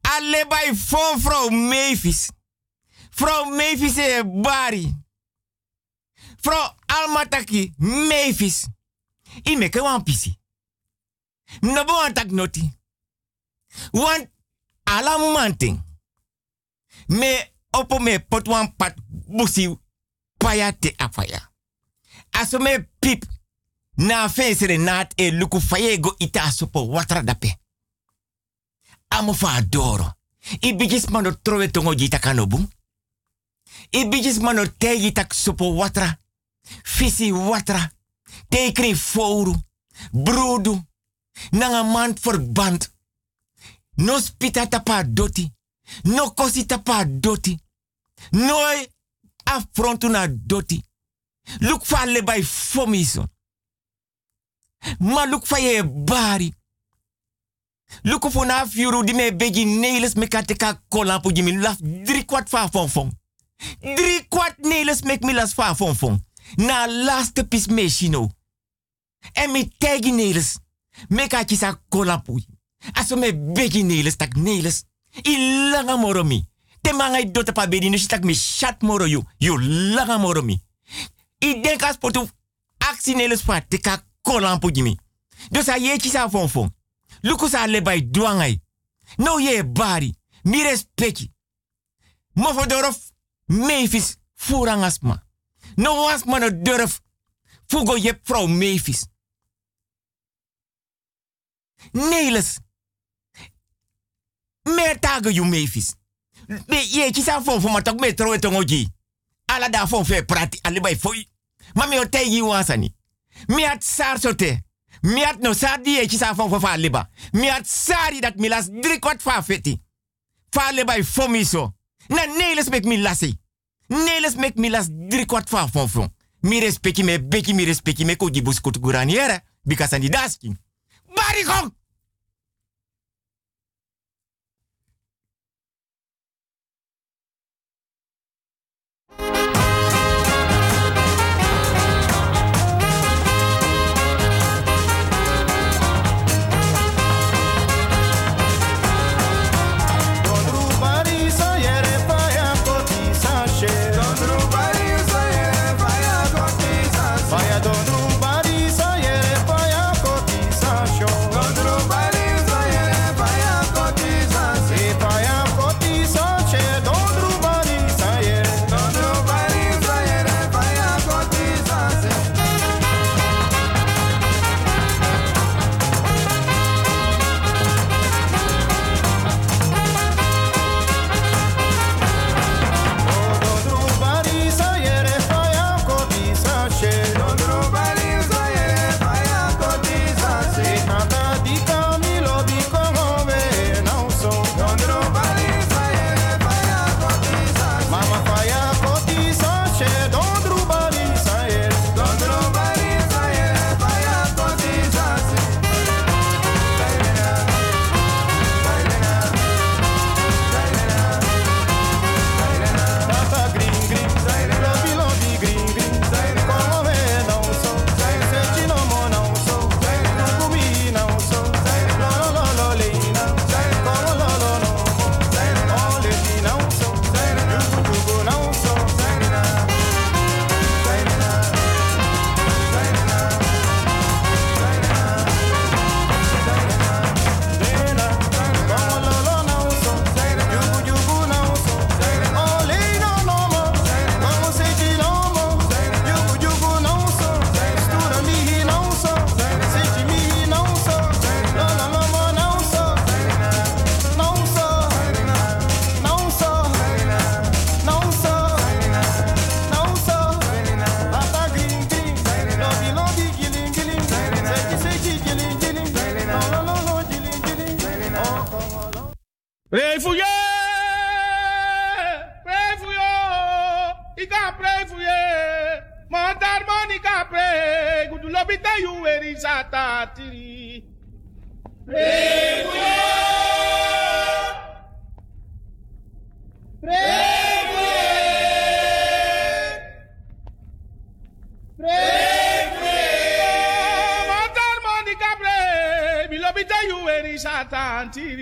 Alle 0.00 0.46
bij 0.48 0.74
fon 0.74 1.20
vrouw 1.20 1.48
Mavis. 1.48 2.30
Vrouw 3.10 3.44
Mavis 3.44 3.96
e 3.96 4.22
bari. 4.24 5.01
Vrouw 6.42 6.74
alma 6.86 7.26
taki 7.26 7.74
Mavis. 7.76 8.66
I 9.42 9.56
meke 9.56 9.80
wan 9.80 10.02
pisi. 10.02 10.38
No 11.60 11.84
bo 11.84 11.92
wan 11.92 12.12
tak 12.12 12.30
noti. 12.30 12.78
Want 13.90 14.30
ala 14.82 15.18
manting. 15.18 15.82
Me 17.06 17.52
opo 17.70 17.98
me 17.98 18.18
wan 18.46 18.76
pat 18.76 18.94
busi 19.08 19.78
paya 20.36 20.72
te 20.72 20.94
afaya. 20.96 21.50
Aso 22.30 22.58
me 22.58 22.88
pip 22.98 23.24
na 23.94 24.28
fesere 24.28 24.76
naat 24.76 25.12
e 25.14 25.30
luku 25.30 25.60
fayego 25.60 26.14
ita 26.18 26.50
sopo 26.50 26.86
watra 26.88 27.22
dape. 27.22 27.56
Amo 29.08 29.32
fa 29.32 29.54
adoro. 29.54 30.16
Trove 31.42 31.70
jita 31.94 32.18
kanobu. 32.18 32.68
I 33.90 34.08
mano 34.40 34.66
tegi 34.66 35.12
sopo 35.32 35.74
watra. 35.76 36.21
Fisi 36.82 37.32
watra. 37.32 37.90
Tekri 38.48 38.94
fouru. 38.94 39.54
Brodu. 40.12 40.82
Nanga 41.50 41.82
man 41.82 42.14
verband. 42.14 42.88
No 43.96 44.20
spita 44.20 44.66
tapa 44.66 45.04
doti. 45.04 45.52
No 46.02 46.30
kosi 46.30 46.66
tapa 46.66 47.04
doti. 47.04 47.58
No 48.30 48.56
affrontu 49.44 50.08
na 50.08 50.26
doti. 50.28 50.82
Look 51.60 51.84
fa 51.84 52.06
by 52.24 52.42
fomiso. 52.42 53.28
Ma 54.98 55.24
look 55.24 55.46
fa 55.46 55.58
ye 55.58 55.82
bari. 55.82 56.54
Look 58.02 58.30
for 58.30 58.46
na 58.46 58.66
fiuru 58.66 59.04
di 59.04 59.12
me 59.12 59.30
begi 59.30 59.64
neles 59.64 60.14
me 60.14 60.26
kateka 60.26 60.80
kola 60.88 61.20
pu 61.20 61.32
jimi 61.32 61.52
laf 61.52 61.76
drie 61.80 62.24
kwart 62.24 62.48
fa 62.48 62.68
fon 62.68 62.88
fon. 62.88 63.10
Drie 63.80 64.26
kwart 64.28 64.58
neles 64.58 65.02
mek 65.02 65.22
mi 65.22 65.32
las 65.32 65.54
fa 65.54 65.74
fon 65.74 65.94
fon. 65.94 66.18
Na 66.56 66.86
laste 66.86 67.44
pis 67.44 67.66
me 67.66 67.88
shino. 67.88 68.30
En 69.32 69.50
me 69.50 69.68
tegi 69.78 70.12
neles. 70.12 70.58
Me 71.08 71.26
katisa 71.26 71.80
kola 71.88 72.18
pu. 72.18 72.40
Aso 72.92 73.16
me 73.16 73.32
begi 73.32 73.82
neles 73.84 74.16
tak 74.16 74.34
neles. 74.36 74.84
I 75.24 75.36
langa 75.70 75.96
moromi. 75.96 76.48
Te 76.80 76.92
mangai 76.92 77.30
dota 77.30 77.52
pa 77.52 77.66
bedi 77.66 77.90
nushi 77.90 78.06
tak 78.06 78.24
me 78.24 78.34
shat 78.34 78.82
moro 78.82 79.04
you. 79.04 79.22
You 79.38 79.58
langa 79.94 80.18
moromi. 80.18 80.60
I 81.40 81.60
denk 81.60 81.82
as 81.82 81.98
potu 81.98 82.28
aksi 82.78 83.14
neles 83.14 83.42
fa 83.42 83.60
teka 83.60 84.02
kola 84.22 84.58
pu 84.58 84.70
jimi. 84.70 84.98
Dus 85.50 85.68
a 85.68 85.78
ye 85.78 85.96
kisa 85.98 86.28
fon 86.30 86.48
fon. 86.48 86.70
Luku 87.22 87.48
sa 87.48 87.66
le 87.66 87.82
bay 87.82 88.02
duangai. 88.10 88.60
No 89.18 89.38
ye 89.38 89.62
bari. 89.64 90.14
Mi 90.44 90.62
respecti. 90.62 91.30
Mofo 92.34 92.66
dorof 92.66 92.98
meefis 93.46 94.16
furangasma. 94.34 95.22
No 95.74 96.08
asma 96.08 96.38
no 96.38 96.62
durf. 96.62 97.00
Fugo 97.66 97.96
je 97.96 98.20
vrouw 98.22 98.46
meefis. 98.46 99.06
Neles. 101.92 102.58
Meer 104.62 104.98
tagen 104.98 105.48
meefis. 105.48 105.94
Be 106.46 106.76
ye 106.76 107.10
kisa 107.10 107.40
fon 107.42 107.60
fon 107.60 107.72
matok 107.72 108.00
metro 108.00 108.32
etongoji. 108.32 108.88
Ala 109.44 109.68
da 109.68 109.86
fon 109.86 110.04
fe 110.04 110.24
prati 110.24 110.58
alibai 110.62 110.96
foi. 110.96 111.28
Ma 111.74 111.86
mi 111.86 111.98
o 111.98 112.08
tegi 112.08 112.42
wansani. 112.42 112.94
Mi 113.46 113.64
at 113.64 113.84
sar 113.84 114.18
sote. 114.18 114.62
No 115.40 115.52
sar 115.52 115.82
die 115.82 116.06
kisa 116.06 116.34
fon 116.34 116.50
fon 116.50 116.60
fa 116.60 116.76
liba. 116.76 117.08
Mi 117.32 117.48
at 117.48 117.66
sari 117.66 118.20
dat 118.20 118.36
mi 118.36 118.48
las 118.48 118.68
drie 118.70 118.98
kwart 118.98 119.22
fa 119.22 119.42
feti. 119.42 119.82
Fa 120.50 120.72
libai 120.72 121.04
fomiso. 121.04 121.74
Na 122.08 122.26
neles 122.26 122.68
mek 122.68 122.84
mi 122.84 122.96
lasi. 122.96 123.38
Neles 123.92 124.34
mek 124.40 124.56
mi 124.56 124.70
las 124.72 124.88
drie 124.88 125.26
kwart 125.28 125.48
fa 125.48 125.66
fon 125.68 125.88
fon. 125.88 126.08
Mi 126.40 126.60
respecti 126.60 127.04
me 127.04 127.18
beki 127.18 127.54
mi 127.54 127.64
respecti 127.68 128.04
me 128.04 128.16
koji 128.16 128.42
buskut 128.42 128.78
guraniere. 128.80 129.42
Because 129.62 129.94
ani 129.96 130.08
dasking. 130.08 130.56
Barikong! 131.14 131.72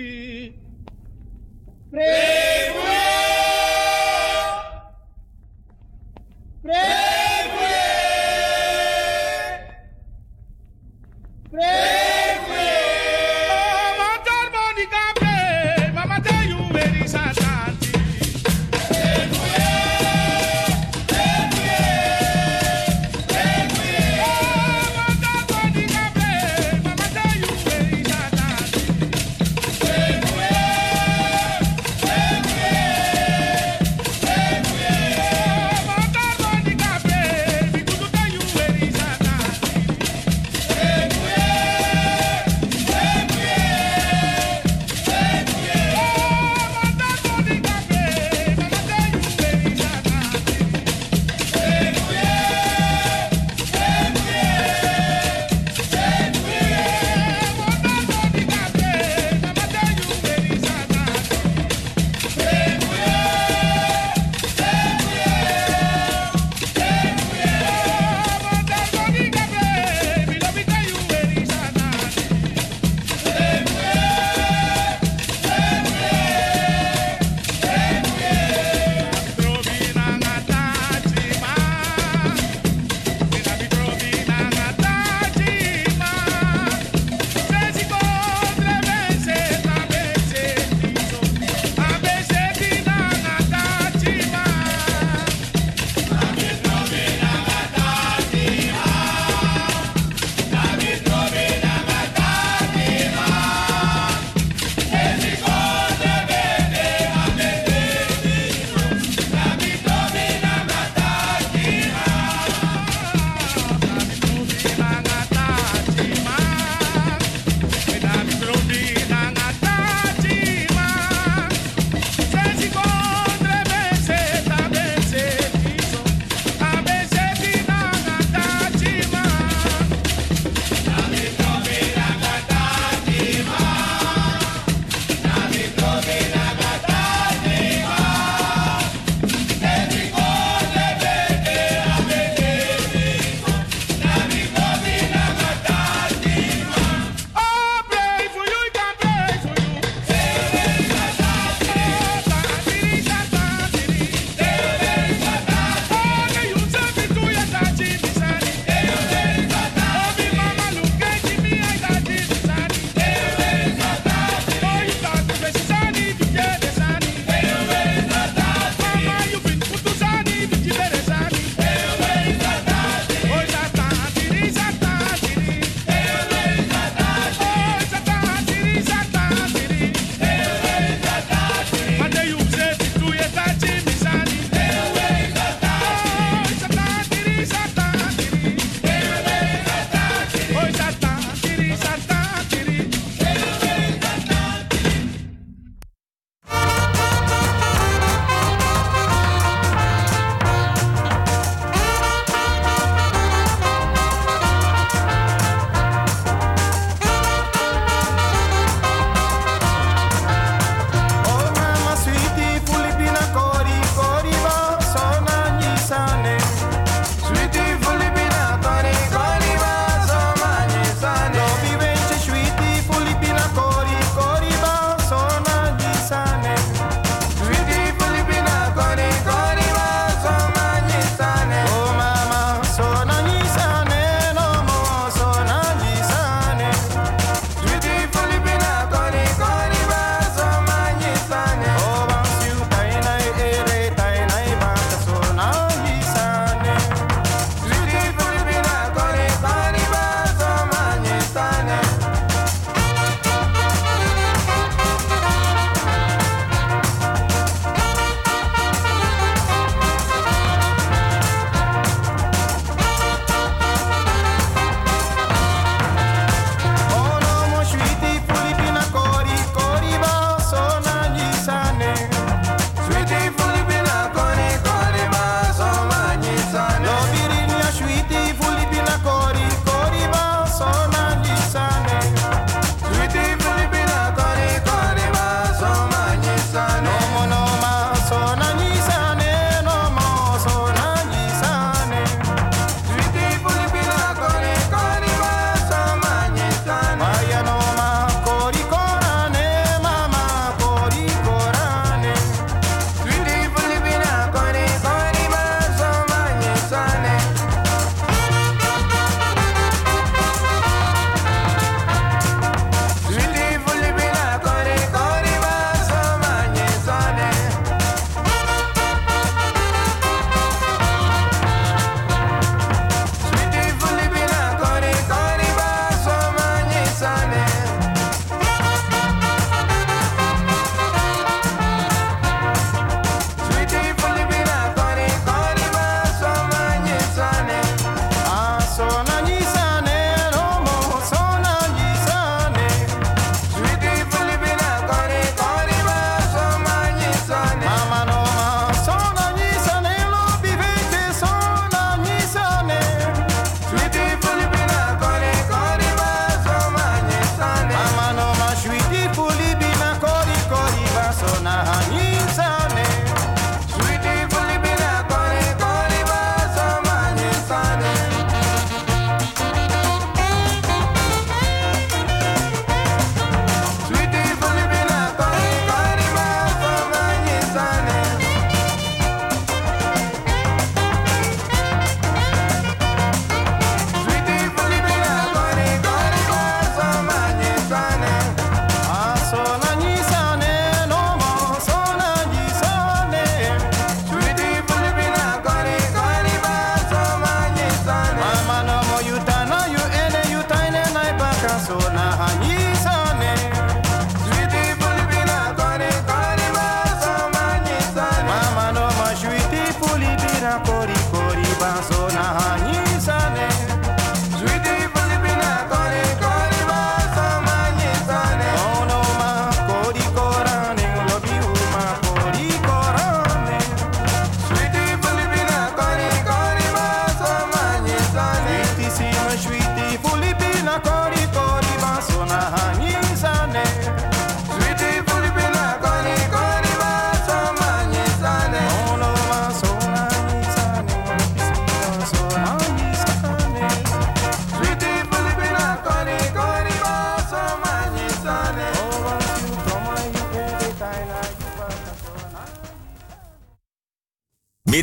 Satati. 0.01 0.53
Pray 1.91 3.10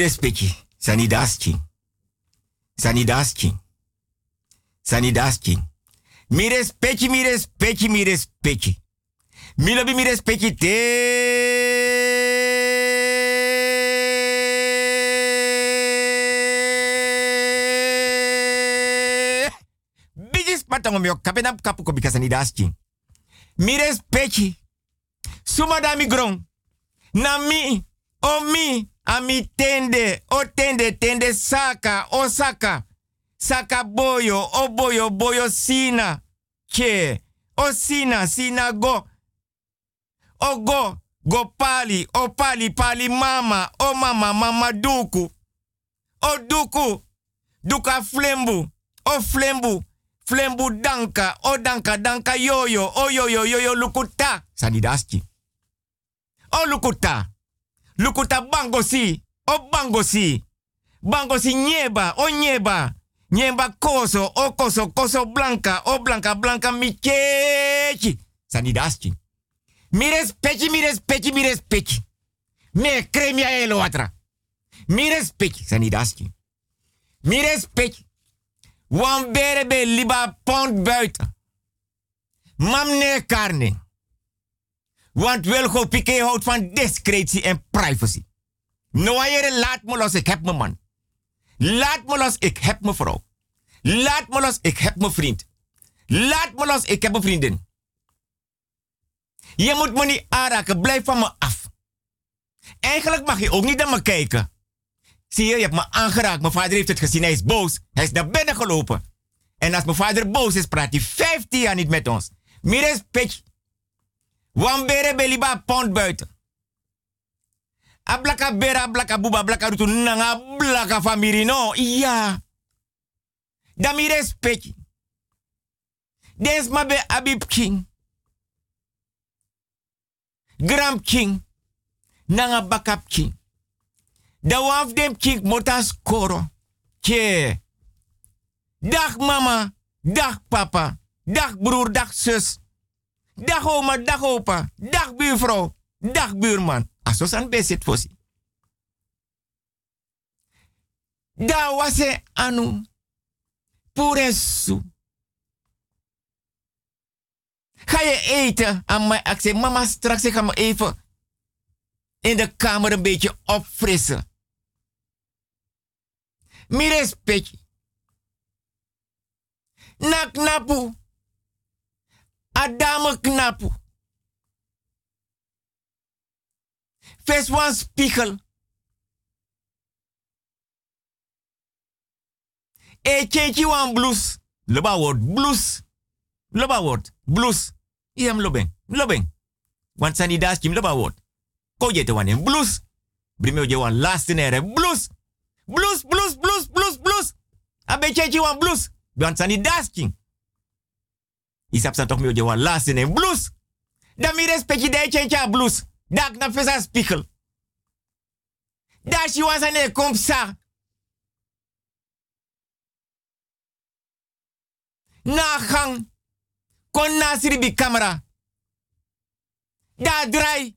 Mire 0.08 0.14
speki, 0.16 0.54
sani 0.78 1.10
daski. 1.10 1.56
Sani 2.76 3.08
daski. 3.08 3.52
Sani 4.82 5.14
daski. 5.14 5.58
Mire 6.30 6.64
speki, 6.64 7.08
mire 7.08 7.38
speki, 7.38 7.88
mire 7.88 8.16
speki. 8.16 8.76
Milo 9.58 9.84
bi 9.86 9.94
mire 9.94 10.16
speki 10.16 10.56
te. 10.56 10.70
Bigis 20.32 20.64
patangom 20.64 21.04
yo 21.04 21.16
kapena 21.22 21.56
kapu 21.62 21.84
ko 21.84 21.92
bika 21.92 22.10
sani 22.10 22.28
daski. 22.28 22.72
Mire 23.58 23.94
speki. 23.94 24.56
Suma 25.44 25.80
mi, 27.48 27.84
o 28.22 28.40
mi, 28.40 28.88
ami 29.04 29.42
tende, 29.56 30.22
o 30.30 30.44
tende, 30.44 30.92
tende 30.92 31.34
saka, 31.34 32.06
o 32.10 32.28
saka. 32.28 32.84
Saka 33.38 33.84
boyo, 33.84 34.40
o 34.52 34.68
boyo, 34.68 35.10
boyo 35.10 35.48
sina. 35.50 36.20
Che, 36.66 37.20
o 37.56 37.72
sina, 37.72 38.26
sina 38.26 38.72
go. 38.72 39.06
O 40.40 40.58
go, 40.58 40.96
go 41.24 41.44
pali, 41.56 42.06
o 42.14 42.28
pali, 42.28 42.70
pali 42.70 43.08
mama, 43.08 43.70
o 43.78 43.94
mama, 43.94 44.32
mama 44.34 44.72
duku. 44.72 45.30
O 46.22 46.38
duku, 46.48 47.02
duka 47.64 48.02
flembu, 48.02 48.68
o 49.04 49.20
flembu, 49.22 49.84
flembu 50.26 50.70
danka, 50.70 51.36
o 51.44 51.56
danka, 51.58 51.96
danka 51.96 52.36
yoyo, 52.36 52.92
o 52.96 53.10
yoyo, 53.10 53.44
yoyo 53.46 53.74
lukuta. 53.74 54.42
Sanidaski. 54.54 55.22
O 56.52 56.66
lukuta. 56.66 57.28
Lukuta 57.98 58.40
bangosi. 58.40 59.22
O 59.46 59.68
bangosi. 59.70 60.44
Bangosi 61.02 61.54
nyeba. 61.54 62.14
O 62.16 62.28
nyeba. 62.30 62.94
Nyeba 63.30 63.68
koso. 63.78 64.32
O 64.34 64.52
koso. 64.52 64.88
Koso 64.92 65.26
blanca. 65.26 65.82
O 65.84 65.98
blanca. 65.98 66.34
Blanca 66.34 66.72
michechi. 66.72 68.18
Sanidaski. 68.46 69.12
Mires 69.90 70.32
pechi, 70.40 70.70
mires 70.70 71.00
pechi, 71.00 71.32
mires 71.32 71.60
pechi. 71.68 72.02
Me 72.72 73.08
cremia 73.10 73.50
elo 73.50 73.82
atra. 73.82 74.12
Mires 74.88 75.32
pechi. 75.36 75.64
Sanidaski. 75.64 76.32
Mires 77.22 77.66
pechi. 77.74 78.04
Wan 78.90 79.32
berebe 79.32 79.84
liba 79.84 80.38
pond 80.44 80.84
buiten. 80.84 81.34
Mamne 82.56 83.20
karne. 83.26 83.76
Want 85.18 85.46
Wilgo 85.46 85.86
Piqué 85.86 86.20
houdt 86.22 86.44
van 86.44 86.68
discretie 86.68 87.42
en 87.42 87.64
privacy. 87.70 88.24
Noaire, 88.90 89.58
laat 89.58 89.82
me 89.82 89.96
los, 89.96 90.14
ik 90.14 90.26
heb 90.26 90.42
mijn 90.42 90.56
man. 90.56 90.78
Laat 91.56 92.02
me 92.06 92.18
los, 92.18 92.36
ik 92.38 92.58
heb 92.58 92.80
mijn 92.80 92.94
vrouw. 92.94 93.24
Laat 93.82 94.28
me 94.28 94.40
los, 94.40 94.58
ik 94.60 94.78
heb 94.78 94.96
mijn 94.96 95.12
vriend. 95.12 95.46
Laat 96.06 96.52
me 96.54 96.66
los, 96.66 96.84
ik 96.84 97.02
heb 97.02 97.14
een 97.14 97.22
vriendin. 97.22 97.66
Je 99.56 99.74
moet 99.74 99.94
me 99.94 100.06
niet 100.06 100.26
aanraken, 100.28 100.80
blijf 100.80 101.04
van 101.04 101.18
me 101.18 101.32
af. 101.38 101.70
Eigenlijk 102.80 103.26
mag 103.26 103.40
je 103.40 103.50
ook 103.50 103.64
niet 103.64 103.76
naar 103.76 103.90
me 103.90 104.02
kijken. 104.02 104.52
Zie 105.28 105.46
je, 105.46 105.54
je 105.54 105.62
hebt 105.62 105.74
me 105.74 105.90
aangeraakt. 105.90 106.40
Mijn 106.40 106.52
vader 106.52 106.72
heeft 106.72 106.88
het 106.88 106.98
gezien, 106.98 107.22
hij 107.22 107.32
is 107.32 107.42
boos. 107.42 107.78
Hij 107.92 108.04
is 108.04 108.10
naar 108.10 108.28
binnen 108.28 108.56
gelopen. 108.56 109.02
En 109.56 109.74
als 109.74 109.84
mijn 109.84 109.96
vader 109.96 110.30
boos 110.30 110.54
is, 110.54 110.66
praat 110.66 110.92
hij 110.92 111.00
15 111.00 111.60
jaar 111.60 111.74
niet 111.74 111.88
met 111.88 112.08
ons. 112.08 112.30
Meer 112.60 112.90
is 112.90 113.02
pitch. 114.58 114.64
Wan 114.64 114.86
bere 114.86 115.14
beliba 115.14 115.62
pond 115.66 115.92
buiten. 115.92 116.36
A 118.04 118.18
blaka 118.18 118.52
bera, 118.52 118.88
blaka 118.88 119.18
buba, 119.18 119.44
blaka 119.44 119.68
rutu 119.68 119.86
nanga, 119.86 120.56
blaka 120.58 121.00
famiri 121.00 121.44
no. 121.44 121.74
Ja. 121.74 122.40
Da 123.74 123.92
mi 123.92 124.08
respecti. 124.08 124.74
Des 126.36 126.68
ma 126.68 126.86
Abib 127.06 127.44
King. 127.46 127.86
Gram 130.56 131.00
King. 131.00 131.44
Nanga 132.26 132.62
bakap 132.62 133.08
King. 133.08 133.36
Da 134.40 134.84
dem 134.94 135.16
King 135.16 135.42
motas 135.42 135.98
koro. 136.02 136.50
Tje. 137.00 137.60
Dag 138.78 139.16
mama. 139.18 139.74
Dag 140.00 140.40
papa. 140.48 140.98
Dag 141.24 141.56
broer, 141.58 141.92
dag 141.92 142.12
zus. 142.12 142.58
Dag 143.38 143.66
oma, 143.66 143.98
dag 143.98 144.22
opa. 144.22 144.70
Dag 144.76 145.14
buurvrouw. 145.14 145.76
Dag 145.98 146.36
buurman. 146.36 146.90
Asos 147.02 147.32
aan 147.32 147.48
bezit 147.50 147.84
fosi. 147.84 148.16
Da 151.34 151.74
wase 151.76 152.22
anu. 152.32 152.82
Puresu. 153.92 154.80
Ga 157.74 158.00
je 158.00 158.20
eten 158.20 158.82
aan 158.86 159.06
mij? 159.08 159.20
Ik 159.22 159.40
zeg, 159.40 159.52
mama, 159.54 159.86
straks 159.86 160.24
ik 160.24 160.32
ga 160.32 160.42
me 160.42 160.54
even 160.54 161.04
in 162.20 162.36
de 162.36 162.56
kamer 162.56 162.92
een 162.92 163.02
beetje 163.02 163.38
opfrissen. 163.44 164.30
Mi 166.68 166.88
respect. 166.88 167.52
Na 169.96 170.30
knapu. 170.30 170.92
Adame 172.62 173.16
knapu. 173.22 173.72
Fes 177.26 177.50
wan 177.50 177.74
spiegel. 177.74 178.36
E 183.04 183.26
chenchi 183.26 183.64
wan 183.64 183.94
blus. 183.94 184.38
Loba 184.66 184.96
word 185.00 185.20
blus. 185.34 185.82
Loba 186.54 186.80
word 186.82 187.10
blus. 187.26 187.72
Iam 188.16 188.40
lobeng. 188.40 188.68
Lobeng. 188.88 189.24
Want 189.96 190.16
sani 190.16 190.38
das 190.38 190.58
kim 190.58 190.72
loba 190.72 190.94
word. 190.96 191.14
Ko 191.78 191.92
je 191.92 192.04
te 192.04 192.12
wan 192.12 192.28
en 192.28 192.44
blus. 192.44 192.80
Brimeo 193.36 193.64
je 193.64 193.76
wan 193.76 194.00
laatste 194.00 194.34
nere 194.34 194.62
blus. 194.62 195.08
Blus, 195.66 196.02
blus, 196.02 196.34
blus, 196.36 196.66
blus, 196.68 196.98
blus. 196.98 197.32
Abe 197.86 198.12
chenchi 198.14 198.40
wan 198.40 198.58
blus. 198.58 198.90
Want 199.16 199.38
sani 199.38 199.58
das 199.60 199.88
kim. 199.88 200.12
Isap 201.70 201.94
san 201.94 202.06
toch 202.06 202.20
mi 202.20 202.32
je 202.32 202.42
wan 202.42 202.60
laatste 202.60 202.92
nere 202.92 203.12
blus. 203.12 203.50
Da 204.16 204.32
mi 204.32 204.46
respecti 204.46 204.88
de 204.88 205.06
chencha 205.10 205.48
blus. 205.48 205.84
Dak 206.08 206.36
na 206.36 206.52
fesa 206.52 206.80
spiegel. 206.80 207.26
Da 209.02 209.28
si 209.28 209.42
wan 209.42 210.14
sa. 210.14 210.56
Na 215.22 215.58
gang. 215.68 216.10
Kon 216.90 217.18
na 217.18 217.38
siribi 217.38 217.74
camera. 217.74 218.24
Da 219.96 220.26
draai. 220.26 220.76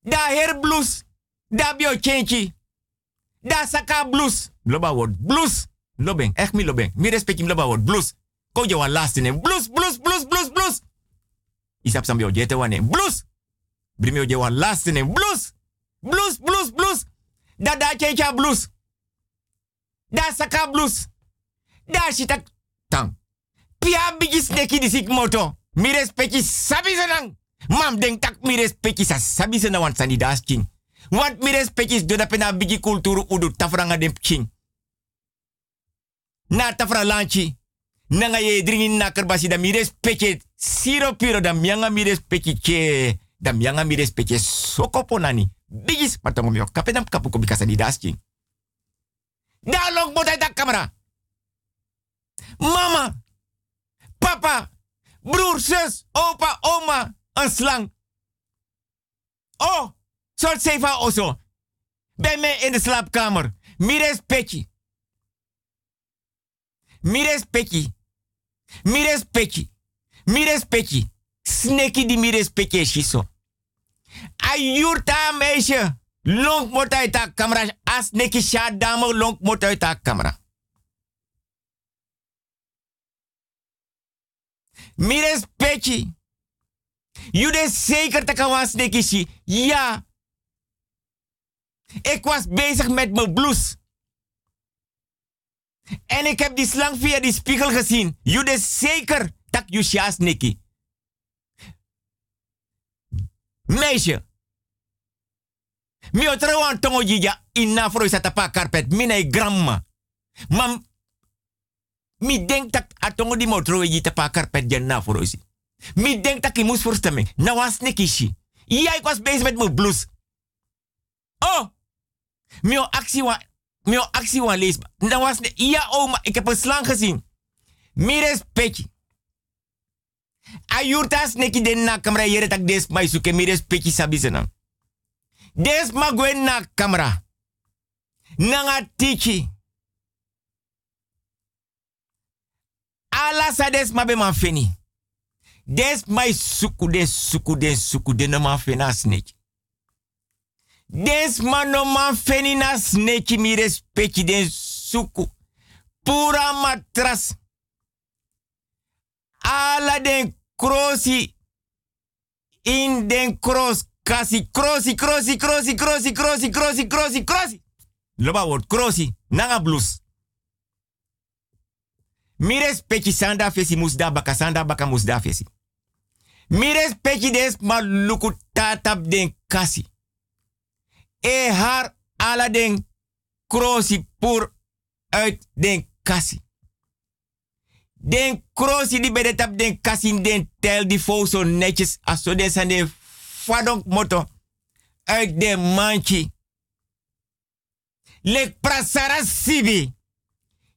Da 0.00 0.16
hair 0.16 0.60
blues. 0.60 1.04
Da 1.48 1.74
bio 1.74 1.98
chenchi. 2.00 2.52
Da 3.40 3.66
saka 3.66 4.04
blues. 4.04 4.50
Loba 4.64 4.94
word 4.94 5.16
blues. 5.18 5.71
Lobeng, 6.02 6.32
echt 6.34 6.52
mi 6.52 6.64
lobeng. 6.64 6.90
Mi 6.94 7.10
respect 7.10 7.40
im 7.40 7.46
loba 7.46 7.66
word 7.66 7.84
blues. 7.84 8.14
Ko 8.52 8.64
je 8.66 8.76
wan 8.76 8.90
last 8.90 9.16
in 9.16 9.40
blues, 9.40 9.68
blues, 9.68 9.98
blues, 9.98 10.26
blues, 10.26 10.50
blues. 10.50 10.80
Isap 11.82 12.04
sam 12.04 12.16
bio 12.16 12.30
jete 12.30 12.54
wane 12.54 12.82
blues. 12.82 13.24
Brimio 13.96 14.24
je 14.24 14.36
wan 14.36 14.54
last 14.58 14.86
in 14.86 15.12
blues. 15.12 15.52
Blues, 16.00 16.38
blues, 16.38 16.70
blues. 16.70 17.04
Da 17.56 17.76
da 17.76 17.94
chencha 17.96 18.32
blues. 18.32 18.68
Da 20.10 20.32
saka 20.36 20.70
blues. 20.70 21.06
Da 21.86 22.12
shita 22.12 22.42
tang. 22.88 23.16
Pia 23.78 24.16
bigis 24.18 24.48
neki 24.48 24.78
disik 24.78 25.08
moto. 25.08 25.56
Mi 25.72 25.92
respecti 25.92 26.42
sabi 26.42 26.94
senang. 26.94 27.36
Mam 27.68 28.00
denk 28.00 28.20
tak 28.20 28.42
mi 28.42 28.56
respecti 28.56 29.04
sa 29.04 29.18
sabi 29.18 29.58
senang 29.58 29.82
wan 29.82 29.94
sani 29.94 30.16
das 30.16 30.40
king. 30.40 30.68
Want 31.10 31.42
mi 31.42 31.52
do 32.06 32.16
da 32.16 32.26
pena 32.26 32.52
bigi 32.52 32.80
kulturu 32.80 33.24
udu 33.28 33.50
tafranga 33.50 33.96
dem 33.96 34.12
king. 34.12 34.50
Na 36.48 36.72
tafra 36.72 37.04
lanchi. 37.04 37.56
Nanga 38.08 38.38
ye 38.38 38.62
dringin 38.62 38.96
na 38.96 39.10
kerbasi 39.10 39.48
da 39.48 39.58
mi 39.58 39.72
respecte 39.72 40.40
siro 40.54 41.16
piro 41.16 41.40
da 41.40 41.52
mianga 41.52 41.90
mi 41.90 42.02
respecte 42.02 42.58
che. 42.60 43.18
Da 43.36 43.52
mianga 43.52 43.84
mi 43.84 43.94
respecte 43.94 44.38
sokopo 44.38 45.18
nani. 45.18 45.50
Bigis 45.66 46.18
patongo 46.18 46.50
mio 46.50 46.66
kapedam 46.72 47.04
kapuko 47.04 47.38
bikasa 47.38 47.64
di 47.64 47.76
dasking. 47.76 48.20
Da 49.60 49.90
long 49.94 50.12
botai 50.12 50.38
da 50.38 50.52
camera. 50.52 50.94
Mama, 52.58 53.22
papa, 54.18 54.70
broer, 55.20 55.60
zus, 55.60 56.04
opa, 56.12 56.58
oma, 56.60 57.14
een. 57.32 57.92
Oh, 59.56 59.90
soort 60.34 60.62
zeven 60.62 60.98
osso. 60.98 61.40
Bij 62.14 62.36
mij 62.36 62.58
in 62.60 62.72
de 62.72 62.80
slaapkamer. 62.80 63.54
Mires 63.76 64.18
petje. 64.26 64.68
Mire 67.02 67.32
respecti. 67.32 67.94
Mire 68.82 69.12
respecti. 69.12 69.70
Mire 70.24 70.52
respecti. 70.52 71.10
Sneki 71.42 72.06
di 72.06 72.16
mi 72.16 72.30
respecti 72.30 72.78
e 72.78 72.84
shiso. 72.84 73.28
Ayurta 74.36 75.32
meisje. 75.38 76.00
long 76.22 76.70
mot 76.70 76.94
uit 76.94 77.12
de 77.12 77.34
camera. 77.34 77.78
As 77.84 78.10
neki 78.10 78.40
sha 78.40 78.70
of 79.02 79.12
long 79.12 79.38
mot 79.40 79.64
uit 79.64 79.80
de 79.80 80.00
camera. 80.02 80.38
Mi. 84.94 85.20
Jullie 87.30 87.70
zeker 87.70 88.24
te 88.24 88.32
kan 88.32 88.66
sneki 88.66 89.02
shi. 89.02 89.26
Ja. 89.44 90.06
Ik 92.02 92.24
was 92.24 92.48
bezig 92.48 92.88
met 92.88 93.12
mijn 93.12 93.32
blouse. 93.32 93.76
En 96.06 96.26
ik 96.26 96.38
heb 96.38 96.56
die 96.56 96.66
slang 96.66 96.98
via 96.98 97.20
die 97.20 97.32
spiegel 97.32 97.70
gezien. 97.70 98.18
Jude 98.22 98.58
zeker 98.58 99.30
dat 99.50 99.64
Yusha's 99.66 100.16
neki. 100.16 100.60
Meisje. 103.62 104.24
Mi 106.12 106.28
otro 106.28 106.78
tongo 106.78 107.02
jija 107.02 107.44
inna 107.52 107.90
fro 107.90 108.04
isa 108.04 108.20
tapa 108.20 108.50
carpet. 108.50 108.92
Mine 108.92 109.26
grandma. 109.30 109.84
Mam. 110.48 110.86
Mi 112.16 112.44
denk 112.44 112.72
dat 112.72 112.86
atongo 112.98 113.36
di 113.36 113.46
motro 113.46 113.84
jija 113.84 114.00
tapa 114.00 114.30
carpet 114.30 114.70
janna 114.70 115.02
fro 115.02 115.20
isi. 115.20 115.40
Mi 115.94 116.20
denk 116.20 116.42
dat 116.42 116.56
ik 116.58 116.64
moest 116.64 116.82
voorstemming. 116.82 117.32
Nou 117.36 117.56
was 117.56 117.78
nekishi. 117.78 118.34
Ja, 118.64 118.94
ik 118.94 119.02
was 119.02 119.22
bezig 119.22 119.42
met. 119.42 120.06
Oh. 121.38 121.66
Mio 122.60 122.82
actie 122.82 123.22
wa. 123.22 123.42
Mio 123.82 124.00
actie 124.10 124.56
lees. 124.56 124.78
Nou. 124.98 125.36
Ja, 125.54 125.86
oma. 125.90 126.18
Ik 126.22 126.34
heb 126.34 126.48
een 126.48 126.56
slang 126.56 126.86
gezien. 126.86 127.24
Mires 127.92 128.40
petje. 128.52 128.90
Ayurtas 130.66 131.34
neki 131.34 131.62
den 131.62 131.84
na 131.84 131.98
kamera 131.98 132.24
yere 132.24 132.48
tak 132.48 132.66
des 132.66 132.86
mai 132.86 133.08
suke 133.08 133.32
mires 133.32 133.60
petje 133.60 133.90
sabisena. 133.90 134.46
Des 135.52 135.92
ma 135.92 136.10
gwen 136.10 136.44
na 136.44 136.64
kamera. 136.74 137.24
Nanga 138.36 138.88
tiki. 138.96 139.48
Ala 143.08 143.52
sa 143.52 143.70
des 143.70 143.92
ma 143.92 144.04
be 144.04 144.16
man 144.16 144.34
feni. 144.34 144.78
Des 145.64 146.04
mai 146.06 146.32
suku 146.32 146.90
den 146.90 147.06
suku 147.06 147.56
den 147.56 147.76
suku 147.76 148.14
den 148.14 148.34
snake. 148.92 149.41
Des 150.94 151.40
ma 151.40 151.64
no 151.64 151.84
man 151.84 152.16
feni 152.16 152.54
na 152.54 152.76
snake 152.76 153.38
mi 153.38 153.54
respecti 153.54 154.24
den 154.24 154.50
suku. 154.50 155.26
Pura 156.02 156.52
matras. 156.52 157.34
Ala 159.38 160.00
den 160.00 160.36
crossi. 160.56 161.34
In 162.62 163.08
den 163.08 163.38
cross 163.38 163.84
kasi 164.02 164.48
crossi 164.50 164.94
crossi 164.94 165.36
crossi 165.36 165.74
crossi 165.74 166.12
crossi 166.12 166.50
crossi 166.50 166.86
crossi 166.86 167.24
crossi. 167.24 167.62
Loba 168.16 168.44
word 168.46 168.66
crossi. 168.66 169.16
Nanga 169.28 169.60
blues. 169.60 170.00
Mires 172.36 172.82
peki 172.86 173.12
sanda 173.12 173.50
fesi 173.50 173.76
musda 173.76 174.10
baka 174.10 174.34
sanda 174.34 174.64
baka 174.64 174.86
musda 174.86 175.20
fesi. 175.20 175.46
Mires 176.48 176.94
peki 177.00 177.30
des 177.30 177.56
ma 177.60 177.80
luku 177.80 178.36
tatap 178.52 179.08
den 179.08 179.34
kasi. 179.46 179.86
E 181.22 181.50
har 181.50 181.94
ala 182.16 182.48
den 182.48 182.86
krosi 183.46 184.06
pur 184.18 184.52
uit 185.08 185.48
den 185.54 185.88
kasi. 186.02 186.40
Den 187.94 188.42
krosi 188.52 189.00
di 189.00 189.12
bede 189.12 189.34
tap 189.34 189.58
den 189.58 189.80
kasi 189.80 190.20
den 190.20 190.50
tel 190.60 190.86
di 190.86 190.98
fo 190.98 191.26
so 191.26 191.44
netjes 191.44 191.98
aso 192.02 192.34
den 192.34 192.88
fadonk 193.44 193.86
moto 193.86 194.26
uit 195.04 195.40
den 195.40 195.74
manchi. 195.74 196.30
Lek 198.22 198.60
prasara 198.60 199.24
sibi. 199.24 199.92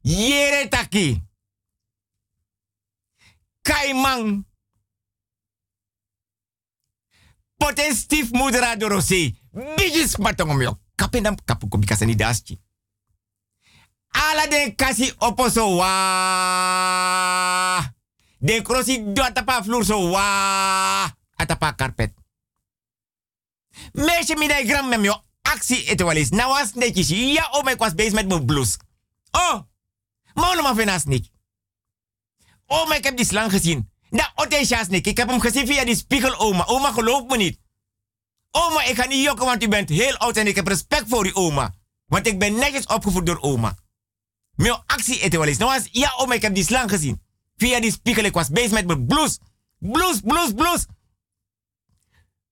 Yere 0.01 0.67
taki. 0.69 1.23
Kaimang. 3.61 4.45
Poten 7.57 7.95
stiefmoeder 7.95 8.63
adorose. 8.63 9.33
Bigis 9.55 10.17
matongom 10.19 10.61
yo. 10.61 10.75
Kapendam 10.95 11.35
kapu 11.45 11.67
ko 11.67 11.77
bikasa 11.77 12.05
ni 12.05 12.15
daschi. 12.15 12.59
Ala 14.11 14.47
den 14.47 14.75
kasi 14.75 15.13
oposo 15.19 15.75
wa. 15.75 15.91
Den 18.39 18.63
krosi 18.63 18.99
do 19.13 19.23
atapa 19.23 19.63
vloer 19.63 19.85
so 19.85 20.09
wa. 20.11 21.07
Atapa 21.39 21.75
carpet. 21.75 22.13
Meisje 23.93 24.35
mi 24.35 24.47
dai 24.47 24.67
gram 24.67 24.89
mem 24.89 25.03
yo. 25.03 25.23
Actie 25.41 25.87
het 25.87 26.01
wel 26.01 26.11
eens. 26.11 26.29
Nou 26.29 26.47
was 26.47 26.73
netjes. 26.73 27.09
Ja, 27.09 27.49
oh, 27.51 27.63
maar 27.63 27.75
was 27.77 27.95
bezig 27.95 28.13
met 28.13 28.27
mijn. 28.27 28.47
Oh, 29.31 29.61
maar 30.33 30.55
nog 30.55 30.75
maar 30.75 31.01
niet. 31.05 31.31
Oh, 32.67 32.87
maar 32.87 32.97
ik 32.97 33.03
heb 33.03 33.17
die 33.17 33.25
slang 33.25 33.51
gezien. 33.51 33.91
Nou, 34.09 34.29
Ote 34.35 34.85
niet. 34.89 35.07
Ik 35.07 35.17
heb 35.17 35.29
hem 35.29 35.39
gezien 35.39 35.67
via 35.67 35.85
die 35.85 35.95
spiegel, 35.95 36.35
oma. 36.37 36.65
Oma, 36.65 36.91
geloof 36.91 37.27
me 37.27 37.37
niet. 37.37 37.59
Oma, 38.57 38.83
ik 38.83 38.95
ga 38.95 39.05
niet 39.05 39.23
jokken, 39.23 39.45
want 39.45 39.63
u 39.63 39.67
bent 39.67 39.89
heel 39.89 40.17
oud 40.17 40.37
en 40.37 40.47
ik 40.47 40.55
heb 40.55 40.67
respect 40.67 41.05
voor 41.07 41.25
u, 41.25 41.33
oma. 41.33 41.75
Want 42.05 42.27
ik 42.27 42.39
ben 42.39 42.55
netjes 42.55 42.85
opgevoed 42.85 43.25
door 43.25 43.41
oma. 43.41 43.77
Mijn 44.55 44.83
actie 44.85 45.19
eten 45.19 45.39
wel 45.39 45.47
eens. 45.47 45.57
Nou 45.57 45.71
was, 45.71 45.87
ja, 45.91 46.13
oma, 46.17 46.33
ik 46.33 46.41
heb 46.41 46.55
die 46.55 46.63
slang 46.63 46.89
gezien. 46.89 47.21
Via 47.55 47.79
die 47.79 47.91
spiegel, 47.91 48.23
ik 48.23 48.33
was 48.33 48.49
bezig 48.49 48.71
met 48.71 48.87
mijn 48.87 49.05
blouse. 49.05 49.39
Blouse, 49.79 50.21
blouse, 50.21 50.53
blouse. 50.53 50.87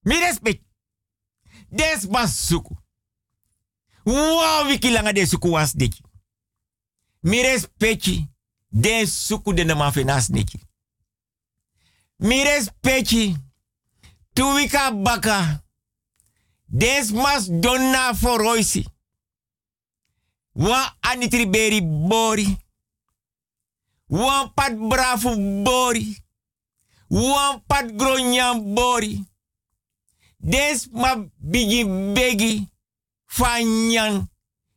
Mi 0.00 0.18
respect. 0.18 0.62
Des 1.68 2.04
was 2.04 2.46
suku. 2.46 2.74
Wow, 4.02 4.66
wiki 4.66 4.92
langa 4.92 5.12
de 5.12 5.26
suku 5.26 5.48
was 5.48 5.72
diki. 5.72 6.00
Mi 7.20 7.42
respecti. 7.42 8.28
De 8.68 9.06
suku 9.06 9.54
de 9.54 9.64
nama 9.64 9.92
fenas 9.92 10.28
niki. 10.28 10.60
Mi 12.16 12.42
respecti. 12.42 13.36
Tu 14.32 14.68
baka. 15.02 15.63
Des 16.76 17.12
mas 17.12 17.46
donna 17.48 18.14
foroisi. 18.14 18.84
Wa 20.52 20.96
anitri 21.00 21.46
beri 21.46 21.80
bori. 21.82 22.56
Wan 24.08 24.52
pat 24.54 24.74
brafu 24.74 25.62
bori. 25.62 26.18
Wan 27.08 27.62
pat 27.66 27.92
gronyam 27.96 28.74
bori. 28.74 29.22
Des 30.36 30.88
ma 30.90 31.14
bigi 31.36 31.84
begi. 32.12 32.68
Fanyan. 33.26 34.28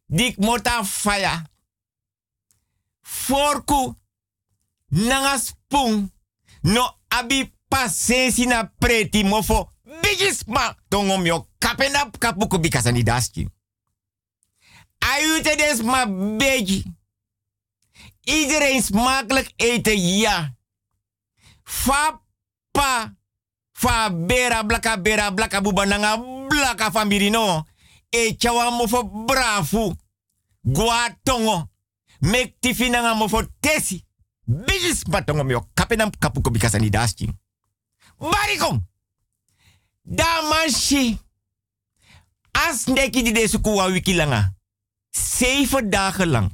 Dik 0.05 0.37
mota 0.37 0.83
faya. 0.83 1.49
Forku. 3.01 3.95
Nanga 4.87 5.37
spoon. 5.37 6.11
No 6.61 6.97
abi 7.07 7.53
pasensi 7.67 8.45
na 8.45 8.71
preti 8.79 9.23
mofo. 9.23 9.71
Bigis 10.01 10.43
ma. 10.45 10.76
Tongom 10.87 11.25
yo 11.25 11.47
kapena 11.57 12.09
kapuku 12.19 12.59
bikasa 12.59 12.91
ni 12.91 13.03
daski. 13.03 13.47
Ayute 14.99 15.55
des 15.55 15.81
ma 15.83 16.05
begi. 16.37 16.83
Iedereen 18.23 18.81
smakelijk 18.83 19.53
eten, 19.55 19.97
ja. 20.19 20.55
Fa 21.63 22.21
pa. 22.71 23.13
Fa 23.71 24.09
bera 24.09 24.63
blaka 24.63 24.97
bera 25.01 25.31
blaka 25.31 25.61
buba 25.61 25.85
nanga 25.85 26.17
blaka 26.47 26.91
fambirino. 26.91 27.65
E 28.09 28.35
chawa 28.37 28.71
mofo 28.71 29.03
brafu. 29.03 29.95
Gwa 30.61 31.09
tongo. 31.23 31.69
Mek 32.19 32.55
tifi 32.59 32.89
nanga 32.89 33.13
mofo 33.13 33.43
tesi. 33.59 34.05
Bigis 34.45 35.03
batongo 35.03 35.43
mio 35.43 35.69
kapenam 35.73 36.11
kapuko 36.19 36.49
bikasa 36.49 36.79
ni. 36.79 36.89
Barikom. 38.19 38.81
Da 40.09 40.41
manshi. 40.41 41.19
As 42.51 42.85
neki 42.85 43.23
di 43.23 43.31
deze 43.31 43.59
kuwa 43.59 43.85
wiki 43.85 44.15
langa. 44.15 44.55
Zeven 45.09 45.89
dagen 45.89 46.27
lang. 46.27 46.51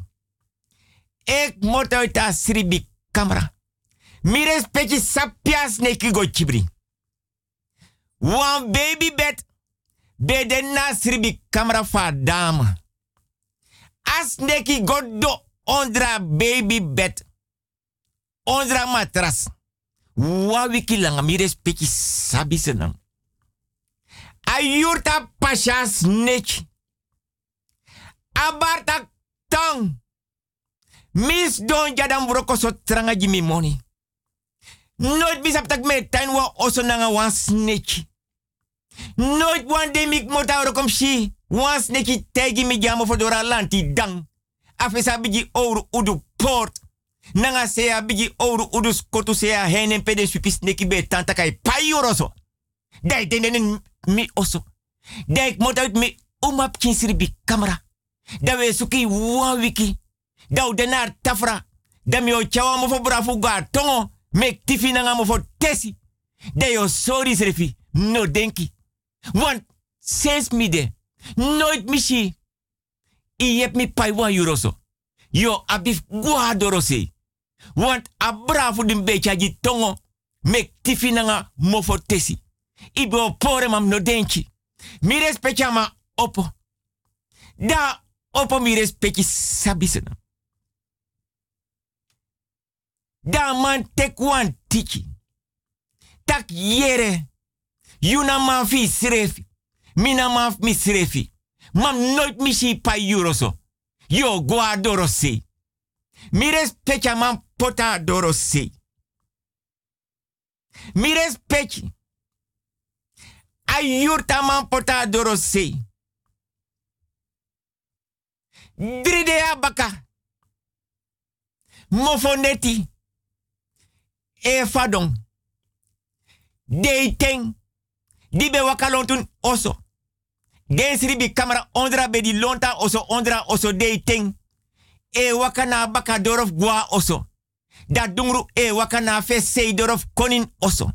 Ik 1.24 1.56
moet 1.60 2.10
sribi 2.32 2.90
camera. 3.12 3.54
Mi 4.22 4.44
respecti 4.44 5.00
sapias 5.00 5.78
neki 5.78 6.14
go 6.14 6.26
chibri. 6.32 6.68
Wan 8.18 8.72
baby 8.72 9.14
bed. 9.16 9.46
Bede 10.16 10.62
na 10.62 10.94
sribi 10.96 11.42
camera 11.50 11.86
fa 11.86 12.12
dame. 12.12 12.82
As 14.02 14.36
neki 14.36 14.84
ondra 15.64 16.20
baby 16.20 16.82
bed. 16.82 17.26
Ondra 18.44 18.86
matras. 18.86 19.46
Wa 20.14 20.68
wiki 20.68 20.98
langa 20.98 21.22
mi 21.22 21.38
respecti. 21.38 21.86
Ayurta 24.46 25.30
pashas 25.40 26.02
neki. 26.02 26.68
Abarta 28.34 29.10
tang. 29.48 30.02
Mis 31.14 31.58
don 31.66 31.96
jadam 31.96 32.28
broko 32.28 32.56
so 32.56 32.72
tranga 32.86 33.16
jimi 33.16 33.42
money. 33.42 33.78
Nooit 34.98 35.42
bisap 35.44 35.68
tak 35.68 35.84
me 35.86 36.10
tain 36.10 36.30
wa 36.30 36.54
oso 36.58 36.82
nanga 36.82 37.10
wan 37.10 37.32
snake. 37.32 38.06
Nooit 39.16 39.66
wan 39.66 39.92
de 39.92 40.06
mik 40.08 40.30
mota 40.30 40.64
rokom 40.64 40.88
shi. 40.88 41.34
Wan 41.48 41.82
snake 41.82 42.26
tegi 42.32 42.66
mi 42.66 42.78
jamo 42.80 43.06
fodora 43.06 43.44
lanti 43.44 43.94
dang. 43.94 44.28
Afesa 44.78 45.18
bigi 45.18 45.50
ouro 45.52 45.88
udu 45.92 46.24
port. 46.36 46.80
Nanga 47.34 47.68
sea 47.68 48.02
bigi 48.02 48.34
ouro 48.38 48.70
udu 48.72 48.94
skotu 48.94 49.34
sea 49.34 49.66
henen 49.68 50.04
pede 50.04 50.28
supi 50.28 50.52
snake 50.52 50.88
be 50.88 51.08
tanta 51.08 51.34
kai 51.34 51.60
payoroso. 51.62 52.34
Dai 53.04 53.28
denen 53.28 53.82
mi 54.08 54.30
oso. 54.34 54.64
Dai 55.28 55.56
mota 55.58 55.82
uit 55.82 55.98
mi 55.98 56.18
umap 56.40 56.78
kinsiri 56.78 57.16
bi 57.16 57.36
camera. 57.44 57.84
Da 58.42 58.58
we 58.58 58.74
suki 58.74 59.06
wan 59.06 59.60
wiki. 59.60 60.00
Da 60.48 60.74
denar 60.74 61.16
tafra. 61.22 61.66
Da 62.04 62.22
mi 62.22 62.34
o 62.34 62.48
chawa 62.48 62.88
fo 62.88 63.02
brafu 63.02 63.40
tongo. 63.72 64.12
Mek 64.32 64.66
tifi 64.66 64.92
nanga 64.92 65.16
mo 65.16 65.26
fo 65.26 65.40
tesi. 65.58 65.98
Da 66.54 66.66
yo 66.68 66.88
sorry 66.88 67.36
srefi. 67.36 67.76
No 67.92 68.26
denki. 68.32 68.72
Want 69.34 69.64
sens 70.00 70.50
mi 70.50 70.70
de. 70.70 70.92
Nooit 71.36 71.90
mishi. 71.90 72.38
I 73.36 73.46
yep 73.46 73.76
mi 73.76 73.88
pai. 73.88 74.14
Yo 75.30 75.64
abif 75.66 76.02
gwa 76.08 76.56
dorose. 76.56 77.12
Want 77.76 78.10
a 78.18 78.32
brafu 78.34 78.86
din 78.86 79.04
becha 79.04 79.36
tongo. 79.62 79.98
Mek 80.42 80.72
tifi 80.82 81.12
mo 81.56 81.82
fo 81.82 81.98
tesi. 81.98 82.42
Ibe 82.92 83.16
o 83.18 83.34
pore 83.38 83.68
mam 83.68 83.88
no 83.88 84.00
denki. 84.00 84.48
Mi 85.02 85.20
respecta 85.20 85.72
ma 85.72 85.98
opo. 86.16 86.52
Da 87.56 88.04
opo 88.32 88.60
mi 88.60 88.76
respecti 88.76 89.24
sabisena. 89.24 90.18
Da 93.22 93.54
man 93.54 93.94
tek 93.94 94.20
wan 94.20 94.58
tiki. 94.68 95.06
Tak 96.26 96.50
yere. 96.52 97.28
Yuna 98.00 98.40
man 98.40 98.68
fi 98.68 98.88
srefi. 98.88 99.48
Mina 99.96 100.30
man 100.30 100.56
mi. 100.60 101.32
Mam 101.74 101.98
nooit 102.16 102.40
mi 102.42 102.54
si 102.54 102.76
pa 102.82 102.96
euroso. 102.98 103.60
Yo 104.08 104.42
guadoro 104.42 105.08
se. 105.08 105.44
Mi 106.32 106.52
respecta 106.52 107.16
man 107.16 107.44
pota 107.56 108.00
doro 108.00 108.32
se. 108.34 108.72
Mi 110.94 111.14
respecti. 111.14 111.94
Ayurta 113.66 114.42
man 114.42 114.68
pota 114.70 115.06
doro 115.06 115.36
se. 115.36 115.74
Dridea 118.78 119.56
baka. 119.56 120.04
Mofoneti. 121.90 122.88
E 124.44 124.66
fadon. 124.66 125.14
Deiteng. 126.66 127.54
Di 128.32 128.50
be 128.50 128.62
wakalontun 128.62 129.28
oso. 129.42 129.78
Den 130.68 130.98
sribi 130.98 131.34
kamera 131.34 131.70
ondra 131.74 132.08
be 132.08 132.22
di 132.22 132.34
lonta 132.34 132.74
oso 132.78 133.06
ondra 133.08 133.44
oso 133.48 133.72
deiteng. 133.74 134.34
E 135.12 135.32
wakana 135.32 135.88
baka 135.88 136.20
dorof 136.20 136.52
gwa 136.52 136.88
oso. 136.90 137.28
Da 137.88 138.08
dungru 138.08 138.48
e 138.56 138.72
wakana 138.72 139.22
fe 139.22 139.74
dorof 139.74 140.06
konin 140.14 140.46
oso. 140.60 140.92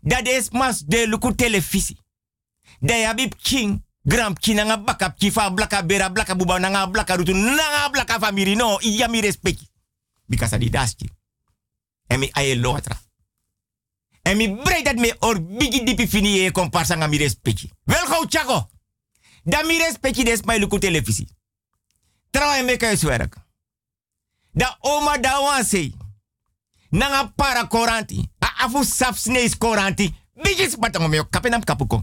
Da 0.00 0.22
des 0.22 0.50
mas 0.50 0.84
de 0.86 1.06
luku 1.06 1.34
televisi. 1.34 1.96
Da 2.80 2.94
yabib 2.94 3.34
king. 3.42 3.82
Gram 4.04 4.34
kinanga 4.34 4.76
baka 4.76 5.10
kifa 5.10 5.50
blaka 5.50 5.82
bera 5.82 6.10
blaka 6.10 6.34
buba 6.34 6.58
nanga 6.58 6.86
blaka 6.86 7.16
rutu 7.16 7.34
nanga 7.34 7.88
blaka 7.90 8.18
famiri 8.18 8.56
no 8.56 8.78
iya 8.80 9.08
mi 9.08 9.20
respecti. 9.20 9.68
Because 10.26 10.54
adi 10.54 10.70
daski. 10.70 11.10
En 12.06 12.18
mi 12.18 12.28
aye 12.32 12.56
lotra. 12.56 13.00
En 14.22 14.36
mi 14.36 14.48
brei 14.48 14.82
dat 14.82 14.98
me 14.98 15.14
or 15.18 15.40
bigi 15.40 15.84
dipi 15.84 16.08
fini 16.08 16.44
e 16.46 16.50
komparsa 16.50 16.96
nga 16.96 17.06
mi 17.06 17.16
respecti. 17.16 17.70
Wel 17.84 18.06
gauw. 18.06 18.70
Da 19.44 19.62
mi 19.62 19.78
respecti 19.78 20.24
des 20.24 20.42
mai 20.42 20.58
luku 20.58 20.78
televisi. 20.78 21.26
Trouw 22.30 22.52
en 22.52 22.64
meka 22.64 22.90
is 22.90 23.02
werk. 23.02 23.36
Da 24.52 24.76
oma 24.80 25.18
da. 25.18 25.62
Nanga 26.92 27.32
para 27.36 27.66
koranti. 27.66 28.30
A 28.40 28.64
afu 28.64 28.84
saf 28.84 29.18
snees 29.18 29.56
koranti. 29.58 30.14
Bigis 30.44 30.76
batango 30.76 31.08
me 31.08 31.24
kapenam 31.30 31.64
kapuko. 31.64 32.02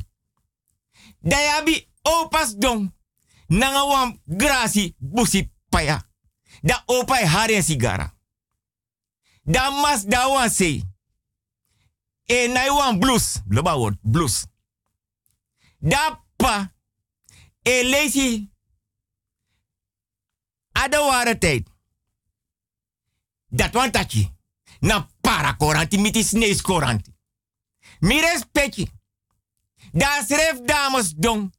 Da 1.22 1.38
yabi 1.42 1.88
opas 2.04 2.58
dong. 2.58 2.92
Nanga 3.48 3.84
wam 3.86 4.22
grasi 4.26 4.96
busi 4.98 5.52
paya. 5.70 6.04
Da 6.62 6.84
opa 6.86 7.22
e 7.22 7.26
haren 7.26 7.64
sigara. 7.64 8.14
Da 9.44 9.72
mas 9.72 10.06
da 10.06 10.28
wan. 10.28 10.50
E 12.26 12.48
na 12.48 12.74
wan 12.74 13.00
blues. 13.00 13.42
Global 13.48 13.80
word, 13.80 13.98
blues. 14.02 14.48
Da 15.80 16.24
pa. 16.36 16.72
E 17.64 17.84
lazy. 17.84 18.50
Ada 20.72 21.00
ware 21.00 21.38
tijd. 21.38 21.70
Dat 23.48 23.74
wan 23.74 23.92
tachi. 23.92 24.39
Na 24.80 25.08
para 25.22 25.54
koranti 25.54 25.98
miti 25.98 26.24
snees 26.24 26.62
koranti. 26.62 27.14
Mi 28.00 28.22
respecti. 28.22 28.92
Da 29.92 30.24
schreef 30.24 30.62
dames 30.66 31.14
dong. 31.16 31.52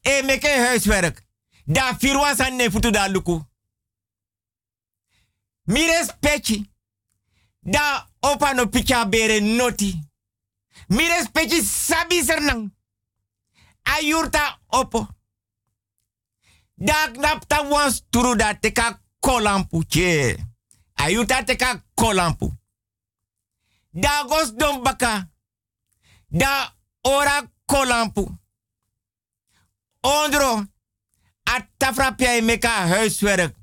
E 0.00 0.22
meke 0.22 0.48
huiswerk. 0.48 1.22
Da 1.64 1.96
firwan 1.98 2.36
san 2.36 2.56
ne 2.56 2.70
futu 2.70 2.90
da 2.90 3.08
luku. 3.08 3.44
Mi 5.62 5.86
respecti. 5.86 6.70
Da 7.60 8.08
opa 8.20 8.52
no 8.52 8.68
bere 9.08 9.40
noti. 9.40 10.00
Mi 10.86 11.08
respecti 11.08 11.62
sabi 11.62 12.24
sernang. 12.24 12.70
Ayurta 13.82 14.60
opo. 14.66 15.08
Da 16.74 17.10
knapta 17.12 17.62
wans 17.68 18.02
turu 18.10 18.36
da 18.36 18.54
teka 18.54 19.00
kolampu 19.20 19.84
che. 21.02 21.10
Ayurta 21.10 21.44
teka 21.44 21.84
kolampu. 21.94 22.52
Da 23.90 24.24
gos 24.28 24.54
don 24.56 24.82
baka. 24.82 25.30
Da 26.28 26.74
ora 27.00 27.52
kolampu. 27.64 28.38
Ondro. 30.00 30.66
Atafra 31.42 32.12
pia 32.12 32.36
e 32.36 32.40
meka 32.40 32.86
huiswerk. 32.86 33.54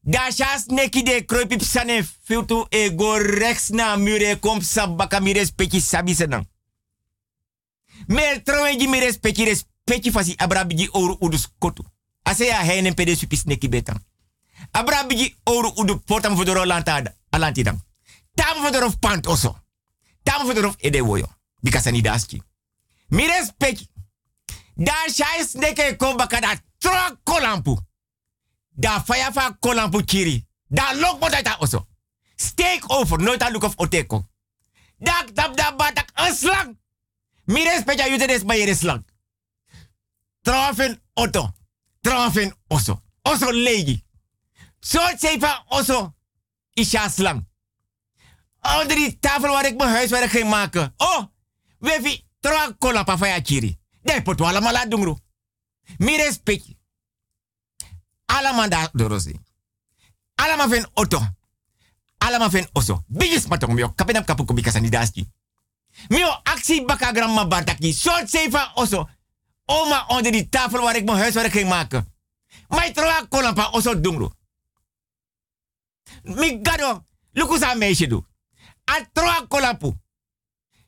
Da 0.00 0.30
chas 0.32 0.66
neki 0.66 1.02
de 1.02 1.24
sane 1.58 2.04
filtu 2.24 2.66
e 2.70 2.94
go 2.94 3.18
na 3.68 3.96
mure 3.96 4.38
kom 4.40 4.60
sabaka 4.60 5.20
mi 5.20 5.32
respecti 5.32 5.80
sabi 5.80 6.14
senang. 6.14 6.46
Mer 8.06 8.42
trowe 8.42 8.76
di 8.76 8.86
mi 8.86 8.98
respecti 8.98 9.44
respecti 9.44 10.10
fasi 10.10 10.34
abrabigi 10.36 10.88
oru 10.92 11.16
udus 11.20 11.48
kotu. 11.58 11.84
Ase 12.22 12.44
ya 12.44 12.62
heinen 12.62 12.94
pede 12.94 13.16
supis 13.16 13.44
neki 13.44 13.68
betan. 13.68 14.00
Abrabigi 14.70 15.36
oru 15.44 15.72
udu 15.76 15.98
portam 15.98 16.36
fodoro 16.36 16.64
lanta 16.64 17.02
alanti 17.30 17.62
dang. 17.62 17.80
Tam 18.34 18.96
pant 19.00 19.26
oso. 19.26 19.56
Tam 20.22 20.46
fodoro 20.46 20.74
ede 20.78 21.02
woyo. 21.02 21.28
Bikasani 21.60 22.02
daski. 22.02 22.42
Mi 23.08 23.26
respecti. 23.26 23.88
Da 24.74 24.92
chas 25.06 25.52
neke 25.52 25.96
kom 25.96 26.16
baka 26.16 26.40
da 26.40 26.54
tro 26.78 27.16
kolampu. 27.22 27.78
Da 28.70 29.02
faya 29.04 29.32
fa 29.32 29.56
kolampu 29.60 30.04
kiri. 30.04 30.46
Da 30.68 30.94
lok 30.94 31.18
potata 31.18 31.56
oso. 31.58 31.86
Steek 32.36 32.90
over, 32.90 33.18
nooit 33.18 33.42
aan 33.42 33.52
look 33.52 33.64
of 33.64 33.74
oteko. 33.76 34.28
Dak 34.98 35.30
tap 35.34 35.56
da 35.56 35.74
batak 35.76 36.10
een 36.14 36.34
slang. 36.34 36.78
Mi 37.44 37.62
respecta 37.64 38.06
yute 38.06 38.26
des 38.26 38.44
ma 38.44 38.54
yere 38.54 38.74
slang. 38.74 39.04
Trafen 40.40 41.02
auto. 41.14 41.54
Trafen 42.00 42.54
oso. 42.68 43.02
Oso 43.22 43.50
legi. 43.50 44.04
Zo 44.82 45.00
zefa 45.18 45.64
oso. 45.68 46.14
Isha 46.74 47.08
slang. 47.08 47.46
Onder 48.60 48.96
die 48.96 49.18
tafel 49.18 49.48
waar 49.50 49.66
ik 49.66 49.76
mijn 49.76 49.90
huiswerk 49.90 50.30
ging 50.30 50.48
maken. 50.48 50.94
Oh, 50.96 51.24
wevi 51.78 52.24
tra 52.40 52.72
kolampa 52.78 53.18
faya 53.18 53.40
kiri. 53.40 53.78
Dai 54.02 54.22
poto 54.22 54.44
allemaal 54.44 54.72
laat 54.72 54.90
dungru. 54.90 55.16
Mi 55.98 56.16
respect. 56.16 56.66
Allemaal 58.26 58.68
daar 58.68 58.88
dorosi. 58.92 59.40
Allemaal 60.34 60.68
ven 60.68 60.90
auto. 60.94 61.20
Allemaal 62.18 62.50
ven 62.50 62.68
oso. 62.72 63.04
Bigis 63.06 63.46
matong 63.46 63.72
mio 63.72 63.92
kapenap 63.94 64.26
kapu 64.26 64.44
kubi 64.44 64.62
kasani 64.62 64.88
daski. 64.88 65.30
Mio 66.08 66.28
actie 66.42 66.84
baka 66.84 67.12
gramma 67.12 67.46
bartaki. 67.46 67.92
Short 67.92 68.30
seva 68.30 68.70
oso. 68.74 69.08
Oma 69.64 70.04
onder 70.06 70.32
die 70.32 70.48
tafel 70.48 70.82
waar 70.82 70.96
ik 70.96 71.04
mijn 71.04 71.18
huiswerk 71.18 71.52
ging 71.52 71.68
maken. 71.68 72.12
Maar 72.68 72.92
troa 72.92 73.26
kolampa 73.28 73.70
oso 73.70 74.00
dungru. 74.00 74.30
Mi 76.22 76.60
gado. 76.62 77.04
Lukusa 77.32 77.74
meisje 77.74 78.06
doe. 78.06 78.24
A 78.84 79.04
troa 79.12 79.46
kolampu. 79.48 79.94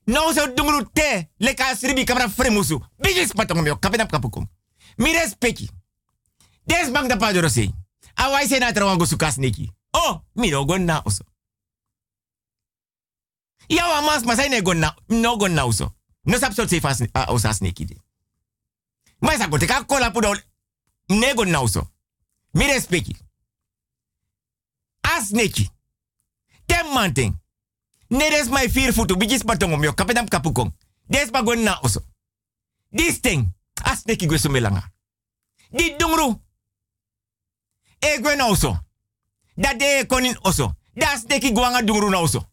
Nou 0.04 0.32
zo 0.32 0.52
dungru 0.54 0.90
te. 0.92 1.28
Leka 1.36 1.76
sribi 1.76 2.04
kamera 2.04 2.28
fremusu. 2.28 2.80
Bigis 2.96 3.32
matong 3.32 3.62
mio 3.62 3.76
kapenap 3.76 4.10
kapu 4.10 4.30
kum. 4.30 4.48
Mi 4.96 5.12
respecti. 5.12 5.70
Des 6.64 6.90
bang 6.90 7.08
da 7.08 7.16
padoro 7.16 7.48
se. 7.48 7.70
Awai 8.14 8.46
se 8.46 8.58
na 8.58 8.72
neki. 9.36 9.70
Oh, 9.90 10.20
mi 10.32 10.50
no 10.50 10.64
gon 10.64 10.84
na 10.84 11.02
oso. 11.04 11.24
Ya 13.68 13.88
wa 13.88 14.00
mas 14.00 14.24
masai 14.24 14.48
ne 14.48 14.62
gon 14.62 14.78
na 14.78 14.94
no 15.08 15.36
gon 15.36 15.54
na 15.54 15.64
oso. 15.64 15.94
No 16.24 16.38
sap 16.38 16.52
sort 16.52 16.68
se 16.68 16.80
fas 16.80 17.00
uh, 17.00 17.28
osa 17.28 17.52
sneki 17.52 17.84
de. 17.84 17.96
Maar 19.18 19.36
sa 19.36 19.48
kote 19.48 19.66
ka 19.66 19.84
kola 19.84 20.10
pudo 20.10 20.34
ne 21.08 21.56
oso. 21.56 21.90
As 25.04 25.30
neki. 25.30 25.70
Tem 26.66 26.92
manting. 26.92 27.36
Ne 28.08 28.30
des 28.30 28.48
my 28.48 28.68
vier 28.68 28.92
futu 28.92 29.16
bijis 29.16 29.44
patongo 29.44 29.76
mio 29.76 29.92
kapedam 29.92 30.28
kapukong. 30.28 30.72
Des 31.06 31.30
pa 31.30 31.42
gon 31.42 31.62
na 31.62 31.78
oso. 31.82 32.00
This 32.90 33.20
thing. 33.20 33.52
As 33.82 34.04
neki 34.04 34.26
gwe 34.26 34.38
sumelanga. 34.38 34.92
Di 35.70 35.94
dungru. 35.96 36.40
E 37.98 38.20
gwe 38.20 38.36
na 38.36 38.46
oso. 38.48 38.78
Dat 39.54 39.78
de 39.78 40.04
konin 40.06 40.38
oso. 40.42 40.72
Das 40.94 41.24
neki 41.26 41.52
gwanga 41.52 41.82
dungru 41.82 42.10
na 42.10 42.18
oso. 42.18 42.48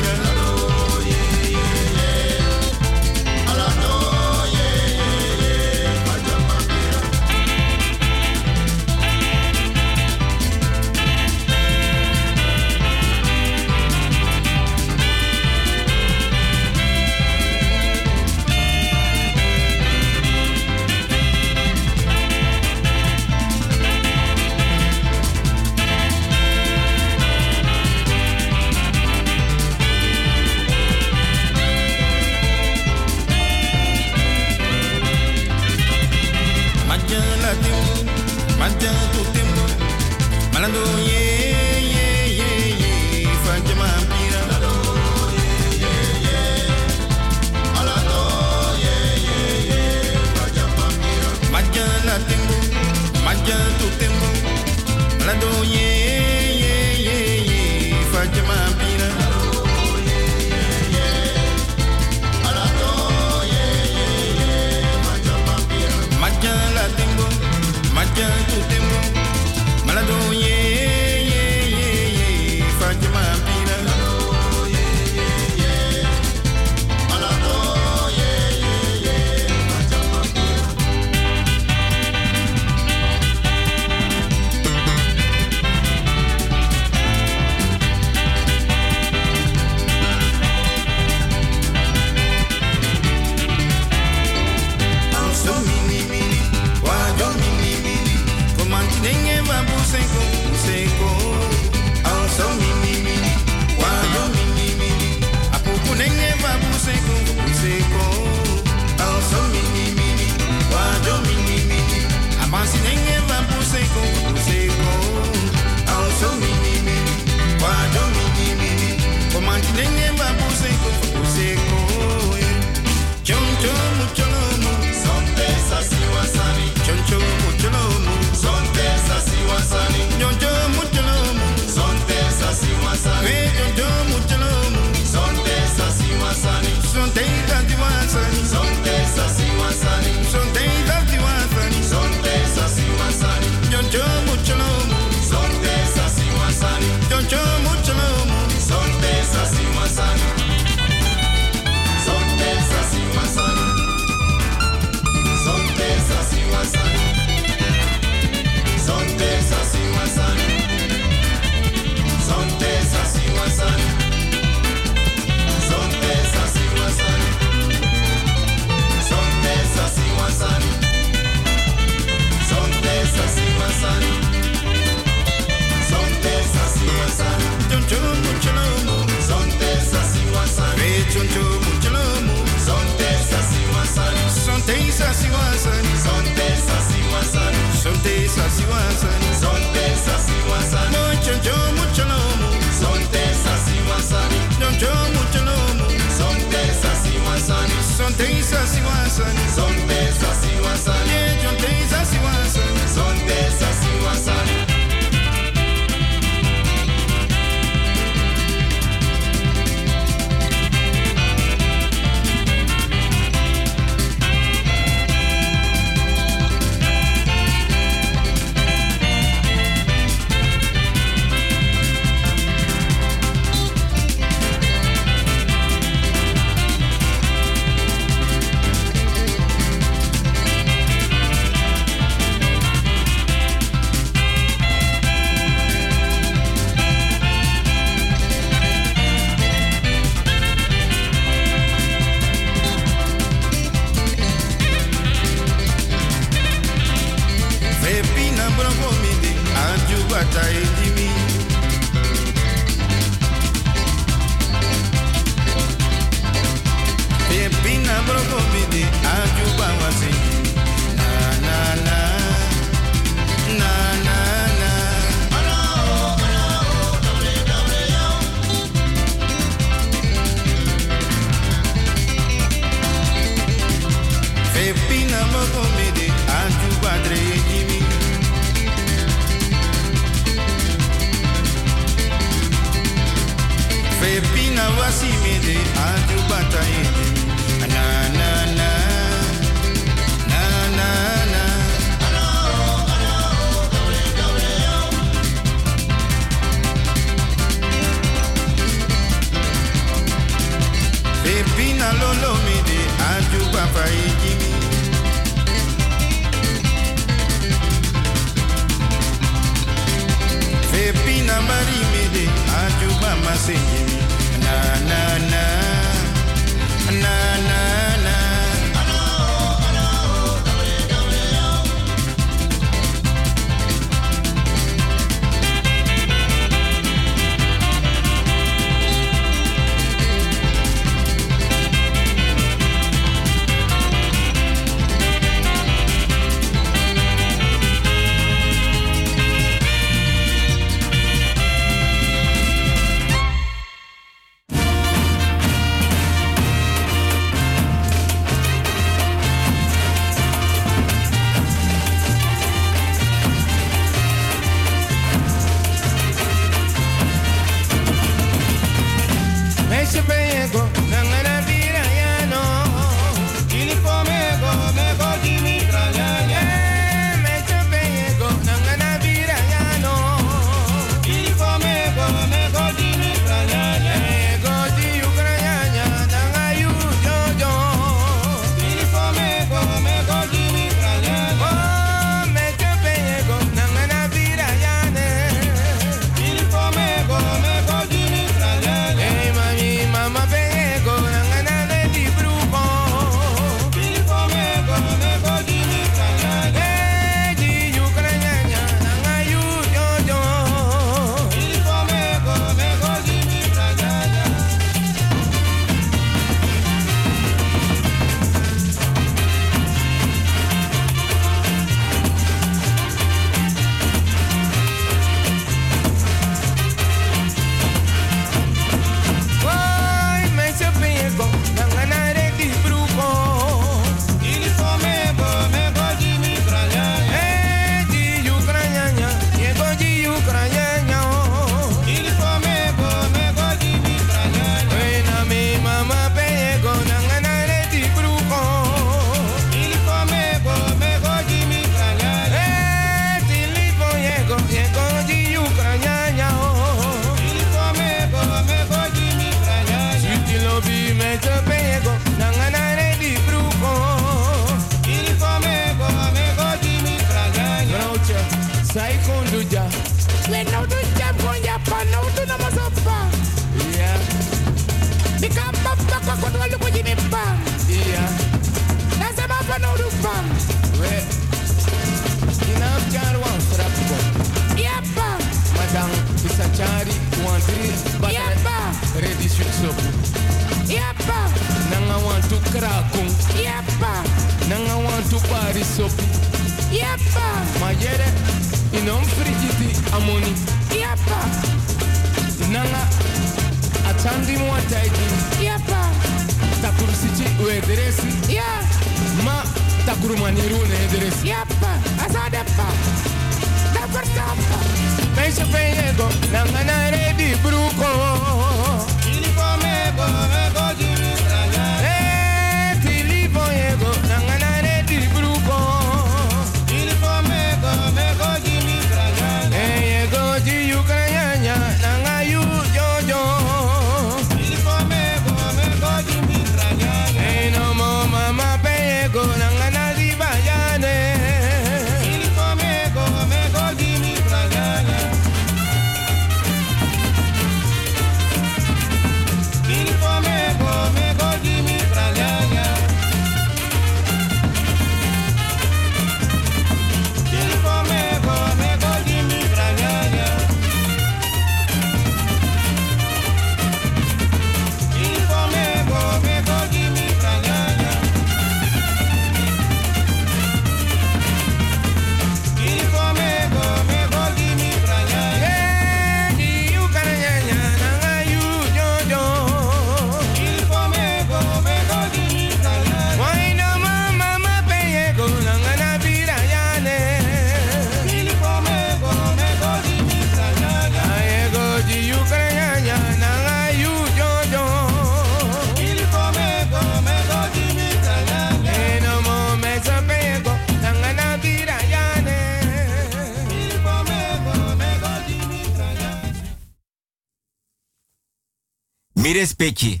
Mi 599.36 599.42
respecti. 599.42 600.00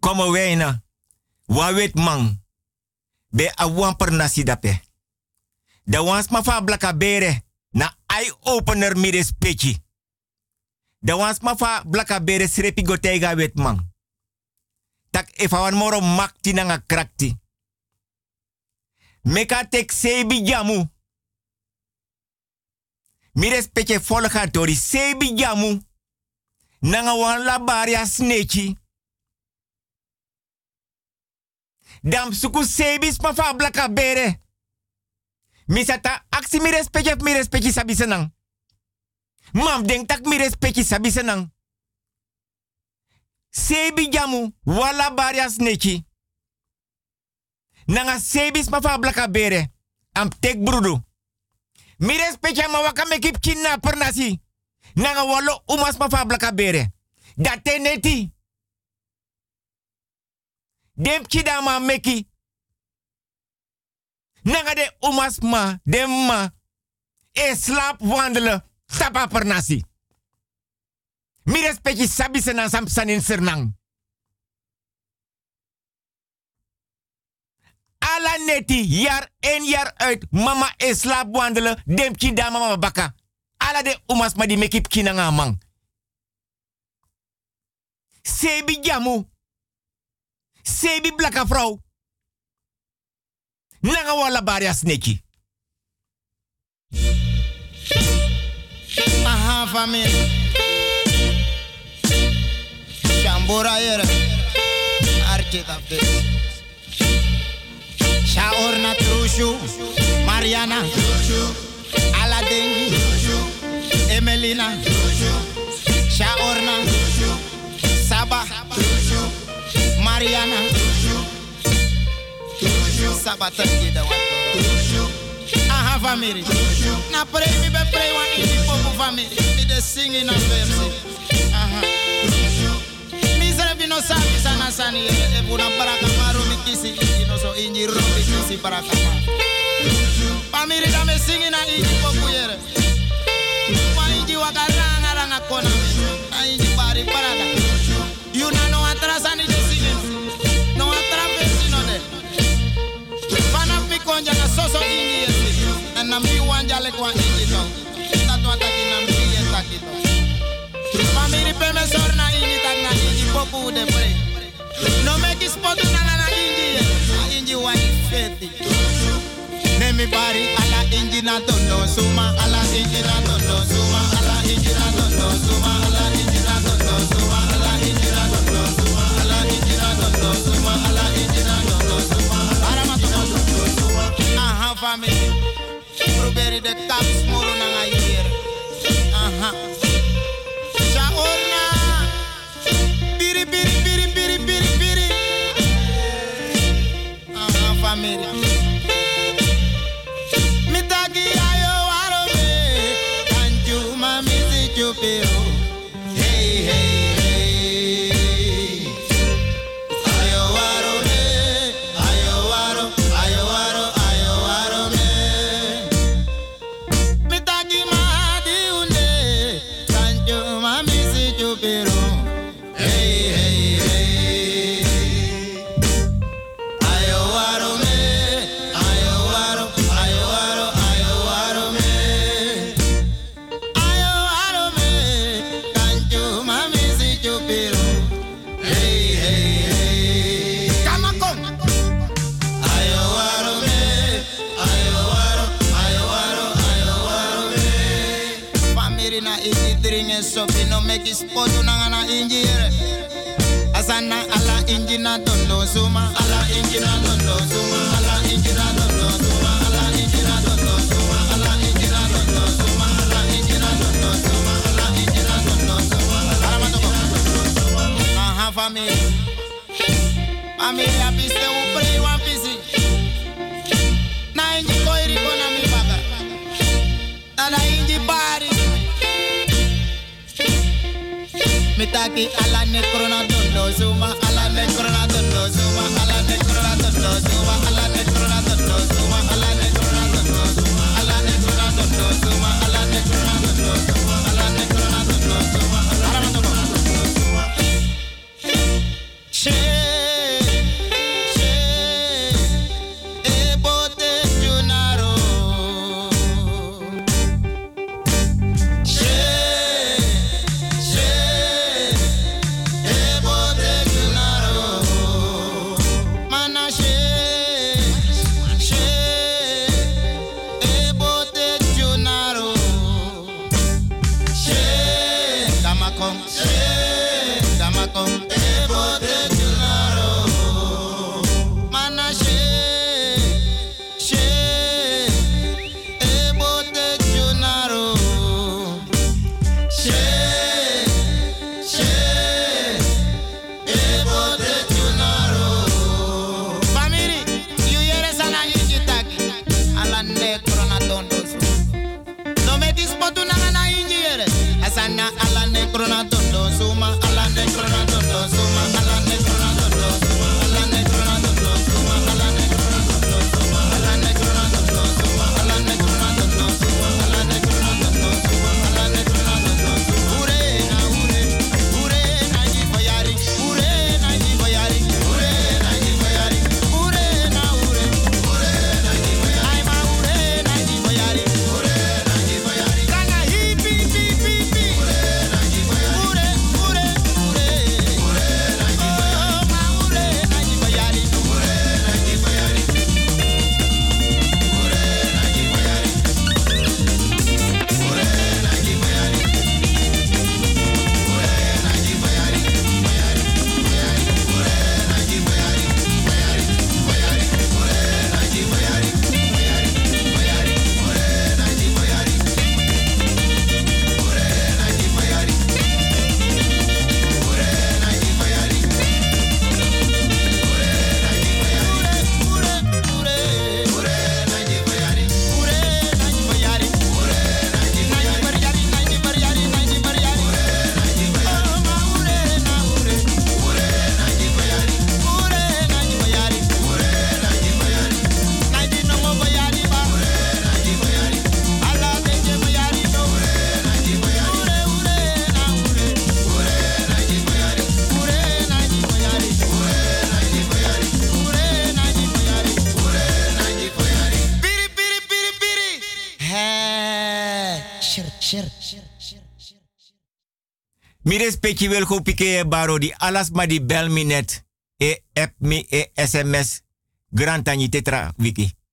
Como 0.00 0.30
weina. 0.30 0.82
Wa 1.46 1.72
wet 1.72 1.94
man. 1.94 2.44
Be 3.30 3.52
a 3.56 3.94
per 3.96 4.10
nasi 4.10 4.42
dape. 4.42 4.80
Da 5.84 6.02
wans 6.02 6.28
ma 6.30 6.42
fa 6.42 6.62
bere. 6.96 7.42
Na 7.70 7.96
eye 8.06 8.32
opener 8.40 8.96
mi 8.96 9.10
respecti. 9.10 9.76
Da 10.98 11.16
wans 11.16 11.40
ma 11.40 11.56
fa 11.56 11.82
blaka 11.84 12.20
bere 12.20 12.48
srepi 12.48 12.82
go 12.82 12.96
teiga 12.96 13.34
man. 13.54 13.92
Tak 15.10 15.30
efa 15.36 15.60
wan 15.60 15.74
moro 15.74 16.00
makti 16.00 16.52
na 16.52 16.64
nga 16.64 16.78
krakti. 16.86 17.36
Meka 19.22 19.68
tek 19.68 19.92
sebi 19.92 20.42
jamu. 20.42 20.90
Mi 23.32 23.48
respecti 23.48 23.98
volga 23.98 24.48
sebi 24.74 25.34
jamu. 25.34 25.87
Nanga 26.80 27.14
wan 27.14 27.44
la 27.44 27.58
baria 27.58 28.06
snechi. 28.06 28.76
Dam 32.02 32.32
suku 32.32 32.64
sebis 32.64 33.18
ma 33.20 33.34
fa 33.34 33.54
blaka 33.54 33.88
bere. 33.88 34.40
Misata 35.66 36.26
aksi 36.30 36.60
mi 36.60 36.70
respecti 36.70 37.14
mi 37.22 37.72
sabi 37.72 37.94
senang. 37.94 38.32
Mam 39.52 39.86
denk 39.86 40.08
tak 40.08 40.26
mi. 40.26 40.38
Sebi 43.50 44.08
jamu 44.08 44.52
wala 44.64 45.10
baria 45.10 45.48
snechi. 45.48 46.04
Nanga 47.86 48.18
sebis 48.18 48.68
ma 48.68 48.80
fa 48.80 48.98
blaka 48.98 49.28
bere. 49.28 49.72
Am 50.12 50.28
tek 50.28 50.62
brudu. 50.62 51.02
Mi 51.98 52.16
respecti 52.16 52.68
ma 52.70 52.80
waka 52.80 53.04
mekip 53.04 53.40
chinna 53.40 53.78
per 53.78 53.96
nasi. 53.96 54.40
Nanga 54.98 55.24
walo 55.24 55.62
umas 55.66 55.96
ma 55.96 56.08
fa 56.08 56.24
blaka 56.24 56.52
bere. 56.52 56.92
Dat 57.36 57.64
neti. 57.64 58.32
Dem 60.94 61.22
ma 61.62 61.78
meki. 61.78 62.28
Nanga 64.42 64.74
de 64.74 64.96
umas 65.00 65.38
ma, 65.38 65.78
dem 65.84 66.10
ma. 66.26 66.50
E 67.32 67.54
slaap 67.54 68.00
wandelen. 68.00 68.64
Per 69.28 69.46
nasi. 69.46 69.84
Mi 71.42 71.60
respecti 71.60 72.08
sabi 72.08 72.40
senan 72.40 72.68
sam 72.68 72.86
sanin 72.88 73.20
sernang. 73.20 73.76
Ala 77.98 78.36
neti, 78.46 78.84
jaar 78.84 79.30
en 79.40 79.64
jaar 79.64 79.92
uit. 79.96 80.26
Mama 80.30 80.74
e 80.76 80.94
slaap 80.94 81.34
wandelen. 81.34 81.82
Chida 82.16 82.50
mama 82.50 82.78
baka. 82.78 83.14
Ala 83.68 83.82
de 83.82 83.98
umas 84.08 84.34
ma 84.34 84.46
di 84.46 84.56
mekip 84.56 84.88
kinanga 84.88 85.30
mang. 85.30 85.58
Sebi 88.22 88.80
jamu. 88.80 89.24
Sebi 90.62 91.12
blaka 91.16 91.44
vrouw. 91.44 91.78
Nanga 93.82 94.14
wala 94.14 94.42
baria 94.42 94.74
sneki. 94.74 95.22
Aha, 99.24 99.66
família. 99.66 100.26
Shambura 103.22 103.78
yere. 103.80 104.06
Archie 105.32 105.64
da 105.64 105.78
vez. 105.88 106.08
Shaorna 108.32 108.94
Trushu. 108.94 109.58
Mariana. 110.26 110.80
Aladengi. 112.22 113.17
Emelina. 114.18 114.74
Shaorna. 116.10 116.74
Saba. 118.08 118.44
Mariana. 120.02 120.58
Saba 123.22 123.50
tangi 123.50 123.90
da. 123.94 124.02
Aha 125.70 125.98
family. 126.02 126.42
Na 127.12 127.24
pray 127.30 127.46
mi 127.62 127.68
be 127.70 127.78
pray 127.92 128.10
wa 128.12 128.24
ini 128.34 128.58
popo. 128.66 129.12
Mi 129.14 129.64
de 129.64 129.80
sing 129.80 130.14
in 130.14 130.28
a 130.28 130.32
verse. 130.32 130.82
Aha. 131.54 131.80
Mi 133.38 133.52
serve 133.52 133.86
no 133.88 134.00
sabi 134.00 134.34
sana 134.42 134.70
sani 134.72 135.06
e 135.06 135.42
buna 135.46 135.68
baraka 135.78 136.06
maru 136.18 136.42
mi 136.50 136.56
kisi 136.64 136.88
inji 136.90 137.24
no 137.28 137.36
so 137.38 137.54
inji 137.54 137.86
rumbi 137.86 138.22
kisi 138.26 138.56
baraka 138.60 138.94
maru. 139.04 139.22
Family 140.50 140.90
da 140.90 141.04
me 141.04 141.16
sing 141.18 141.40
in 141.42 141.54
a 141.54 141.58
inji 141.70 141.94
popo 142.02 142.26
yere. 142.28 142.58
Wa 144.38 144.50
ranga 145.14 145.40
kona 145.48 145.68
mi. 145.68 145.88
A 146.32 146.46
inji 146.46 146.68
bari 146.76 147.02
parada. 147.04 147.44
You 148.32 148.50
na 148.50 148.68
no 148.70 148.78
atrasani 148.86 149.46
de 149.46 149.58
singing. 149.66 150.78
No 150.78 150.86
atravesi 150.92 151.70
no 151.70 151.80
de. 151.88 151.98
Fana 153.52 153.80
pikonja 153.88 154.32
na 154.34 154.46
soso 154.48 154.78
inji 154.78 155.18
yesi. 155.24 155.98
En 156.00 156.08
na 156.08 156.20
mi 156.20 156.38
wanja 156.48 156.78
le 156.80 156.90
kwa 156.92 157.12
inji 157.12 157.46
to. 157.50 157.60
Tatu 158.26 158.48
ataki 158.50 158.84
na 158.90 158.98
mi 159.06 159.12
yetaki 159.34 159.78
to. 159.82 161.04
Family 161.14 161.52
pe 161.52 161.72
me 161.72 161.80
sorna 161.86 162.30
inji 162.38 162.58
tak 162.62 162.78
na 162.84 162.90
inji 162.94 163.24
popu 163.32 163.70
de 163.74 163.84
pre. 163.86 164.08
No 165.04 165.18
make 165.18 165.42
it 165.42 165.56
na 165.62 166.00
na 166.06 166.16
na 166.16 166.26
inji 166.30 166.66
ye. 166.76 166.82
Na 167.16 167.22
inji 167.36 167.54
wani 167.54 167.88
feti. 168.10 168.48
Nemi 169.78 170.06
bari 170.06 170.48
ala 170.60 170.84
inji 170.96 171.22
na 171.22 171.40
tondo 171.40 171.86
suma. 171.88 172.34
Ala 172.42 172.62
inji 172.76 173.02
na 173.02 173.20
tondo 173.26 173.64
suma. 173.66 174.17
America. 197.98 198.47
Mires 461.18 461.34
peki 461.42 461.66
wil 461.68 461.82
go 461.82 461.96
pike 461.98 462.44
baro 462.46 462.76
die 462.78 462.92
alles 463.02 463.32
maar 463.34 463.48
die 463.50 463.58
bel 463.58 463.88
net. 463.90 464.44
E 464.78 465.00
app 465.18 465.34
me 465.38 465.64
e 465.66 465.90
sms. 465.94 466.60
Grantani 467.10 467.68
tetra 467.68 468.12
wiki. 468.16 468.52